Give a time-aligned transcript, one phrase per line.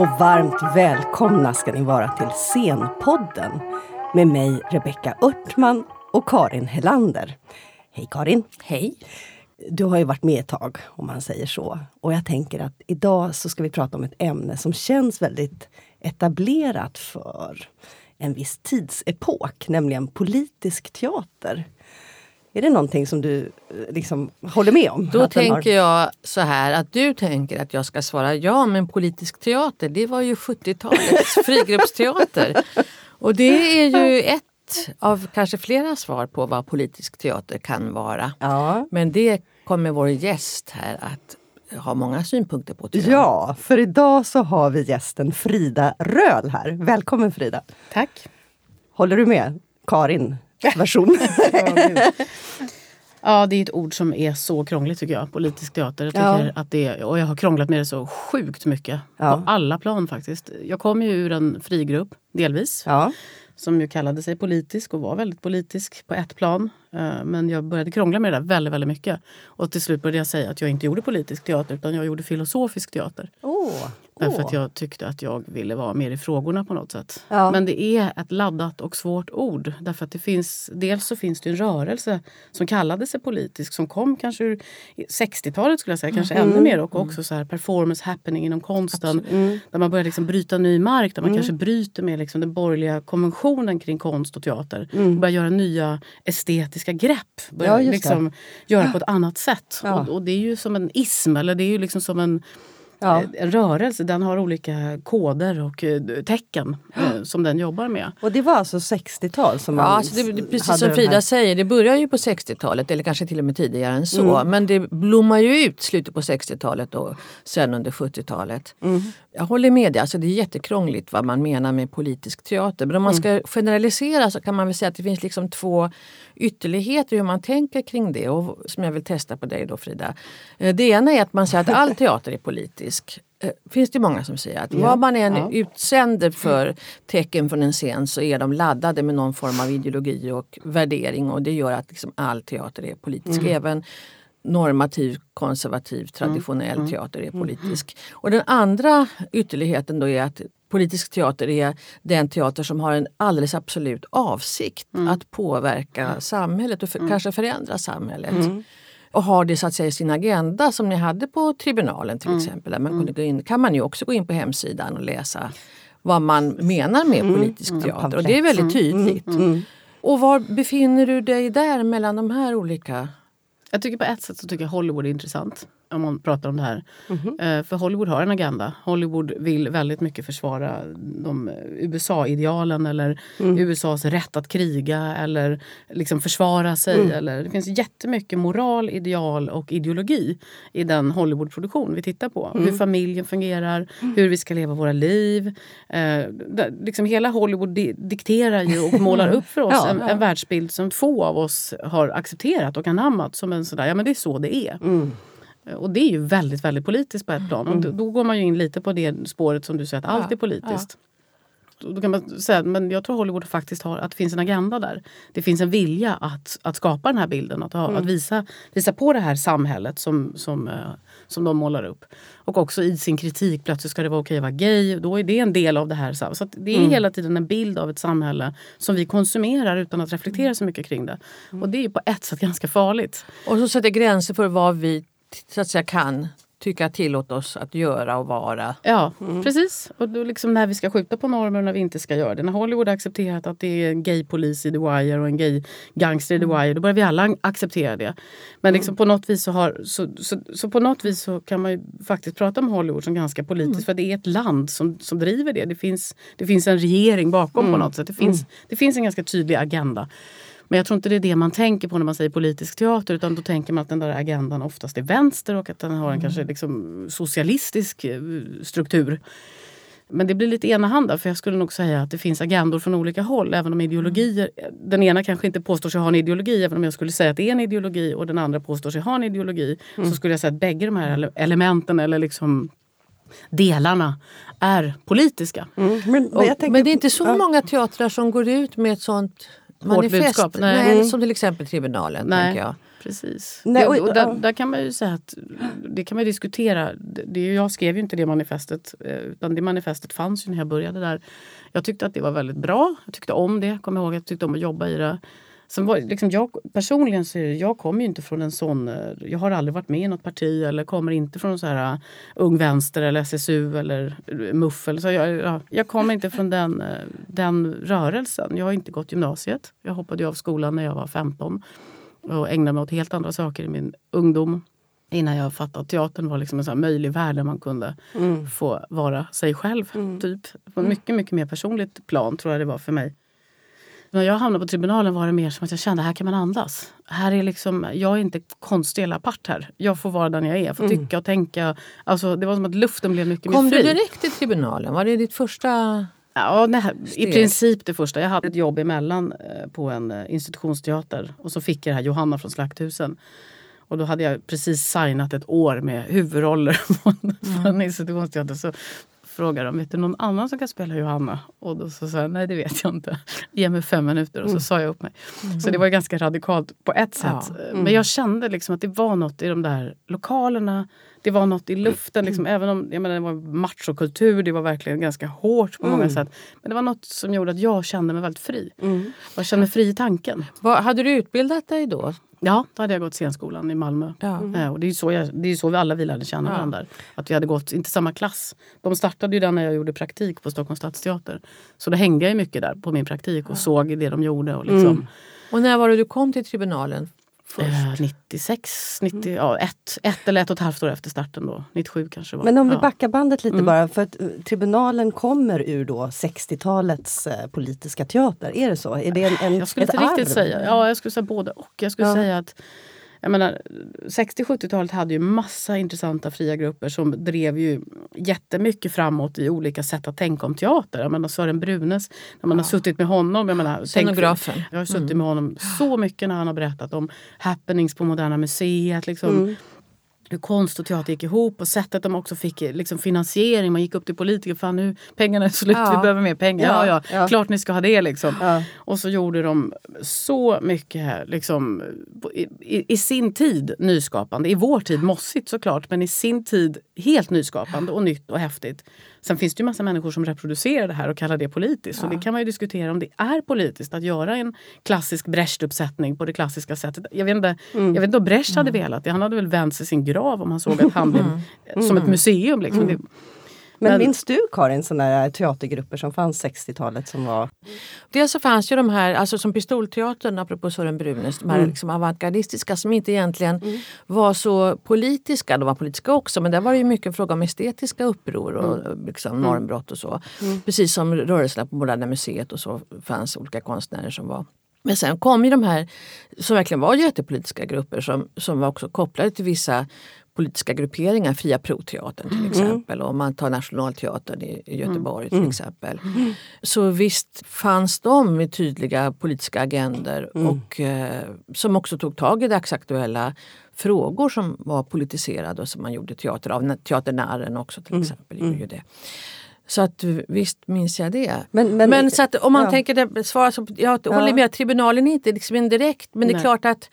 [0.00, 3.50] Och varmt välkomna ska ni vara till Scenpodden
[4.14, 7.38] med mig Rebecka Örtman och Karin Helander.
[7.92, 8.42] Hej Karin!
[8.62, 8.94] Hej!
[9.70, 11.78] Du har ju varit med ett tag om man säger så.
[12.00, 15.68] Och jag tänker att idag så ska vi prata om ett ämne som känns väldigt
[16.00, 17.68] etablerat för
[18.18, 21.64] en viss tidsepok, nämligen politisk teater.
[22.52, 23.38] Är det någonting som du
[23.70, 25.10] eh, liksom håller med om?
[25.12, 28.88] Då tänker har- jag så här att du tänker att jag ska svara ja, men
[28.88, 32.56] politisk teater det var ju 70-talets frigruppsteater.
[33.08, 34.42] Och det är ju ett
[34.98, 38.32] av kanske flera svar på vad politisk teater kan vara.
[38.38, 38.86] Ja.
[38.90, 41.36] Men det kommer vår gäst här att
[41.84, 42.88] ha många synpunkter på.
[42.92, 43.04] jag.
[43.04, 46.70] ja, för idag så har vi gästen Frida Röhl här.
[46.84, 47.62] Välkommen Frida!
[47.92, 48.28] Tack.
[48.94, 50.36] Håller du med Karin
[50.76, 51.18] version?
[53.22, 55.32] Ja, det är ett ord som är så krångligt tycker jag.
[55.32, 56.04] Politisk teater.
[56.04, 56.38] Jag Ja.
[56.38, 59.00] tycker att det, och jag har krånglat med det så sjukt mycket.
[59.16, 59.36] Ja.
[59.36, 60.50] På alla plan faktiskt.
[60.64, 62.82] Jag kom ju ur en frigrupp, delvis.
[62.86, 63.12] ja.
[63.56, 66.70] Som ju kallade sig politisk och var väldigt politisk på ett plan.
[66.92, 69.20] Eh, Men jag började krångla med det där väldigt, väldigt mycket.
[69.44, 72.22] Och till slut började jag säga att jag inte gjorde politisk teater utan jag gjorde
[72.22, 73.30] filosofisk teater.
[73.42, 73.72] Åh,
[74.20, 77.24] Därför att jag tyckte att jag ville vara mer i frågorna på något sätt.
[77.28, 77.50] Ja.
[77.50, 79.72] Men det är ett laddat och svårt ord.
[79.80, 82.20] Därför att det finns, dels så finns det en rörelse
[82.52, 84.60] som kallade sig politisk som kom kanske ur
[85.08, 86.50] 60-talet skulle jag säga, kanske Mm.
[86.52, 86.78] ännu mer.
[86.80, 89.22] Och också så här performance happening inom konsten.
[89.70, 91.38] Där man börjar liksom bryta ny mark, där man Mm.
[91.38, 94.88] kanske bryter med liksom den borgerliga konventionen kring konst och teater.
[94.92, 95.20] Mm.
[95.20, 97.40] Börjar göra nya estetiska grepp.
[97.50, 98.32] Börjar Ja, liksom
[98.66, 99.80] göra på ett annat sätt.
[99.82, 100.00] Ja.
[100.00, 102.42] Och, och det är ju som en ism, eller det är ju liksom som en
[103.02, 103.22] Ja.
[103.38, 104.72] en rörelse den har olika
[105.02, 108.12] koder och eh, tecken eh, som den jobbar med.
[108.22, 111.20] Och det var alltså 60-tal som Ja, man alltså det, det, precis som Frida här-
[111.20, 114.42] säger, det börjar ju på 60-talet eller kanske till och med tidigare än så.
[114.44, 118.74] Men det blommar ju ut slutet på 60-talet och sen under 70-talet.
[119.32, 122.86] Jag håller med dig, alltså det är jättekrångligt vad man menar med politisk teater.
[122.86, 125.90] Men om man ska generalisera så kan man väl säga att det finns liksom två
[126.36, 130.14] ytterligheter hur man tänker kring det och som jag vill testa på dig då Frida.
[130.58, 133.18] Eh, Det ena är att man säger att all teater är politisk.
[133.42, 135.50] Eh, finns det många som säger att vad man än Ja.
[135.52, 136.74] utsänder för
[137.06, 141.30] tecken från en scen så är de laddade med någon form av ideologi och värdering
[141.30, 143.42] och det gör att liksom all teater är politisk.
[143.44, 143.82] Även
[144.42, 147.96] normativ, konservativ, traditionell teater är politisk.
[148.12, 153.06] Och den andra ytterligheten då är att politisk teater är den teater som har en
[153.16, 158.64] alldeles absolut avsikt att påverka samhället och för, kanske förändra samhället.
[159.12, 162.36] Och har det så att säga i sin agenda som ni hade på tribunalen till
[162.36, 162.72] exempel.
[162.72, 165.52] Där man kunde gå in, kan man ju också gå in på hemsidan och läsa
[166.02, 168.16] vad man menar med politisk teater.
[168.16, 169.26] Och det är väldigt tydligt.
[170.00, 173.08] Och var befinner du dig där mellan de här olika?
[173.70, 175.68] Jag tycker på ett sätt så tycker jag Hollywood är intressant.
[175.94, 176.84] Om man pratar om det här.
[177.08, 177.36] Mhm.
[177.40, 178.72] Eh, För Hollywood har en agenda.
[178.84, 183.58] Hollywood vill väldigt mycket försvara de eh, USA-idealen eller Mm.
[183.58, 187.00] USAs rätt att kriga eller liksom försvara sig.
[187.00, 187.12] Mm.
[187.12, 190.38] Eller, det finns jättemycket moral, ideal och ideologi
[190.72, 192.50] i den Hollywoodproduktion vi tittar på.
[192.54, 192.64] Mm.
[192.66, 193.86] Hur familjen fungerar,
[194.16, 195.54] hur vi ska leva våra liv.
[195.88, 196.24] Eh,
[196.82, 200.08] liksom hela Hollywood di dikterar ju och målar upp för oss Ja, en, ja.
[200.08, 204.04] en världsbild som få av oss har accepterat och anammat som en sådär, ja men
[204.04, 204.78] det är så det är.
[205.66, 205.78] Mm.
[205.78, 207.68] Och det är ju väldigt, väldigt politiskt på ett plan.
[207.68, 210.14] Och då, då går man ju in lite på det spåret som du säger, att
[210.14, 210.90] allt Ja, är politiskt.
[210.90, 211.10] Då
[211.82, 214.78] då kan man säga, men jag tror Hollywood faktiskt har, att det finns en agenda
[214.78, 215.02] där.
[215.32, 218.92] Det finns en vilja att, att skapa den här bilden, att, ha, att visa, visa
[218.92, 220.74] på det här samhället som, som, eh,
[221.26, 222.04] som de målar upp.
[222.34, 225.24] Och också i sin kritik, plötsligt ska det vara okej att vara gay, då är
[225.24, 226.12] det en del av det här.
[226.12, 230.12] Så det är hela tiden en bild av ett samhälle som vi konsumerar utan att
[230.12, 231.18] reflektera så mycket kring det.
[231.62, 233.24] Och det är ju på ett sätt ganska farligt.
[233.46, 235.04] Och så sätter gränser för vad vi
[235.48, 236.28] så att säga, kan
[236.60, 238.76] tycka tillåt oss att göra och vara.
[238.82, 239.12] Ja,
[239.42, 239.92] precis.
[239.98, 242.34] Och då liksom när vi ska skjuta på normer och när vi inte ska göra
[242.34, 242.42] det.
[242.42, 246.34] När Hollywood har accepterat att det är en gay-polis i The Wire och en gay-gangster
[246.34, 248.14] i The Wire, då börjar vi alla acceptera det.
[248.60, 251.60] Men liksom på något vis så, har, så, så, så på något vis så kan
[251.60, 253.86] man ju faktiskt prata om Hollywood som ganska politiskt.
[253.86, 255.64] För det är ett land som, som driver det.
[255.64, 258.06] Det finns, det finns en regering bakom på något sätt.
[258.06, 260.08] Det finns, det finns en ganska tydlig agenda.
[260.72, 263.14] Men jag tror inte det är det man tänker på när man säger politisk teater
[263.14, 266.12] utan då tänker man att den där agendan oftast är vänster och att den har
[266.12, 268.20] en kanske liksom socialistisk eh,
[268.62, 269.20] struktur.
[270.12, 272.94] Men det blir lite enahanda för jag skulle nog säga att det finns agendor från
[272.94, 273.54] olika håll.
[273.54, 274.50] Även om ideologier,
[274.88, 277.36] den ena kanske inte påstår sig ha en ideologi även om jag skulle säga att
[277.36, 279.76] det är en ideologi och den andra påstår sig ha en ideologi.
[279.96, 282.68] Så skulle jag säga att bägge de här ele- elementen eller liksom
[283.50, 284.20] delarna
[284.60, 285.68] är politiska.
[285.76, 286.00] Mm.
[286.06, 288.92] Men, Och, jag tänker- men det är inte så många teatrar som går ut med
[288.92, 289.48] ett sånt
[289.84, 290.22] manifest.
[290.24, 290.76] budskap, nej.
[290.76, 291.04] Nej, Mm.
[291.04, 292.26] Som till exempel Tribunalen.
[292.26, 292.56] Nej.
[292.56, 292.74] Jag.
[293.02, 293.62] Precis.
[293.64, 295.34] Nej, oj, och där, där kan man ju säga att
[295.88, 296.90] det kan man diskutera.
[297.26, 300.66] Det, jag skrev ju inte det manifestet eh, utan det manifestet fanns ju när jag
[300.66, 301.20] började där.
[301.72, 302.94] Jag tyckte att det var väldigt bra.
[303.04, 303.78] Jag tyckte om det.
[303.82, 305.18] Kommer ihåg, jag tyckte om att jobba i det.
[305.70, 308.88] Sen var, liksom jag, personligen så jag kommer inte från en sån...
[308.88, 311.92] eh, Jag har aldrig varit med i något parti eller kommer inte från så här
[311.94, 311.98] uh,
[312.36, 314.16] Ung Vänster eller SSU eller
[314.52, 314.88] MUF.
[314.88, 316.86] Eller så jag, ja, jag kommer inte från den, eh,
[317.26, 318.56] den rörelsen.
[318.56, 319.72] Jag har inte gått gymnasiet.
[319.82, 321.62] Jag hoppade av skolan när jag var 15
[322.22, 324.64] och ägnade mig åt helt andra saker i min ungdom.
[325.12, 327.96] Innan jag fattade att teatern var liksom en sån möjlig värld där man kunde
[328.46, 329.92] få vara sig själv.
[330.20, 330.40] Typ.
[330.74, 333.14] På mycket, mycket mer personligt plan tror jag det var för mig.
[334.12, 336.34] När jag hamnade på tribunalen var det mer som att jag kände här kan man
[336.34, 336.92] andas.
[337.04, 339.70] Här är liksom, jag är inte konstig eller apart här.
[339.76, 341.76] Jag får vara den jag är, får tycka och tänka.
[342.04, 343.86] Alltså, det var som att luften blev mycket Kom mer du fri.
[343.94, 344.94] direkt till tribunalen?
[344.94, 346.06] Var det ditt första...
[346.34, 346.82] Ja, nej,
[347.14, 348.20] I princip det första.
[348.20, 351.96] Jag hade ett jobb emellan eh, på en eh, institutionsteater och så fick jag det
[351.96, 353.16] här Johanna från Slakthusen.
[353.78, 358.54] Och då hade jag precis signat ett år med huvudroller på en, på en institutionsteater.
[358.54, 358.72] Så
[359.40, 361.38] frågade de, vet du någon annan som kan spela Johanna?
[361.58, 363.18] Och då så sa jag, nej det vet jag inte.
[363.52, 365.12] Ge mig fem minuter och så sa jag upp mig.
[365.62, 367.44] Så det var ganska radikalt på ett sätt.
[367.48, 367.54] Ja.
[367.74, 370.88] Men jag kände liksom att det var något i de där lokalerna.
[371.22, 374.62] Det var något i luften, liksom, även om jag menar, det var machokultur, det var
[374.62, 376.28] verkligen ganska hårt på många sätt.
[376.62, 378.70] Men det var något som gjorde att jag kände mig väldigt fri.
[379.36, 380.44] Jag kände mig fri i tanken.
[380.60, 382.14] Vad, hade du utbildat dig då?
[382.42, 384.12] Ja, då hade jag gått scenskolan i Malmö.
[384.20, 384.42] Ja.
[384.56, 386.50] Eh, Och det är ju så, jag, det är så vi alla vi lärde känna
[386.50, 386.54] Ja.
[386.54, 386.84] varandra.
[387.14, 388.56] Att vi hade gått, inte samma klass.
[388.80, 391.40] De startade ju den när jag gjorde praktik på Stockholms stadsteater.
[391.78, 394.54] Så då hängde jag ju mycket där på min praktik och såg det de gjorde.
[394.54, 395.06] Och liksom,
[395.52, 397.08] Och när var det du kom till tribunalen?
[397.54, 397.68] Först?
[397.68, 401.64] eh, 96, 90, ja, ett, ett eller ett och ett halvt år efter starten då.
[401.72, 402.44] 97 kanske var.
[402.44, 403.54] Men om vi backar bandet Mm.
[403.56, 408.56] lite bara, för att eh, tribunalen kommer ur då 60-talets eh, politiska teater.
[408.56, 408.94] Är det så?
[408.96, 410.34] Är det en, en, Jag skulle inte riktigt arv?
[410.34, 410.64] säga.
[410.64, 411.68] Ja, jag skulle säga både och.
[411.80, 412.14] Jag skulle Ja.
[412.14, 412.54] säga att
[413.20, 413.60] jag menar,
[414.06, 417.80] 60-70-talet hade ju massa intressanta fria grupper som drev ju
[418.14, 420.98] jättemycket framåt i olika sätt att tänka om teater.
[421.00, 423.48] Jag menar Sören Brunes, när man har suttit med honom.
[423.48, 424.16] Jag menar, tänk-
[424.70, 427.08] jag har suttit med honom så mycket när han har berättat om
[427.38, 429.06] happenings på Moderna Museet.
[429.06, 429.56] Liksom,
[430.32, 433.72] Hur konst och teater gick ihop och sättet de också fick liksom, finansiering.
[433.72, 434.54] Man gick upp till politiker.
[434.54, 435.90] Fan nu pengarna är slut, Ja.
[435.90, 436.86] vi behöver mer pengar.
[436.86, 438.34] Ja, Ja, ja, klart ni ska ha det liksom.
[438.40, 438.62] Ja.
[438.76, 439.72] Och så gjorde de
[440.02, 441.82] så mycket liksom,
[442.34, 444.48] i, i, i sin tid nyskapande.
[444.50, 448.84] I vår tid mossigt såklart, men i sin tid helt nyskapande och nytt och häftigt.
[449.22, 452.02] Sen finns det ju massa människor som reproducerar det här och kallar det politiskt.
[452.02, 456.16] Och det kan man ju diskutera om det är politiskt att göra en klassisk Brecht-uppsättning
[456.16, 457.04] på det klassiska sättet.
[457.10, 459.10] Jag vet inte, jag vet inte om Brecht hade velat det.
[459.10, 461.24] Han hade väl vänt sig i sin grav om han såg att han blev
[461.86, 462.60] som ett museum.
[462.60, 462.86] Liksom.
[462.86, 462.98] Det,
[463.80, 467.48] Men Men- minns du Karin sådana där teatergrupper som fanns 60-talet som var...
[468.10, 471.90] Dels så fanns ju de här, alltså som Pistolteatern, apropå Sören Brunes, de här liksom
[471.90, 473.60] avantgardistiska som inte egentligen
[474.06, 475.58] var så politiska.
[475.58, 478.96] De var politiska också men där var det ju mycket fråga om estetiska uppror och
[479.06, 480.20] liksom normbrott och så.
[480.64, 484.44] Precis som rörelserna på Moderna Museet och så fanns olika konstnärer som var
[484.82, 485.88] men sen kom ju de här
[486.38, 489.86] som verkligen var jättepolitiska grupper som, som var också kopplade till vissa
[490.34, 495.48] politiska grupperingar, Fria Proteatern till exempel och om man tar Nationalteatern i, i Göteborg till
[495.48, 496.00] exempel.
[496.62, 501.24] Så visst fanns de med tydliga politiska agender och eh,
[501.54, 503.34] som också tog tag i dagsaktuella
[503.74, 506.76] frågor som var politiserade och som man gjorde teater av.
[506.76, 508.82] Teaternären också till exempel gjorde ju det.
[509.66, 511.32] Så att visst minns jag det.
[511.50, 512.70] Men- men- så att om man ja.
[512.70, 516.32] tänker det, svara så, jag håller med, tribunalen är inte liksom en direkt, men det
[516.32, 516.42] är Nej.
[516.42, 516.90] klart att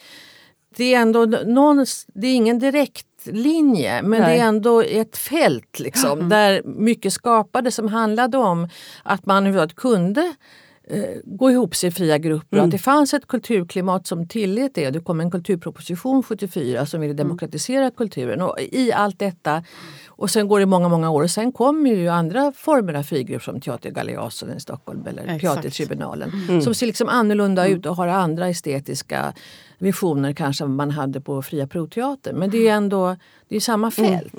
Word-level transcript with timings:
det 0.75 0.93
är 0.93 1.01
ändå 1.01 1.25
någon, 1.45 1.85
det 2.13 2.27
är 2.27 2.35
ingen 2.35 2.59
direkt 2.59 3.06
linje 3.31 4.01
men 4.01 4.22
Nej. 4.22 4.36
det 4.38 4.43
är 4.43 4.48
ändå 4.48 4.81
ett 4.81 5.17
fält 5.17 5.79
liksom, 5.79 6.29
där 6.29 6.62
mycket 6.65 7.13
skapades 7.13 7.75
som 7.75 7.88
handlade 7.88 8.38
om 8.38 8.69
att 9.03 9.25
man 9.25 9.38
överhuvudtaget 9.38 9.75
kunde 9.75 10.34
eh, 10.89 11.03
gå 11.24 11.51
ihop 11.51 11.75
sig 11.75 11.88
i 11.89 11.91
fria 11.91 12.17
grupper. 12.17 12.57
Att 12.57 12.72
det 12.72 12.77
fanns 12.77 13.13
ett 13.13 13.27
kulturklimat 13.27 14.07
som 14.07 14.27
tillät 14.27 14.72
det. 14.75 14.89
Det 14.89 15.00
kom 15.00 15.19
en 15.19 15.31
kulturproposition 15.31 16.24
74 16.24 16.86
som 16.86 17.01
ville 17.01 17.13
demokratisera 17.13 17.91
kulturen. 17.91 18.41
Och 18.41 18.60
I 18.60 18.91
allt 18.91 19.19
detta, 19.19 19.63
och 20.17 20.29
sen 20.29 20.47
går 20.47 20.59
det 20.59 20.65
många, 20.65 20.89
många 20.89 21.09
år 21.09 21.24
och 21.24 21.31
sen 21.31 21.51
kommer 21.51 21.89
ju 21.89 22.07
andra 22.07 22.51
former 22.55 22.93
av 22.93 23.03
frigrupper 23.03 23.43
som 23.43 23.62
Teater 23.62 23.89
Galeasen 23.89 24.57
i 24.57 24.59
Stockholm 24.59 25.07
eller 25.07 25.21
Exakt. 25.24 25.41
Teatertribunalen. 25.41 26.62
Som 26.62 26.74
ser 26.74 26.86
liksom 26.88 27.09
annorlunda 27.09 27.67
ut 27.67 27.86
och 27.86 27.95
har 27.95 28.07
andra 28.07 28.47
estetiska 28.47 29.33
visioner 29.77 30.33
kanske 30.33 30.65
man 30.65 30.91
hade 30.91 31.21
på 31.21 31.41
Fria 31.41 31.67
Proteatern. 31.67 32.36
Men 32.36 32.50
det 32.50 32.67
är 32.67 32.74
ändå 32.75 33.15
det 33.47 33.55
är 33.55 33.59
samma 33.59 33.91
fält. 33.91 34.33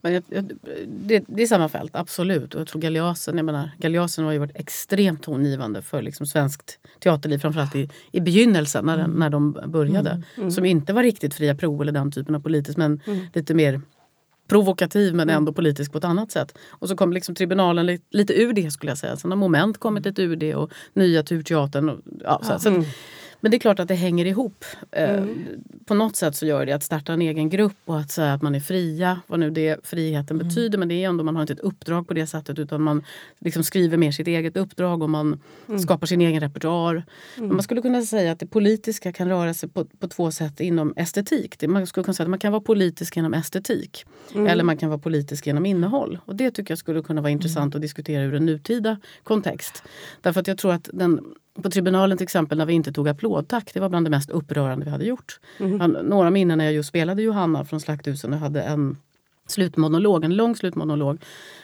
Men 0.00 0.12
jag, 0.12 0.22
jag, 0.28 0.50
det, 0.88 1.24
det 1.28 1.42
är 1.42 1.46
samma 1.46 1.68
fält, 1.68 1.96
absolut. 1.96 2.54
Och 2.54 2.60
jag 2.60 2.68
tror 2.68 2.82
Galeasen, 2.82 3.36
jag 3.36 3.44
menar, 3.44 3.70
Galeasen 3.78 4.24
har 4.24 4.32
ju 4.32 4.38
varit 4.38 4.56
extremt 4.56 5.22
tongivande 5.22 5.82
för 5.82 6.02
liksom 6.02 6.26
svenskt 6.26 6.78
teaterliv, 7.00 7.38
framförallt 7.38 7.74
i, 7.76 7.90
i 8.12 8.20
begynnelsen 8.20 8.84
när, 8.84 8.96
den- 8.98 9.10
när 9.10 9.30
de 9.30 9.52
började. 9.66 10.22
Som 10.50 10.64
inte 10.64 10.92
var 10.92 11.02
riktigt 11.02 11.34
fria 11.34 11.54
prov 11.54 11.82
eller 11.82 11.92
den 11.92 12.12
typen 12.12 12.34
av 12.34 12.40
politiskt, 12.40 12.78
men 12.78 13.00
lite 13.34 13.54
mer 13.54 13.80
provokativ 14.46 15.14
men 15.14 15.30
ändå 15.30 15.52
politisk 15.52 15.92
på 15.92 15.98
ett 15.98 16.04
annat 16.04 16.32
sätt. 16.32 16.58
Och 16.68 16.88
så 16.88 16.96
kom 16.96 17.12
liksom 17.12 17.34
tribunalen 17.34 17.86
lite, 17.86 18.04
lite 18.10 18.42
ur 18.42 18.52
det 18.52 18.70
skulle 18.70 18.90
jag 18.90 18.98
säga. 18.98 19.16
Sen 19.16 19.30
har 19.30 19.38
Moment 19.38 19.78
kommit 19.78 20.04
lite 20.04 20.22
ur 20.22 20.36
det 20.36 20.54
och 20.54 20.70
Nya 20.94 21.22
Turteatern. 21.22 21.88
Och, 21.88 21.98
ja, 22.24 22.40
så, 22.42 22.58
så 22.58 22.68
att, 22.68 22.86
Men 23.46 23.50
det 23.50 23.56
är 23.56 23.58
klart 23.58 23.80
att 23.80 23.88
det 23.88 23.94
hänger 23.94 24.24
ihop. 24.24 24.64
Eh, 24.92 25.24
På 25.84 25.94
något 25.94 26.16
sätt 26.16 26.36
så 26.36 26.46
gör 26.46 26.66
det 26.66 26.72
att 26.72 26.82
starta 26.82 27.12
en 27.12 27.22
egen 27.22 27.48
grupp 27.48 27.76
och 27.84 28.00
att 28.00 28.10
säga 28.10 28.32
att 28.32 28.42
man 28.42 28.54
är 28.54 28.60
fria, 28.60 29.20
vad 29.26 29.40
nu 29.40 29.50
det 29.50 29.86
friheten 29.86 30.38
betyder. 30.38 30.78
Men 30.78 30.88
det 30.88 30.94
är 31.04 31.08
ändå, 31.08 31.24
man 31.24 31.34
har 31.36 31.42
inte 31.42 31.52
ett 31.52 31.60
uppdrag 31.60 32.08
på 32.08 32.14
det 32.14 32.26
sättet 32.26 32.58
utan 32.58 32.82
man 32.82 33.04
liksom 33.38 33.64
skriver 33.64 33.96
mer 33.96 34.10
sitt 34.10 34.26
eget 34.26 34.56
uppdrag 34.56 35.02
och 35.02 35.10
man 35.10 35.40
skapar 35.82 36.06
sin 36.06 36.20
egen 36.20 36.40
repertoar. 36.40 37.04
Men 37.36 37.48
man 37.48 37.62
skulle 37.62 37.82
kunna 37.82 38.02
säga 38.02 38.32
att 38.32 38.38
det 38.40 38.46
politiska 38.46 39.12
kan 39.12 39.28
röra 39.28 39.54
sig 39.54 39.68
på, 39.68 39.84
på 39.84 40.08
två 40.08 40.30
sätt 40.30 40.60
inom 40.60 40.92
estetik. 40.96 41.58
Det, 41.58 41.68
man 41.68 41.86
skulle 41.86 42.04
kunna 42.04 42.14
säga 42.14 42.24
att 42.24 42.30
man 42.30 42.38
kan 42.38 42.52
vara 42.52 42.62
politisk 42.62 43.16
genom 43.16 43.34
estetik 43.34 44.04
eller 44.34 44.64
man 44.64 44.76
kan 44.76 44.88
vara 44.88 44.98
politisk 44.98 45.46
genom 45.46 45.66
innehåll. 45.66 46.18
Och 46.24 46.36
det 46.36 46.50
tycker 46.50 46.70
jag 46.72 46.78
skulle 46.78 47.02
kunna 47.02 47.20
vara 47.20 47.30
intressant 47.30 47.74
att 47.74 47.80
diskutera 47.82 48.22
ur 48.22 48.34
en 48.34 48.46
nutida 48.46 48.96
kontext. 49.22 49.82
Därför 50.20 50.40
att 50.40 50.46
jag 50.48 50.58
tror 50.58 50.72
att 50.72 50.90
den, 50.92 51.20
på 51.62 51.70
tribunalen 51.70 52.18
till 52.18 52.24
exempel 52.24 52.58
när 52.58 52.66
vi 52.66 52.72
inte 52.72 52.92
tog 52.92 53.08
applådtack, 53.08 53.70
det 53.74 53.80
var 53.80 53.88
bland 53.88 54.06
det 54.06 54.10
mest 54.10 54.30
upprörande 54.30 54.84
vi 54.84 54.90
hade 54.90 55.04
gjort. 55.04 55.40
Jag 55.58 55.78
har 55.78 56.02
Några 56.02 56.30
minnen 56.30 56.58
när 56.58 56.64
jag 56.64 56.74
just 56.74 56.88
spelade 56.88 57.22
Johanna 57.22 57.64
från 57.64 57.80
Slakthusen 57.80 58.32
och 58.32 58.38
hade 58.38 58.62
en 58.62 58.96
slutmonolog, 59.46 60.24
en 60.24 60.36
lång 60.36 60.56
slutmonolog. 60.56 61.18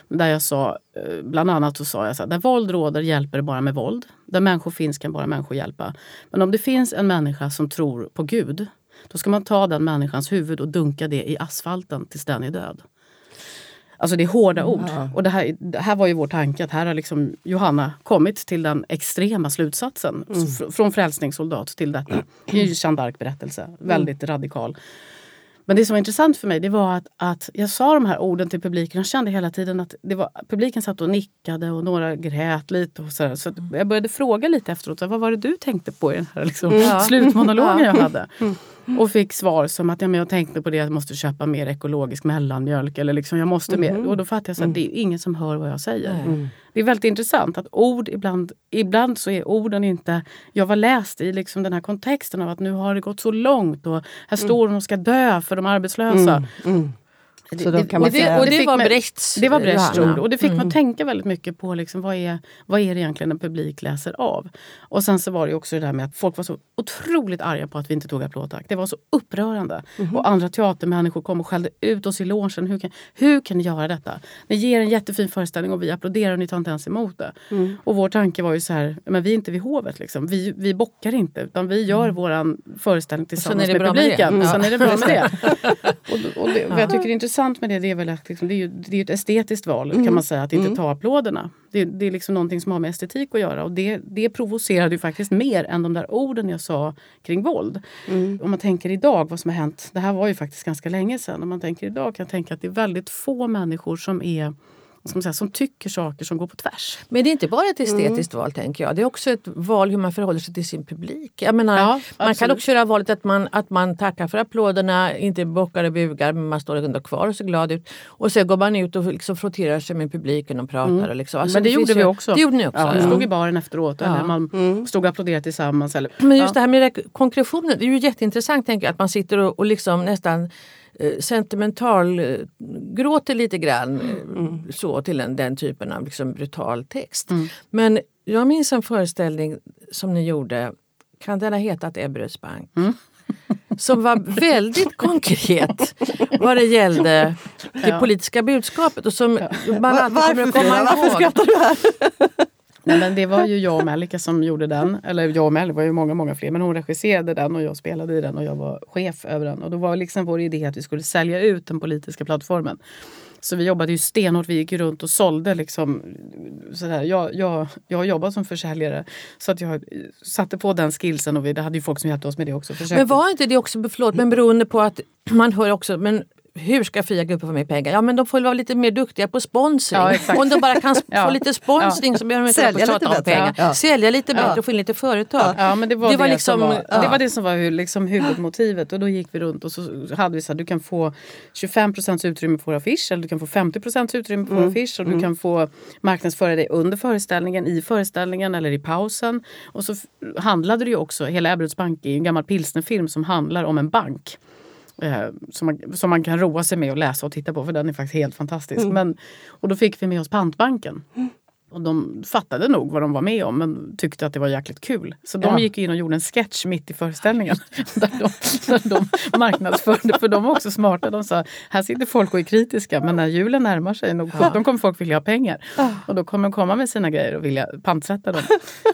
Där 0.08 0.26
jag 0.28 0.42
sa, 0.42 0.78
eh, 0.96 1.22
bland 1.22 1.50
annat 1.50 1.76
så 1.76 1.84
sa 1.84 2.06
jag 2.06 2.16
så 2.16 2.22
här, 2.22 2.30
där 2.30 2.38
våld 2.38 2.70
råder 2.70 3.00
hjälper 3.00 3.38
det 3.38 3.42
bara 3.42 3.60
med 3.60 3.74
våld. 3.74 4.06
Där 4.26 4.40
människor 4.40 4.70
finns 4.70 4.98
kan 4.98 5.12
bara 5.12 5.26
människor 5.26 5.56
hjälpa. 5.56 5.94
Men 6.30 6.42
om 6.42 6.50
det 6.50 6.58
finns 6.58 6.92
en 6.92 7.06
människa 7.06 7.50
som 7.50 7.70
tror 7.70 8.08
på 8.14 8.22
Gud, 8.22 8.66
då 9.08 9.18
ska 9.18 9.30
man 9.30 9.44
ta 9.44 9.66
den 9.66 9.84
människans 9.84 10.32
huvud 10.32 10.60
och 10.60 10.68
dunka 10.68 11.08
det 11.08 11.30
i 11.30 11.36
asfalten 11.38 12.06
tills 12.06 12.24
den 12.24 12.42
är 12.42 12.50
död. 12.50 12.82
Alltså 14.02 14.16
det 14.16 14.22
är 14.22 14.28
hårda 14.28 14.64
ord. 14.64 14.80
Och 15.14 15.22
det 15.22 15.30
här, 15.30 15.56
det 15.58 15.78
här 15.78 15.96
var 15.96 16.06
ju 16.06 16.12
vår 16.12 16.26
tanke 16.26 16.64
att 16.64 16.70
här 16.70 16.86
har 16.86 16.94
liksom 16.94 17.32
Johanna 17.44 17.92
kommit 18.02 18.36
till 18.46 18.62
den 18.62 18.84
extrema 18.88 19.50
slutsatsen. 19.50 20.24
Fr- 20.28 20.70
Från 20.70 20.92
frälsningssoldat 20.92 21.66
till 21.68 21.92
detta. 21.92 22.14
Det 22.46 22.60
är 22.60 22.64
ju 22.64 22.72
Jeanne 22.76 23.02
d'Arc-berättelse. 23.02 23.68
Väldigt 23.78 24.24
radikal. 24.24 24.76
Men 25.64 25.76
det 25.76 25.84
som 25.86 25.94
var 25.94 25.98
intressant 25.98 26.36
för 26.36 26.48
mig 26.48 26.60
det 26.60 26.68
var 26.68 26.96
att, 26.96 27.06
att 27.16 27.50
jag 27.54 27.70
sa 27.70 27.94
de 27.94 28.06
här 28.06 28.18
orden 28.18 28.48
till 28.48 28.60
publiken 28.60 28.98
och 29.00 29.04
kände 29.06 29.30
hela 29.30 29.50
tiden 29.50 29.80
att 29.80 29.94
det 30.02 30.14
var, 30.14 30.30
publiken 30.48 30.82
satt 30.82 31.00
och 31.00 31.10
nickade 31.10 31.70
och 31.70 31.84
några 31.84 32.16
grät 32.16 32.70
lite. 32.70 33.02
Och 33.02 33.12
så 33.12 33.22
där. 33.22 33.34
så 33.34 33.48
att 33.48 33.56
jag 33.72 33.86
började 33.86 34.08
fråga 34.08 34.48
lite 34.48 34.72
efteråt, 34.72 35.00
vad 35.00 35.20
var 35.20 35.30
det 35.30 35.36
du 35.36 35.56
tänkte 35.60 35.92
på 35.92 36.12
i 36.12 36.16
den 36.16 36.26
här 36.34 36.44
liksom, 36.44 36.82
slutmonologen 37.08 37.84
jag 37.86 37.94
hade? 37.94 38.26
Och 38.98 39.10
fick 39.10 39.32
svar 39.32 39.66
som 39.66 39.90
att 39.90 40.02
ja, 40.02 40.08
men 40.08 40.18
jag 40.18 40.28
tänkte 40.28 40.62
på 40.62 40.70
det, 40.70 40.76
jag 40.76 40.90
måste 40.90 41.14
köpa 41.14 41.46
mer 41.46 41.66
ekologisk 41.66 42.24
mellanmjölk. 42.24 42.98
Eller 42.98 43.12
liksom, 43.12 43.38
jag 43.38 43.48
måste 43.48 43.76
mer. 43.76 44.06
Och 44.08 44.16
då 44.16 44.24
fattade 44.24 44.50
jag 44.50 44.56
så 44.56 44.64
att 44.64 44.74
det 44.74 44.86
är 44.86 45.00
ingen 45.00 45.18
som 45.18 45.34
hör 45.34 45.56
vad 45.56 45.70
jag 45.70 45.80
säger. 45.80 46.48
Det 46.72 46.80
är 46.80 46.84
väldigt 46.84 47.04
intressant 47.04 47.58
att 47.58 47.66
ord 47.72 48.08
ibland, 48.08 48.52
ibland 48.70 49.18
så 49.18 49.30
är 49.30 49.48
orden 49.48 49.84
inte... 49.84 50.22
Jag 50.52 50.66
var 50.66 50.76
läst 50.76 51.20
i 51.20 51.32
liksom 51.32 51.62
den 51.62 51.72
här 51.72 51.80
kontexten 51.80 52.42
av 52.42 52.48
att 52.48 52.60
nu 52.60 52.72
har 52.72 52.94
det 52.94 53.00
gått 53.00 53.20
så 53.20 53.30
långt 53.30 53.86
och 53.86 54.02
här 54.28 54.36
står 54.36 54.68
de 54.68 54.76
och 54.76 54.82
ska 54.82 54.96
dö 54.96 55.40
för 55.40 55.56
de 55.56 55.66
arbetslösa. 55.66 56.44
Så 57.58 57.70
då 57.70 57.84
kan 57.84 58.00
man 58.00 58.10
det, 58.10 58.18
säga... 58.18 58.40
och 58.40 58.46
det 58.46 58.66
var 58.66 58.78
Brechts 58.78 59.34
Det 59.34 59.48
var 59.48 59.60
Brechts 59.60 59.98
ord 59.98 60.18
och 60.18 60.30
det 60.30 60.38
fick 60.38 60.52
mig 60.52 60.66
att 60.66 60.72
tänka 60.72 61.04
väldigt 61.04 61.26
mycket 61.26 61.58
på 61.58 61.74
liksom, 61.74 62.00
vad, 62.00 62.14
är, 62.14 62.38
vad 62.66 62.80
är 62.80 62.94
det 62.94 63.00
egentligen 63.00 63.30
en 63.30 63.38
publik 63.38 63.82
läser 63.82 64.20
av. 64.20 64.48
Och 64.78 65.04
sen 65.04 65.18
så 65.18 65.30
var 65.30 65.46
det 65.46 65.54
också 65.54 65.76
det 65.76 65.86
där 65.86 65.92
med 65.92 66.04
att 66.06 66.16
folk 66.16 66.36
var 66.36 66.44
så 66.44 66.58
otroligt 66.76 67.40
arga 67.40 67.66
på 67.66 67.78
att 67.78 67.90
vi 67.90 67.94
inte 67.94 68.08
tog 68.08 68.22
applådtack. 68.22 68.64
Det 68.68 68.76
var 68.76 68.86
så 68.86 68.96
upprörande. 69.10 69.82
Och 70.14 70.28
andra 70.28 70.48
teatermänniskor 70.48 71.22
kom 71.22 71.40
och 71.40 71.46
skällde 71.46 71.70
ut 71.80 72.06
oss 72.06 72.20
i 72.20 72.24
logen. 72.24 72.66
Hur 72.66 72.78
kan, 72.78 72.90
hur 73.14 73.40
kan 73.40 73.58
ni 73.58 73.64
göra 73.64 73.88
detta? 73.88 74.20
Ni 74.46 74.56
ger 74.56 74.80
en 74.80 74.88
jättefin 74.88 75.28
föreställning 75.28 75.72
och 75.72 75.82
vi 75.82 75.90
applåderar 75.90 76.32
och 76.32 76.38
ni 76.38 76.48
tar 76.48 76.56
inte 76.56 76.70
ens 76.70 76.86
emot 76.86 77.18
det. 77.18 77.32
Och 77.84 77.96
vår 77.96 78.08
tanke 78.08 78.42
var 78.42 78.52
ju 78.52 78.60
så 78.60 78.72
här, 78.72 78.96
men 79.04 79.22
vi 79.22 79.30
är 79.30 79.34
inte 79.34 79.50
vid 79.50 79.60
hovet 79.60 79.98
liksom. 79.98 80.26
Vi, 80.26 80.54
vi 80.56 80.74
bockar 80.74 81.14
inte 81.14 81.40
utan 81.40 81.68
vi 81.68 81.82
gör 81.82 82.10
våran 82.10 82.58
föreställning 82.78 83.26
tillsammans 83.26 83.68
är 83.68 83.72
det 83.72 83.72
med 83.72 83.82
bra 83.82 83.94
med 83.94 84.04
det. 84.04 84.10
publiken. 84.10 84.34
Mm. 84.34 84.46
Sen 84.46 84.64
är 84.64 84.70
det 84.70 84.78
bra 84.78 84.96
med 84.96 85.08
det. 85.08 85.30
Och, 86.12 86.42
och 86.42 86.48
det, 86.48 86.66
vad 86.66 86.80
jag 86.80 86.90
tycker 86.90 87.04
är 87.08 87.12
intressant 87.12 87.41
med 87.60 87.70
det, 87.70 87.78
det 87.78 87.90
är 87.90 87.94
väl 87.94 88.08
att 88.08 88.28
liksom, 88.28 88.48
det 88.48 88.54
är 88.54 88.56
ju 88.56 88.68
det 88.68 88.96
är 88.96 89.02
ett 89.02 89.10
estetiskt 89.10 89.66
val 89.66 90.04
kan 90.04 90.14
man 90.14 90.22
säga, 90.22 90.42
att 90.42 90.52
inte 90.52 90.76
ta 90.76 90.90
applåderna. 90.90 91.50
Det, 91.70 91.84
det 91.84 92.06
är 92.06 92.10
liksom 92.10 92.34
någonting 92.34 92.60
som 92.60 92.72
har 92.72 92.78
med 92.78 92.90
estetik 92.90 93.34
att 93.34 93.40
göra 93.40 93.64
och 93.64 93.72
det, 93.72 94.00
det 94.04 94.30
provocerade 94.30 94.94
ju 94.94 94.98
faktiskt 94.98 95.30
mer 95.30 95.64
än 95.64 95.82
de 95.82 95.92
där 95.92 96.10
orden 96.10 96.48
jag 96.48 96.60
sa 96.60 96.94
kring 97.22 97.42
våld. 97.42 97.80
Om 98.42 98.50
man 98.50 98.58
tänker 98.58 98.90
idag 98.90 99.30
vad 99.30 99.40
som 99.40 99.50
har 99.50 99.56
hänt, 99.56 99.90
det 99.92 100.00
här 100.00 100.12
var 100.12 100.28
ju 100.28 100.34
faktiskt 100.34 100.64
ganska 100.64 100.88
länge 100.88 101.18
sedan, 101.18 101.42
om 101.42 101.48
man 101.48 101.60
tänker 101.60 101.86
idag 101.86 102.14
kan 102.14 102.24
jag 102.24 102.30
tänka 102.30 102.54
att 102.54 102.60
det 102.60 102.66
är 102.66 102.72
väldigt 102.72 103.10
få 103.10 103.48
människor 103.48 103.96
som 103.96 104.22
är 104.22 104.54
man 105.14 105.22
säga, 105.22 105.32
som 105.32 105.50
tycker 105.50 105.90
saker 105.90 106.24
som 106.24 106.38
går 106.38 106.46
på 106.46 106.56
tvärs. 106.56 106.98
Men 107.08 107.24
det 107.24 107.30
är 107.30 107.32
inte 107.32 107.48
bara 107.48 107.66
ett 107.70 107.80
estetiskt 107.80 108.34
val 108.34 108.52
tänker 108.52 108.84
jag. 108.84 108.96
Det 108.96 109.02
är 109.02 109.06
också 109.06 109.30
ett 109.30 109.42
val 109.44 109.90
hur 109.90 109.96
man 109.98 110.12
förhåller 110.12 110.40
sig 110.40 110.54
till 110.54 110.68
sin 110.68 110.86
publik. 110.86 111.32
Jag 111.42 111.54
menar, 111.54 111.78
Ja, 111.78 112.00
man 112.18 112.34
kan 112.34 112.50
också 112.50 112.72
göra 112.72 112.84
valet 112.84 113.10
att 113.10 113.24
man, 113.24 113.48
att 113.52 113.70
man 113.70 113.96
tackar 113.96 114.28
för 114.28 114.38
applåderna, 114.38 115.16
inte 115.18 115.44
bockar 115.44 115.84
och 115.84 115.92
bugar 115.92 116.32
men 116.32 116.48
man 116.48 116.60
står 116.60 116.76
ändå 116.76 117.00
kvar 117.00 117.28
och 117.28 117.36
ser 117.36 117.44
glad 117.44 117.72
ut. 117.72 117.88
Och 118.06 118.32
sen 118.32 118.46
går 118.46 118.56
man 118.56 118.76
ut 118.76 118.96
och 118.96 119.04
liksom 119.04 119.36
frotterar 119.36 119.80
sig 119.80 119.96
med 119.96 120.12
publiken 120.12 120.60
och 120.60 120.70
pratar. 120.70 121.08
Och 121.08 121.16
liksom. 121.16 121.40
Alltså, 121.40 121.56
Men 121.56 121.62
det, 121.62 121.70
finns 121.70 121.80
gjorde 121.80 121.94
vi 121.94 122.00
ju- 122.00 122.06
också. 122.06 122.34
Det 122.34 122.40
gjorde 122.40 122.56
ni 122.56 122.66
också. 122.66 122.80
Ja, 122.80 122.94
ja. 122.96 123.02
stod 123.02 123.22
i 123.22 123.26
baren 123.26 123.56
efteråt 123.56 124.02
eller 124.02 124.24
man 124.24 124.86
stod 124.86 125.04
och 125.04 125.08
applåderade 125.08 125.42
tillsammans. 125.42 125.96
Eller, 125.96 126.12
Men 126.18 126.36
just 126.36 126.48
ja. 126.48 126.52
det 126.54 126.60
här 126.60 126.68
med 126.68 126.98
konkretionen, 127.12 127.76
det 127.78 127.84
är 127.84 127.88
ju 127.88 127.98
jätteintressant 127.98 128.66
tänker 128.66 128.86
jag, 128.86 128.92
att 128.92 128.98
man 128.98 129.08
sitter 129.08 129.38
och, 129.38 129.58
och 129.58 129.66
liksom 129.66 130.04
nästan 130.04 130.50
sentimental 131.20 132.18
eh, 132.18 132.36
gråter 132.96 133.34
lite 133.34 133.58
grann 133.58 134.00
eh, 134.00 134.70
så 134.74 135.02
till 135.02 135.20
en, 135.20 135.36
den 135.36 135.56
typen 135.56 135.92
av 135.92 136.04
liksom, 136.04 136.32
brutal 136.32 136.84
text. 136.84 137.28
Men 137.70 138.00
jag 138.24 138.46
minns 138.46 138.72
en 138.72 138.82
föreställning 138.82 139.58
som 139.92 140.14
ni 140.14 140.26
gjorde, 140.26 140.72
kan 141.24 141.38
den 141.38 141.52
ha 141.52 141.60
hetat 141.60 141.96
Ebberöds 141.96 142.40
bank? 142.40 142.70
Som 143.78 144.02
var 144.02 144.16
väldigt 144.40 144.96
konkret 144.96 145.94
vad 146.40 146.56
det 146.56 146.64
gällde 146.64 147.34
det 147.72 147.88
Ja. 147.88 147.98
politiska 147.98 148.42
budskapet 148.42 149.06
och 149.06 149.12
som 149.12 149.32
man 149.80 149.84
alltid 149.98 150.52
kommer 150.52 150.68
varför? 150.68 150.84
Varför 150.84 151.06
ihåg. 151.06 151.12
skrattar 151.14 151.46
du 151.46 151.56
här? 151.58 151.76
Nej, 152.84 152.98
men 152.98 153.14
det 153.14 153.26
var 153.26 153.46
ju 153.46 153.58
jag 153.58 153.78
och 153.78 153.84
Melika 153.84 154.18
som 154.18 154.42
gjorde 154.42 154.66
den. 154.66 154.96
Eller 155.04 155.28
jag 155.28 155.46
och 155.46 155.52
Mel, 155.52 155.72
var 155.72 155.82
ju 155.82 155.92
många, 155.92 156.14
många 156.14 156.34
fler. 156.34 156.50
Men 156.50 156.62
hon 156.62 156.74
regisserade 156.74 157.34
den 157.34 157.56
och 157.56 157.62
jag 157.62 157.76
spelade 157.76 158.18
i 158.18 158.20
den 158.20 158.36
och 158.36 158.44
jag 158.44 158.56
var 158.56 158.80
chef 158.86 159.24
över 159.24 159.46
den. 159.46 159.62
Och 159.62 159.70
då 159.70 159.76
var 159.76 159.96
liksom 159.96 160.24
vår 160.24 160.40
idé 160.40 160.64
att 160.64 160.76
vi 160.76 160.82
skulle 160.82 161.02
sälja 161.02 161.40
ut 161.40 161.66
den 161.66 161.80
politiska 161.80 162.24
plattformen. 162.24 162.78
Så 163.40 163.56
vi 163.56 163.64
jobbade 163.64 163.92
ju 163.92 163.98
stenhårt. 163.98 164.48
Vi 164.48 164.54
gick 164.54 164.72
runt 164.72 165.02
och 165.02 165.10
sålde. 165.10 165.54
Liksom, 165.54 166.02
sådär. 166.74 167.02
Jag, 167.02 167.34
jag, 167.34 167.66
jag 167.88 167.98
har 167.98 168.04
jobbat 168.04 168.34
som 168.34 168.44
försäljare. 168.44 169.04
Så 169.38 169.52
att 169.52 169.60
jag 169.60 169.84
satte 170.22 170.58
på 170.58 170.72
den 170.72 170.92
skillsen 170.92 171.36
och 171.36 171.46
vi, 171.46 171.52
det 171.52 171.62
hade 171.62 171.78
ju 171.78 171.82
folk 171.82 172.00
som 172.00 172.10
hjälpte 172.10 172.28
oss 172.28 172.38
med 172.38 172.46
det 172.46 172.52
också. 172.52 172.72
Försökte. 172.72 172.94
Men 172.96 173.06
var 173.06 173.30
inte 173.30 173.46
det 173.46 173.56
också, 173.56 173.82
förlåt, 173.88 174.14
men 174.14 174.30
beroende 174.30 174.66
på 174.66 174.80
att 174.80 175.00
man 175.30 175.52
hör 175.52 175.70
också, 175.70 175.98
men 175.98 176.24
hur 176.54 176.84
ska 176.84 177.02
fria 177.02 177.24
grupper 177.24 177.46
få 177.46 177.52
mer 177.52 177.64
pengar? 177.64 177.92
Ja 177.92 178.02
men 178.02 178.16
de 178.16 178.26
får 178.26 178.38
väl 178.38 178.44
vara 178.44 178.54
lite 178.54 178.74
mer 178.74 178.90
duktiga 178.90 179.28
på 179.28 179.40
sponsring. 179.40 180.00
Ja. 180.00 180.34
Om 180.42 180.48
de 180.48 180.60
bara 180.60 180.80
kan 180.80 180.96
Ja. 181.06 181.24
få 181.26 181.30
lite 181.30 181.54
sponsring 181.54 182.18
så 182.18 182.24
behöver 182.24 182.44
de 182.46 182.48
inte 182.50 182.60
Sälja 182.60 182.86
lite 182.94 183.06
om 183.06 183.24
pengar. 183.24 183.54
Ja. 183.58 183.74
Sälja 183.74 184.10
lite 184.10 184.34
bättre 184.34 184.48
Ja. 184.48 184.58
och 184.58 184.64
få 184.64 184.70
in 184.70 184.76
lite 184.76 184.94
företag. 184.94 185.54
Ja, 185.58 185.74
men 185.74 185.88
det 185.88 185.94
var 185.94 186.08
det, 186.08 186.14
Det 186.14 186.18
var 186.18 186.28
liksom- 186.28 186.60
som 186.60 186.68
var, 186.68 186.84
ja. 186.88 187.00
det, 187.02 187.08
var 187.08 187.18
det 187.18 187.30
som 187.30 187.44
var 187.44 187.70
liksom 187.70 188.06
huvudmotivet. 188.06 188.92
Och 188.92 189.00
då 189.00 189.08
gick 189.08 189.28
vi 189.30 189.40
runt 189.40 189.64
och 189.64 189.72
så 189.72 189.82
hade 190.16 190.34
vi 190.34 190.42
så 190.42 190.52
här, 190.52 190.58
du 190.58 190.64
kan 190.66 190.80
få 190.80 191.12
25% 191.54 192.26
utrymme 192.26 192.58
på 192.58 192.62
vår 192.66 192.74
affisch 192.74 193.08
eller 193.12 193.22
du 193.22 193.28
kan 193.28 193.40
få 193.40 193.46
50% 193.46 194.16
utrymme 194.16 194.46
på 194.46 194.54
vår 194.54 194.66
affisch 194.66 195.00
och 195.00 195.06
du 195.06 195.20
kan 195.20 195.36
få 195.36 195.68
marknadsföra 196.00 196.56
dig 196.56 196.66
under 196.70 196.96
föreställningen, 196.96 197.66
i 197.66 197.82
föreställningen 197.82 198.54
eller 198.54 198.70
i 198.70 198.78
pausen. 198.78 199.42
Och 199.66 199.84
så 199.84 199.94
handlade 200.38 200.84
det 200.84 200.90
ju 200.90 200.96
också, 200.96 201.24
hela 201.24 201.52
Ebberöds 201.52 201.76
bank 201.76 202.06
är 202.06 202.10
en 202.16 202.22
gammal 202.24 202.44
pilsnerfilm 202.44 203.08
som 203.08 203.24
handlar 203.24 203.64
om 203.64 203.78
en 203.78 203.88
bank. 203.90 204.38
Eh, 205.02 205.28
som, 205.50 205.66
man, 205.66 205.96
som 205.96 206.10
man 206.10 206.22
kan 206.22 206.38
roa 206.38 206.64
sig 206.64 206.78
med 206.78 206.90
och 206.90 206.98
läsa 206.98 207.26
och 207.26 207.32
titta 207.32 207.52
på 207.54 207.64
för 207.64 207.72
den 207.72 207.88
är 207.88 207.92
faktiskt 207.92 208.14
helt 208.14 208.34
fantastisk. 208.34 208.86
Men, 208.86 209.16
och 209.48 209.68
då 209.68 209.76
fick 209.76 210.02
vi 210.02 210.06
med 210.06 210.20
oss 210.20 210.28
Pantbanken. 210.28 211.04
Och 211.72 211.80
de 211.80 212.22
fattade 212.26 212.68
nog 212.68 212.92
vad 212.92 213.02
de 213.02 213.12
var 213.12 213.22
med 213.22 213.44
om 213.44 213.58
men 213.58 213.96
tyckte 213.96 214.26
att 214.26 214.32
det 214.32 214.40
var 214.40 214.48
jäkligt 214.48 214.80
kul. 214.80 215.14
Så 215.24 215.38
de 215.38 215.48
Ja. 215.48 215.58
gick 215.58 215.78
in 215.78 215.90
och 215.90 215.96
gjorde 215.96 216.14
en 216.16 216.20
sketch 216.20 216.64
mitt 216.66 216.90
i 216.90 216.94
föreställningen. 216.94 217.56
där, 217.94 218.10
de, 218.18 218.28
där 218.66 218.88
de 218.88 219.38
marknadsförde, 219.38 220.18
för 220.18 220.28
de 220.28 220.42
var 220.44 220.50
också 220.50 220.70
smarta. 220.70 221.10
De 221.10 221.24
sa, 221.24 221.44
här 221.70 221.82
sitter 221.82 222.06
folk 222.06 222.34
och 222.34 222.40
är 222.40 222.44
kritiska 222.44 223.00
men 223.00 223.16
när 223.16 223.26
julen 223.26 223.62
närmar 223.62 223.94
sig, 223.94 224.14
nog, 224.14 224.30
de 224.54 224.64
kommer 224.64 224.78
folk 224.78 225.00
vilja 225.00 225.16
ha 225.16 225.20
pengar. 225.22 225.64
Och 226.06 226.14
då 226.14 226.24
kommer 226.24 226.48
de 226.48 226.52
komma 226.52 226.76
med 226.76 226.88
sina 226.88 227.10
grejer 227.10 227.34
och 227.36 227.44
vilja 227.44 227.66
pantsätta 227.82 228.32
dem. 228.32 228.42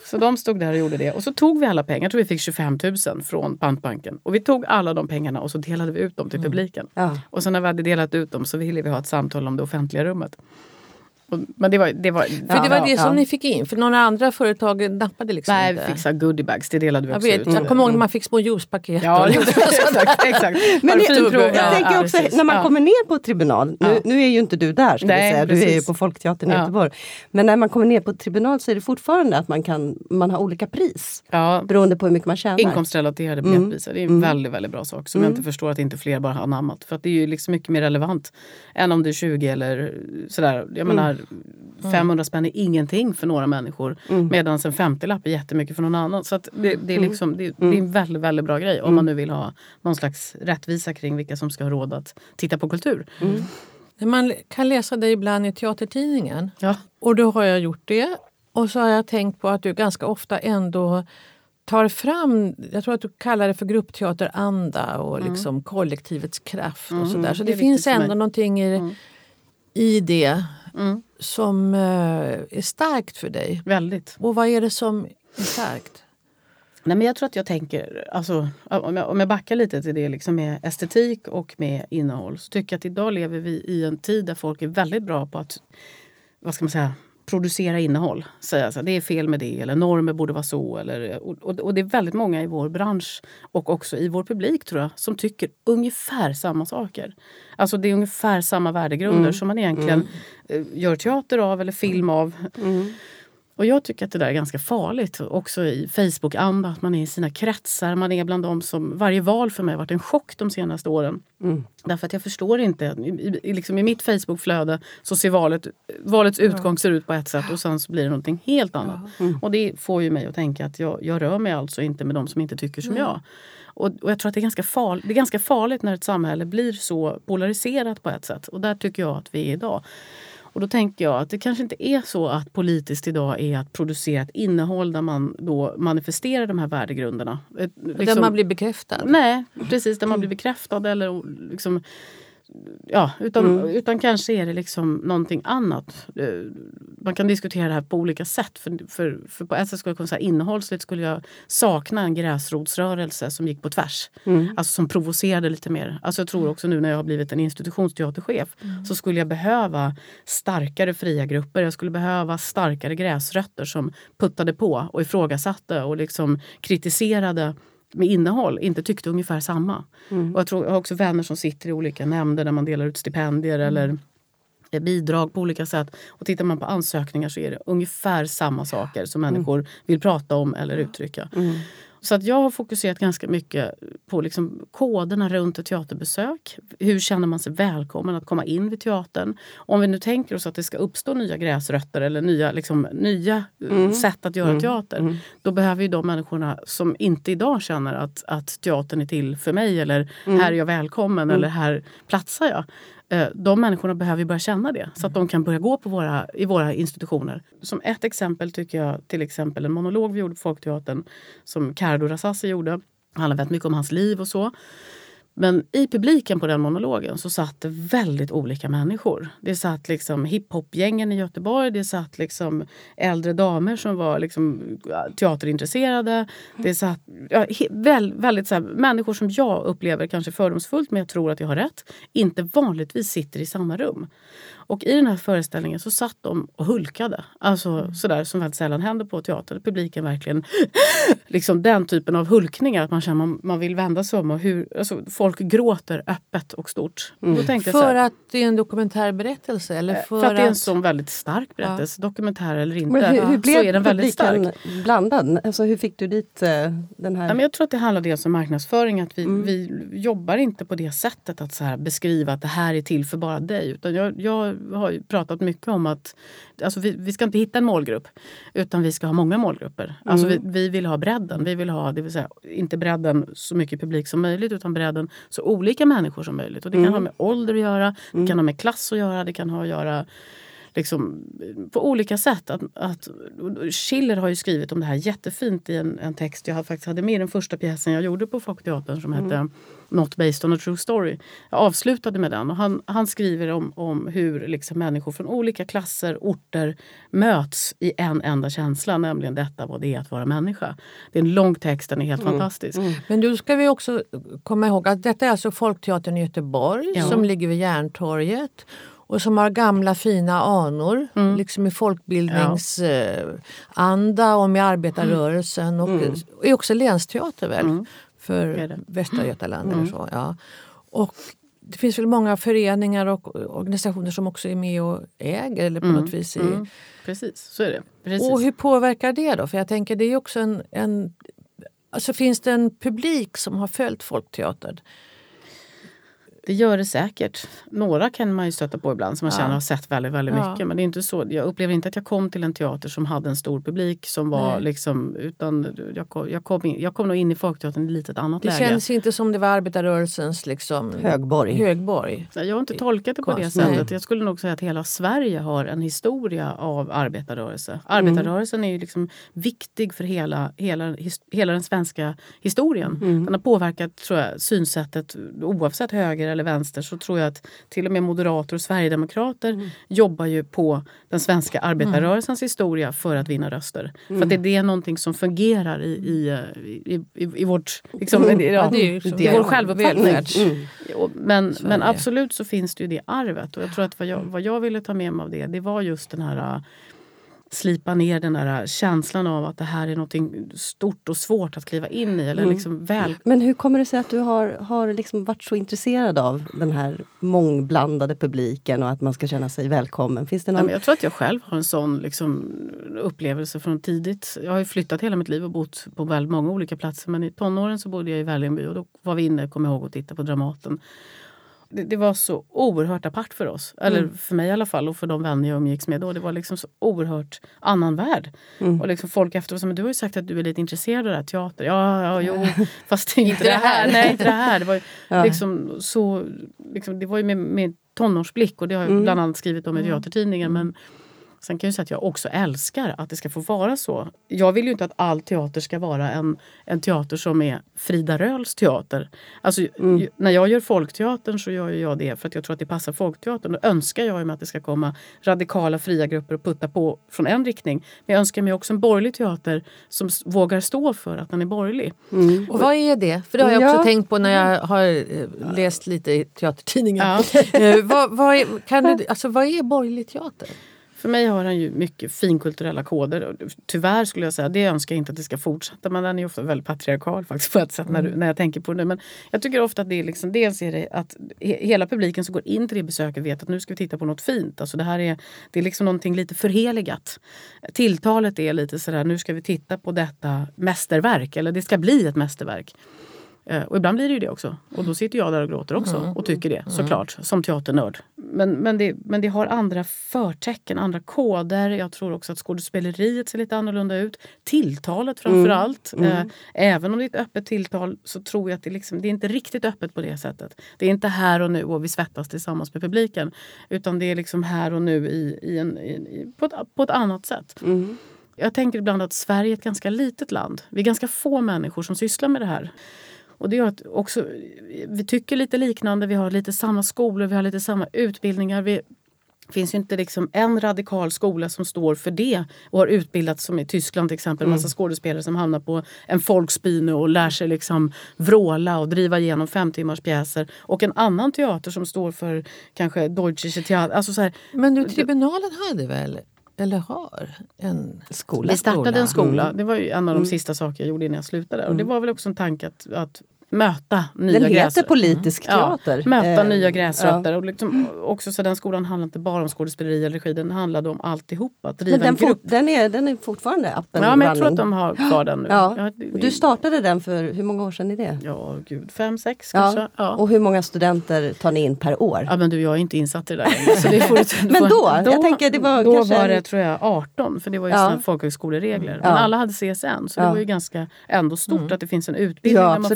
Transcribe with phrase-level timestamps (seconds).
[0.06, 1.12] Så de stod där och gjorde det.
[1.12, 4.18] Och så tog vi alla pengar, jag tror vi fick 25 000 från pantbanken.
[4.22, 6.86] Och vi tog alla de pengarna och så delade vi ut dem till publiken.
[6.94, 7.18] Ja.
[7.30, 9.56] Och sen när vi hade delat ut dem så ville vi ha ett samtal om
[9.56, 10.36] det offentliga rummet.
[11.56, 13.98] Men det var det, var, För det var det som ni fick in, för några
[13.98, 15.82] andra företag nappade liksom Nej, inte.
[15.86, 17.54] vi fick så goodiebags, det delade vi jag också vet, ut.
[17.54, 19.02] jag kommer ihåg när man fick små juicepaket.
[19.02, 20.24] Ja, det exakt.
[20.24, 20.58] exakt.
[20.82, 22.36] Men jag, jag Ja, tänker ja, också, precis.
[22.36, 22.62] när man Ja.
[22.62, 24.00] kommer ner på tribunal, nu, Ja.
[24.04, 25.86] nu är ju inte du där ska Nej, säga, du är ju precis.
[25.86, 26.60] på Folkteatern i Ja.
[26.60, 26.90] Göteborg.
[27.30, 30.30] Men när man kommer ner på tribunal så är det fortfarande att man, kan, man
[30.30, 32.60] har olika pris Ja, beroende på hur mycket man tjänar.
[32.60, 33.52] Inkomstrelaterade Mm.
[33.52, 33.94] biljettpriser.
[33.94, 36.32] Det är en väldigt, väldigt bra sak som jag inte förstår att inte fler bara
[36.32, 36.84] har anammat.
[36.84, 38.32] För att det är ju liksom mycket mer relevant
[38.74, 39.94] än om du är 20 eller
[40.28, 40.66] sådär.
[40.74, 41.17] Jag menar,
[41.92, 43.96] 500 spänn är ingenting för några människor
[44.30, 46.24] medan en 50-lapp är jättemycket för någon annan.
[46.24, 49.06] Så det, det, är liksom, det, det är en väldigt, väldigt bra grej om man
[49.06, 52.68] nu vill ha någon slags rättvisa kring vilka som ska ha råd att titta på
[52.68, 53.06] kultur.
[54.00, 56.50] Man kan läsa dig ibland i teatertidningen.
[56.58, 56.76] Ja.
[57.00, 58.16] Och då har jag gjort det.
[58.52, 61.04] Och så har jag tänkt på att du ganska ofta ändå
[61.64, 67.08] tar fram, jag tror att du kallar det för gruppteateranda och liksom kollektivets kraft och
[67.08, 67.34] sådär.
[67.34, 68.94] Så det det, finns ändå någonting i,
[69.74, 70.44] i det
[70.74, 71.02] Mm.
[71.18, 71.80] Som eh,
[72.50, 73.62] är starkt för dig.
[73.64, 74.16] Väldigt.
[74.18, 75.06] Och vad är det som
[75.36, 76.02] är starkt?
[76.84, 79.94] Nej, men jag tror att jag tänker, alltså, om, jag, om jag backar lite till
[79.94, 83.84] det liksom med estetik och med innehåll så tycker jag att idag lever vi i
[83.84, 85.62] en tid där folk är väldigt bra på att
[86.40, 86.92] vad ska man säga,
[87.28, 88.24] producera innehåll.
[88.40, 90.76] Säga så här, det är fel med det eller normer borde vara så.
[90.76, 94.64] Eller, och, och, det är väldigt många i vår bransch och också i vår publik
[94.64, 97.14] tror jag som tycker ungefär samma saker.
[97.56, 100.08] Alltså det är ungefär samma värdegrunder som man egentligen
[100.48, 102.32] eh, gör teater av eller film av.
[103.58, 105.20] Och jag tycker att det där är ganska farligt.
[105.20, 107.94] Också i Facebook-anda, att man är i sina kretsar.
[107.94, 108.98] Man är bland dem som...
[108.98, 111.22] Varje val för mig har varit en chock de senaste åren.
[111.84, 112.84] Därför att jag förstår inte.
[112.84, 115.66] I, i, liksom I mitt Facebook-flöde så ser valet,
[116.00, 119.00] valets utgång ser ut på ett sätt och sen så blir det någonting helt annat.
[119.42, 122.14] Och det får ju mig att tänka att jag, jag rör mig alltså inte med
[122.14, 123.20] de som inte tycker som jag.
[123.66, 126.04] Och, och jag tror att det är, ganska farligt, det är ganska farligt när ett
[126.04, 128.48] samhälle blir så polariserat på ett sätt.
[128.48, 129.84] Och där tycker jag att vi är idag.
[130.58, 133.72] Och då tänker jag att det kanske inte är så att politiskt idag är att
[133.72, 137.38] producera ett innehåll där man då manifesterar de här värdegrunderna.
[137.58, 139.04] Ett, Där liksom- man blir bekräftad.
[139.04, 139.98] Nej, precis.
[139.98, 141.82] Där man blir bekräftad eller liksom...
[142.86, 146.06] Ja, utan, utan kanske är det liksom någonting annat.
[146.16, 146.26] Eh,
[147.00, 148.58] Man kan diskutera det här på olika sätt.
[148.58, 152.14] För, för, för på ett sätt skulle jag kunna säga innehållsligt skulle jag sakna en
[152.14, 154.10] gräsrotsrörelse som gick på tvärs.
[154.56, 155.98] Alltså som provocerade lite mer.
[156.02, 159.96] Alltså jag tror också nu när jag har blivit en institutionsteaterchef så skulle jag behöva
[160.24, 161.62] starkare fria grupper.
[161.62, 167.54] Jag skulle behöva starkare gräsrötter som puttade på och ifrågasatte och liksom kritiserade
[167.94, 169.84] med innehåll inte tyckte ungefär samma.
[170.34, 172.86] Och jag, tror, jag har också vänner som sitter i olika nämnder där man delar
[172.86, 173.98] ut stipendier eller
[174.70, 175.96] eh, bidrag på olika sätt.
[176.08, 180.36] Och tittar man på ansökningar så är det ungefär samma saker som människor vill prata
[180.36, 181.28] om eller uttrycka.
[182.00, 183.74] Så att jag har fokuserat ganska mycket
[184.10, 186.58] på liksom koderna runt ett teaterbesök.
[186.78, 189.36] Hur känner man sig välkommen att komma in vid teatern?
[189.56, 193.44] Om vi nu tänker oss att det ska uppstå nya gräsrötter eller nya, liksom, nya
[193.70, 195.16] eh, sätt att göra teater.
[195.42, 199.52] Då behöver ju de människorna som inte idag känner att, att teatern är till för
[199.52, 202.64] mig eller här är jag välkommen eller här platsar jag.
[203.10, 205.88] Eh, de människorna behöver ju börja känna det så att de kan börja gå på
[205.88, 207.42] våra, i våra institutioner.
[207.62, 211.04] Som ett exempel tycker jag till exempel en monolog vi gjorde på Folkteatern
[211.44, 212.70] som Cardo Rassassi gjorde.
[213.14, 214.50] Det handlar väldigt mycket om hans liv och så.
[215.40, 219.28] Men i publiken på den monologen så satt det väldigt olika människor.
[219.40, 222.64] Det satt liksom hiphopgängen i Göteborg, det satt liksom
[222.96, 224.62] äldre damer som var liksom
[225.16, 226.26] teaterintresserade.
[226.56, 231.08] Det satt ja, väl, väldigt så här, människor som jag upplever kanske fördomsfullt, men jag
[231.08, 234.06] tror att jag har rätt, inte vanligtvis sitter i samma rum.
[234.68, 237.24] Och i den här föreställningen så satt de och hulkade.
[237.40, 239.60] Alltså sådär som väldigt sällan händer på teater.
[239.60, 240.44] Publiken verkligen
[241.26, 242.84] liksom den typen av hulkningar.
[242.84, 244.30] Att man känner man, man vill vända sig om.
[244.30, 247.12] Och hur, alltså, folk gråter öppet och stort.
[247.20, 249.76] Så För här, att det är en dokumentär berättelse?
[249.76, 252.92] Eller Eh, för, för att det är en sån väldigt stark berättelse, dokumentär eller inte,
[252.92, 254.56] Men hur, hur så blev är den väldigt stark.
[254.84, 255.40] blandad?
[255.44, 256.48] Alltså, hur fick du dit eh,
[256.96, 257.28] den här...
[257.28, 259.00] Ja, men jag tror att det handlar dels om marknadsföring.
[259.00, 262.74] Att vi, vi jobbar inte på det sättet att så här beskriva att det här
[262.74, 263.70] är till för bara dig.
[263.70, 266.14] Utan jag, jag har ju pratat mycket om att
[266.62, 268.08] alltså vi, vi ska inte hitta en målgrupp
[268.54, 269.94] utan vi ska ha många målgrupper.
[270.04, 271.44] Alltså vi, vi vill ha bredden.
[271.44, 275.08] Vi vill ha det vill säga, inte bredden så mycket publik som möjligt utan bredden
[275.28, 276.64] så olika människor som möjligt.
[276.64, 279.24] Och det kan ha med ålder att göra, det kan ha med klass att göra,
[279.24, 280.06] det kan ha att göra
[280.78, 281.24] liksom,
[281.72, 282.50] på olika sätt.
[282.50, 283.08] Att, att,
[283.70, 287.02] Schiller har ju skrivit om det här jättefint i en, en text jag faktiskt hade
[287.02, 289.48] med i den första pjäsen jag gjorde på Folkteatern som hette
[289.90, 291.18] Not based on a true story.
[291.50, 295.64] Jag avslutade med den och han, han skriver om, om hur liksom människor från olika
[295.64, 296.76] klasser, orter
[297.10, 300.76] möts i en enda känsla, nämligen detta vad det är att vara människa.
[301.12, 302.78] Det är en lång text, den är helt fantastisk.
[303.08, 304.02] Men då ska vi också
[304.42, 307.08] komma ihåg att detta är alltså Folkteatern i Göteborg Ja.
[307.08, 308.66] som ligger vid Järntorget.
[309.08, 311.36] Och som har gamla fina anor, Mm.
[311.36, 315.80] liksom i folkbildningsanda och med arbetarrörelsen.
[315.80, 315.88] Och
[316.42, 317.64] är också länsteater väl?
[317.66, 317.86] Mm.
[318.18, 318.78] För Det är det.
[318.86, 320.08] Västra Götaland eller så.
[320.12, 320.36] Ja.
[320.90, 321.14] Och
[321.60, 325.86] det finns väl många föreningar och organisationer som också är med och äger eller på
[325.86, 326.36] något vis.
[326.36, 326.66] Mm.
[327.04, 327.82] Precis, så är det.
[328.04, 328.32] Precis.
[328.32, 329.46] och hur påverkar det då?
[329.46, 331.14] För jag tänker det är också en, en
[331.90, 334.80] Alltså finns det en publik som har följt Folkteatern?
[336.48, 337.46] Det gör det säkert.
[337.70, 339.38] Några kan man ju stöta på ibland som man Ja.
[339.38, 340.50] känner har sett väldigt, väldigt Ja.
[340.50, 340.66] mycket.
[340.66, 341.24] Men det är inte så.
[341.30, 344.06] Jag upplever inte att jag kom till en teater som hade en stor publik.
[344.06, 344.62] som var Nej.
[344.62, 347.92] liksom, utan jag kom, jag, kom in, jag kom nog in i Folkteatern i ett
[347.92, 348.58] litet annat Det läge.
[348.68, 351.54] känns inte som det var arbetarrörelsens liksom, Högborg.
[351.58, 352.28] högborg.
[352.34, 353.70] Jag har inte tolkat det på det sättet.
[353.76, 353.86] Nej.
[353.90, 357.80] Jag skulle nog säga att hela Sverige har en historia av arbetarrörelse.
[357.86, 362.98] Arbetarrörelsen är ju liksom viktig för hela, hela, his- hela den svenska historien.
[363.00, 366.82] Den har påverkat tror jag, synsättet oavsett höger eller vänster.
[366.82, 371.58] Så tror jag att till och med moderater och sverigedemokrater jobbar ju på den svenska
[371.58, 373.92] arbetarrörelsens historia för att vinna röster.
[374.08, 376.44] För att det, det är någonting som fungerar i, i,
[376.84, 377.82] i, i, i vårt...
[377.92, 380.66] Liksom, ja, Ja, det är ju i vår självuppfattning.
[380.92, 383.56] Jo, Men, men absolut så finns det ju det arvet.
[383.56, 385.60] Och jag tror att vad jag, vad jag ville ta med mig av det, det
[385.60, 386.62] var just den här
[387.50, 390.14] slipa ner den där äh, känslan av att det här är något
[390.60, 392.22] stort och svårt att kliva in i.
[392.22, 395.54] Eller liksom väl, Men hur kommer det sig att du har, har liksom varit så
[395.54, 400.26] intresserad av den här mångblandade publiken och att man ska känna sig välkommen?
[400.26, 400.66] Finns det Nej, någon...
[400.66, 402.52] men jag tror att jag själv har en sån liksom,
[403.02, 404.38] upplevelse från tidigt.
[404.42, 407.10] Jag har ju flyttat hela mitt liv och bott på väldigt många olika platser.
[407.10, 409.82] Men i tonåren så bodde jag i Vällingby och då var vi inne, kommer ihåg,
[409.82, 410.80] och tittade på Dramaten.
[411.70, 413.74] Det, det var så oerhört apart för oss.
[413.80, 416.12] Eller för mig i alla fall och för de vänner jag umgicks med då.
[416.12, 418.30] Det var liksom så oerhört annan värld.
[418.80, 421.06] Och liksom folk efteråt sa, men du har ju sagt att du är lite intresserad
[421.06, 421.64] av det här teater.
[421.64, 422.64] Ja, ja, jo.
[422.86, 423.92] Fast inte det här.
[423.92, 424.58] Nej, inte det här.
[424.58, 425.24] Det var ju Ja.
[425.24, 426.24] liksom så,
[426.74, 429.78] liksom, det var ju med, med tonårsblick och det har jag bland annat skrivit om
[429.78, 430.52] i teatertidningen.
[430.52, 430.74] Men
[431.40, 434.08] sen kan jag säga att jag också älskar att det ska få vara så.
[434.28, 438.18] Jag vill ju inte att all teater ska vara en, en teater som är Frida
[438.18, 439.10] Röhls teater.
[439.40, 442.58] Alltså, ju, när jag gör folkteatern så gör jag det för att jag tror att
[442.60, 443.52] det passar folkteatern.
[443.52, 447.26] Då önskar jag mig att det ska komma radikala fria grupper och putta på från
[447.26, 447.84] en riktning.
[448.06, 451.46] Men jag önskar mig också en borgerlig teater som vågar stå för att den är
[451.46, 451.92] borgerlig.
[452.50, 453.22] Och vad är det?
[453.30, 453.84] För det har jag också Ja.
[453.84, 457.24] tänkt på när jag har eh, läst lite i teatertidningar.
[457.58, 460.48] Eh, vad, vad, är, kan du, alltså, vad är borgerlig teater?
[460.98, 463.36] För mig har den ju mycket finkulturella koder.
[463.66, 465.90] Tyvärr skulle jag säga, det önskar jag inte att det ska fortsätta.
[465.90, 468.60] Men den är ofta väldigt patriarkal faktiskt på ett sätt när, du, när jag tänker
[468.60, 468.84] på det.
[468.84, 472.24] Men jag tycker ofta att det är liksom, dels är det att he, hela publiken
[472.24, 474.60] som går in till det besöket vet att nu ska vi titta på något fint.
[474.60, 475.18] Alltså det här är,
[475.50, 477.20] det är liksom någonting lite förheligat.
[477.74, 481.36] Tilltalet är lite sådär, nu ska vi titta på detta mästerverk.
[481.36, 482.74] Eller det ska bli ett mästerverk.
[483.48, 484.56] Eh, Och ibland blir det ju det också.
[484.76, 487.98] Och då sitter jag där och gråter också och tycker det såklart, som teaternörd.
[488.16, 491.70] Men, men, det, men det har andra förtecken, andra koder.
[491.70, 494.16] Jag tror också att skådespeleriet ser lite annorlunda ut.
[494.44, 495.94] Tilltalet framför allt.
[495.98, 496.22] Eh,
[496.54, 499.10] även om det är ett öppet tilltal så tror jag att det, liksom, det är
[499.10, 500.60] inte riktigt öppet på det sättet.
[500.76, 503.32] Det är inte här och nu och vi svettas tillsammans med publiken.
[503.68, 506.90] Utan det är liksom här och nu i, i en, i, på, ett, på ett
[506.90, 507.62] annat sätt.
[508.36, 510.62] Jag tänker ibland att Sverige är ett ganska litet land.
[510.68, 512.70] Vi är ganska få människor som sysslar med det här.
[513.38, 514.26] Och det gör att också,
[514.88, 518.62] vi tycker lite liknande, vi har lite samma skolor, vi har lite samma utbildningar.
[518.62, 518.80] Vi,
[519.46, 523.40] det finns ju inte liksom en radikal skola som står för det och har utbildat
[523.40, 524.44] som i Tyskland till exempel.
[524.44, 529.18] En massa skådespelare som hamnar på en folksbühne och lär sig liksom vråla och driva
[529.18, 530.50] igenom fem timmars pjäser.
[530.58, 533.94] Och en annan teater som står för kanske Deutsche Theater.
[533.94, 536.20] Alltså så här, Men du, tribunalen hade väl,
[536.60, 538.52] eller har, en Skola.
[538.52, 539.52] vi startade en skola.
[539.52, 541.66] Det var ju en av de sista saker jag gjorde innan jag slutade.
[541.66, 544.88] Och det var väl också en tanke att, att möta nya Den heter gräsrötter.
[544.88, 546.02] politisk teater.
[546.04, 547.32] Ja, möta Eh, nya gräsrötter.
[547.36, 550.88] Och liksom, också så den skolan handlade inte bara om skådespeleri eller regi, den handlade
[550.88, 551.52] om alltihop.
[551.62, 552.40] Att driva Men den, en grupp.
[552.42, 555.38] den, är, den är fortfarande and Ja, men jag tror att de har kvar den
[555.38, 555.48] nu.
[555.50, 555.90] Ja.
[555.96, 558.18] det- Du startade den för, hur många år sedan är det?
[558.22, 559.80] Ja, gud, fem, sex kanske.
[559.80, 559.88] Ja.
[559.96, 560.10] Ja.
[560.14, 562.26] Och hur många studenter tar ni in per år?
[562.30, 564.52] Ja men du, jag är inte insatt i det där så det får du, du
[564.52, 564.68] Men får-
[565.04, 565.10] då?
[565.12, 567.74] Jag tänker det var då kanske var det tror jag 18, för det var ju
[567.74, 567.98] Ja.
[568.04, 568.98] folkhögskoleregler.
[569.02, 569.18] Men Ja.
[569.18, 570.30] alla hade CSN, så det Ja.
[570.30, 572.90] var ju ganska ändå stort att det finns en utbildning Ja, där man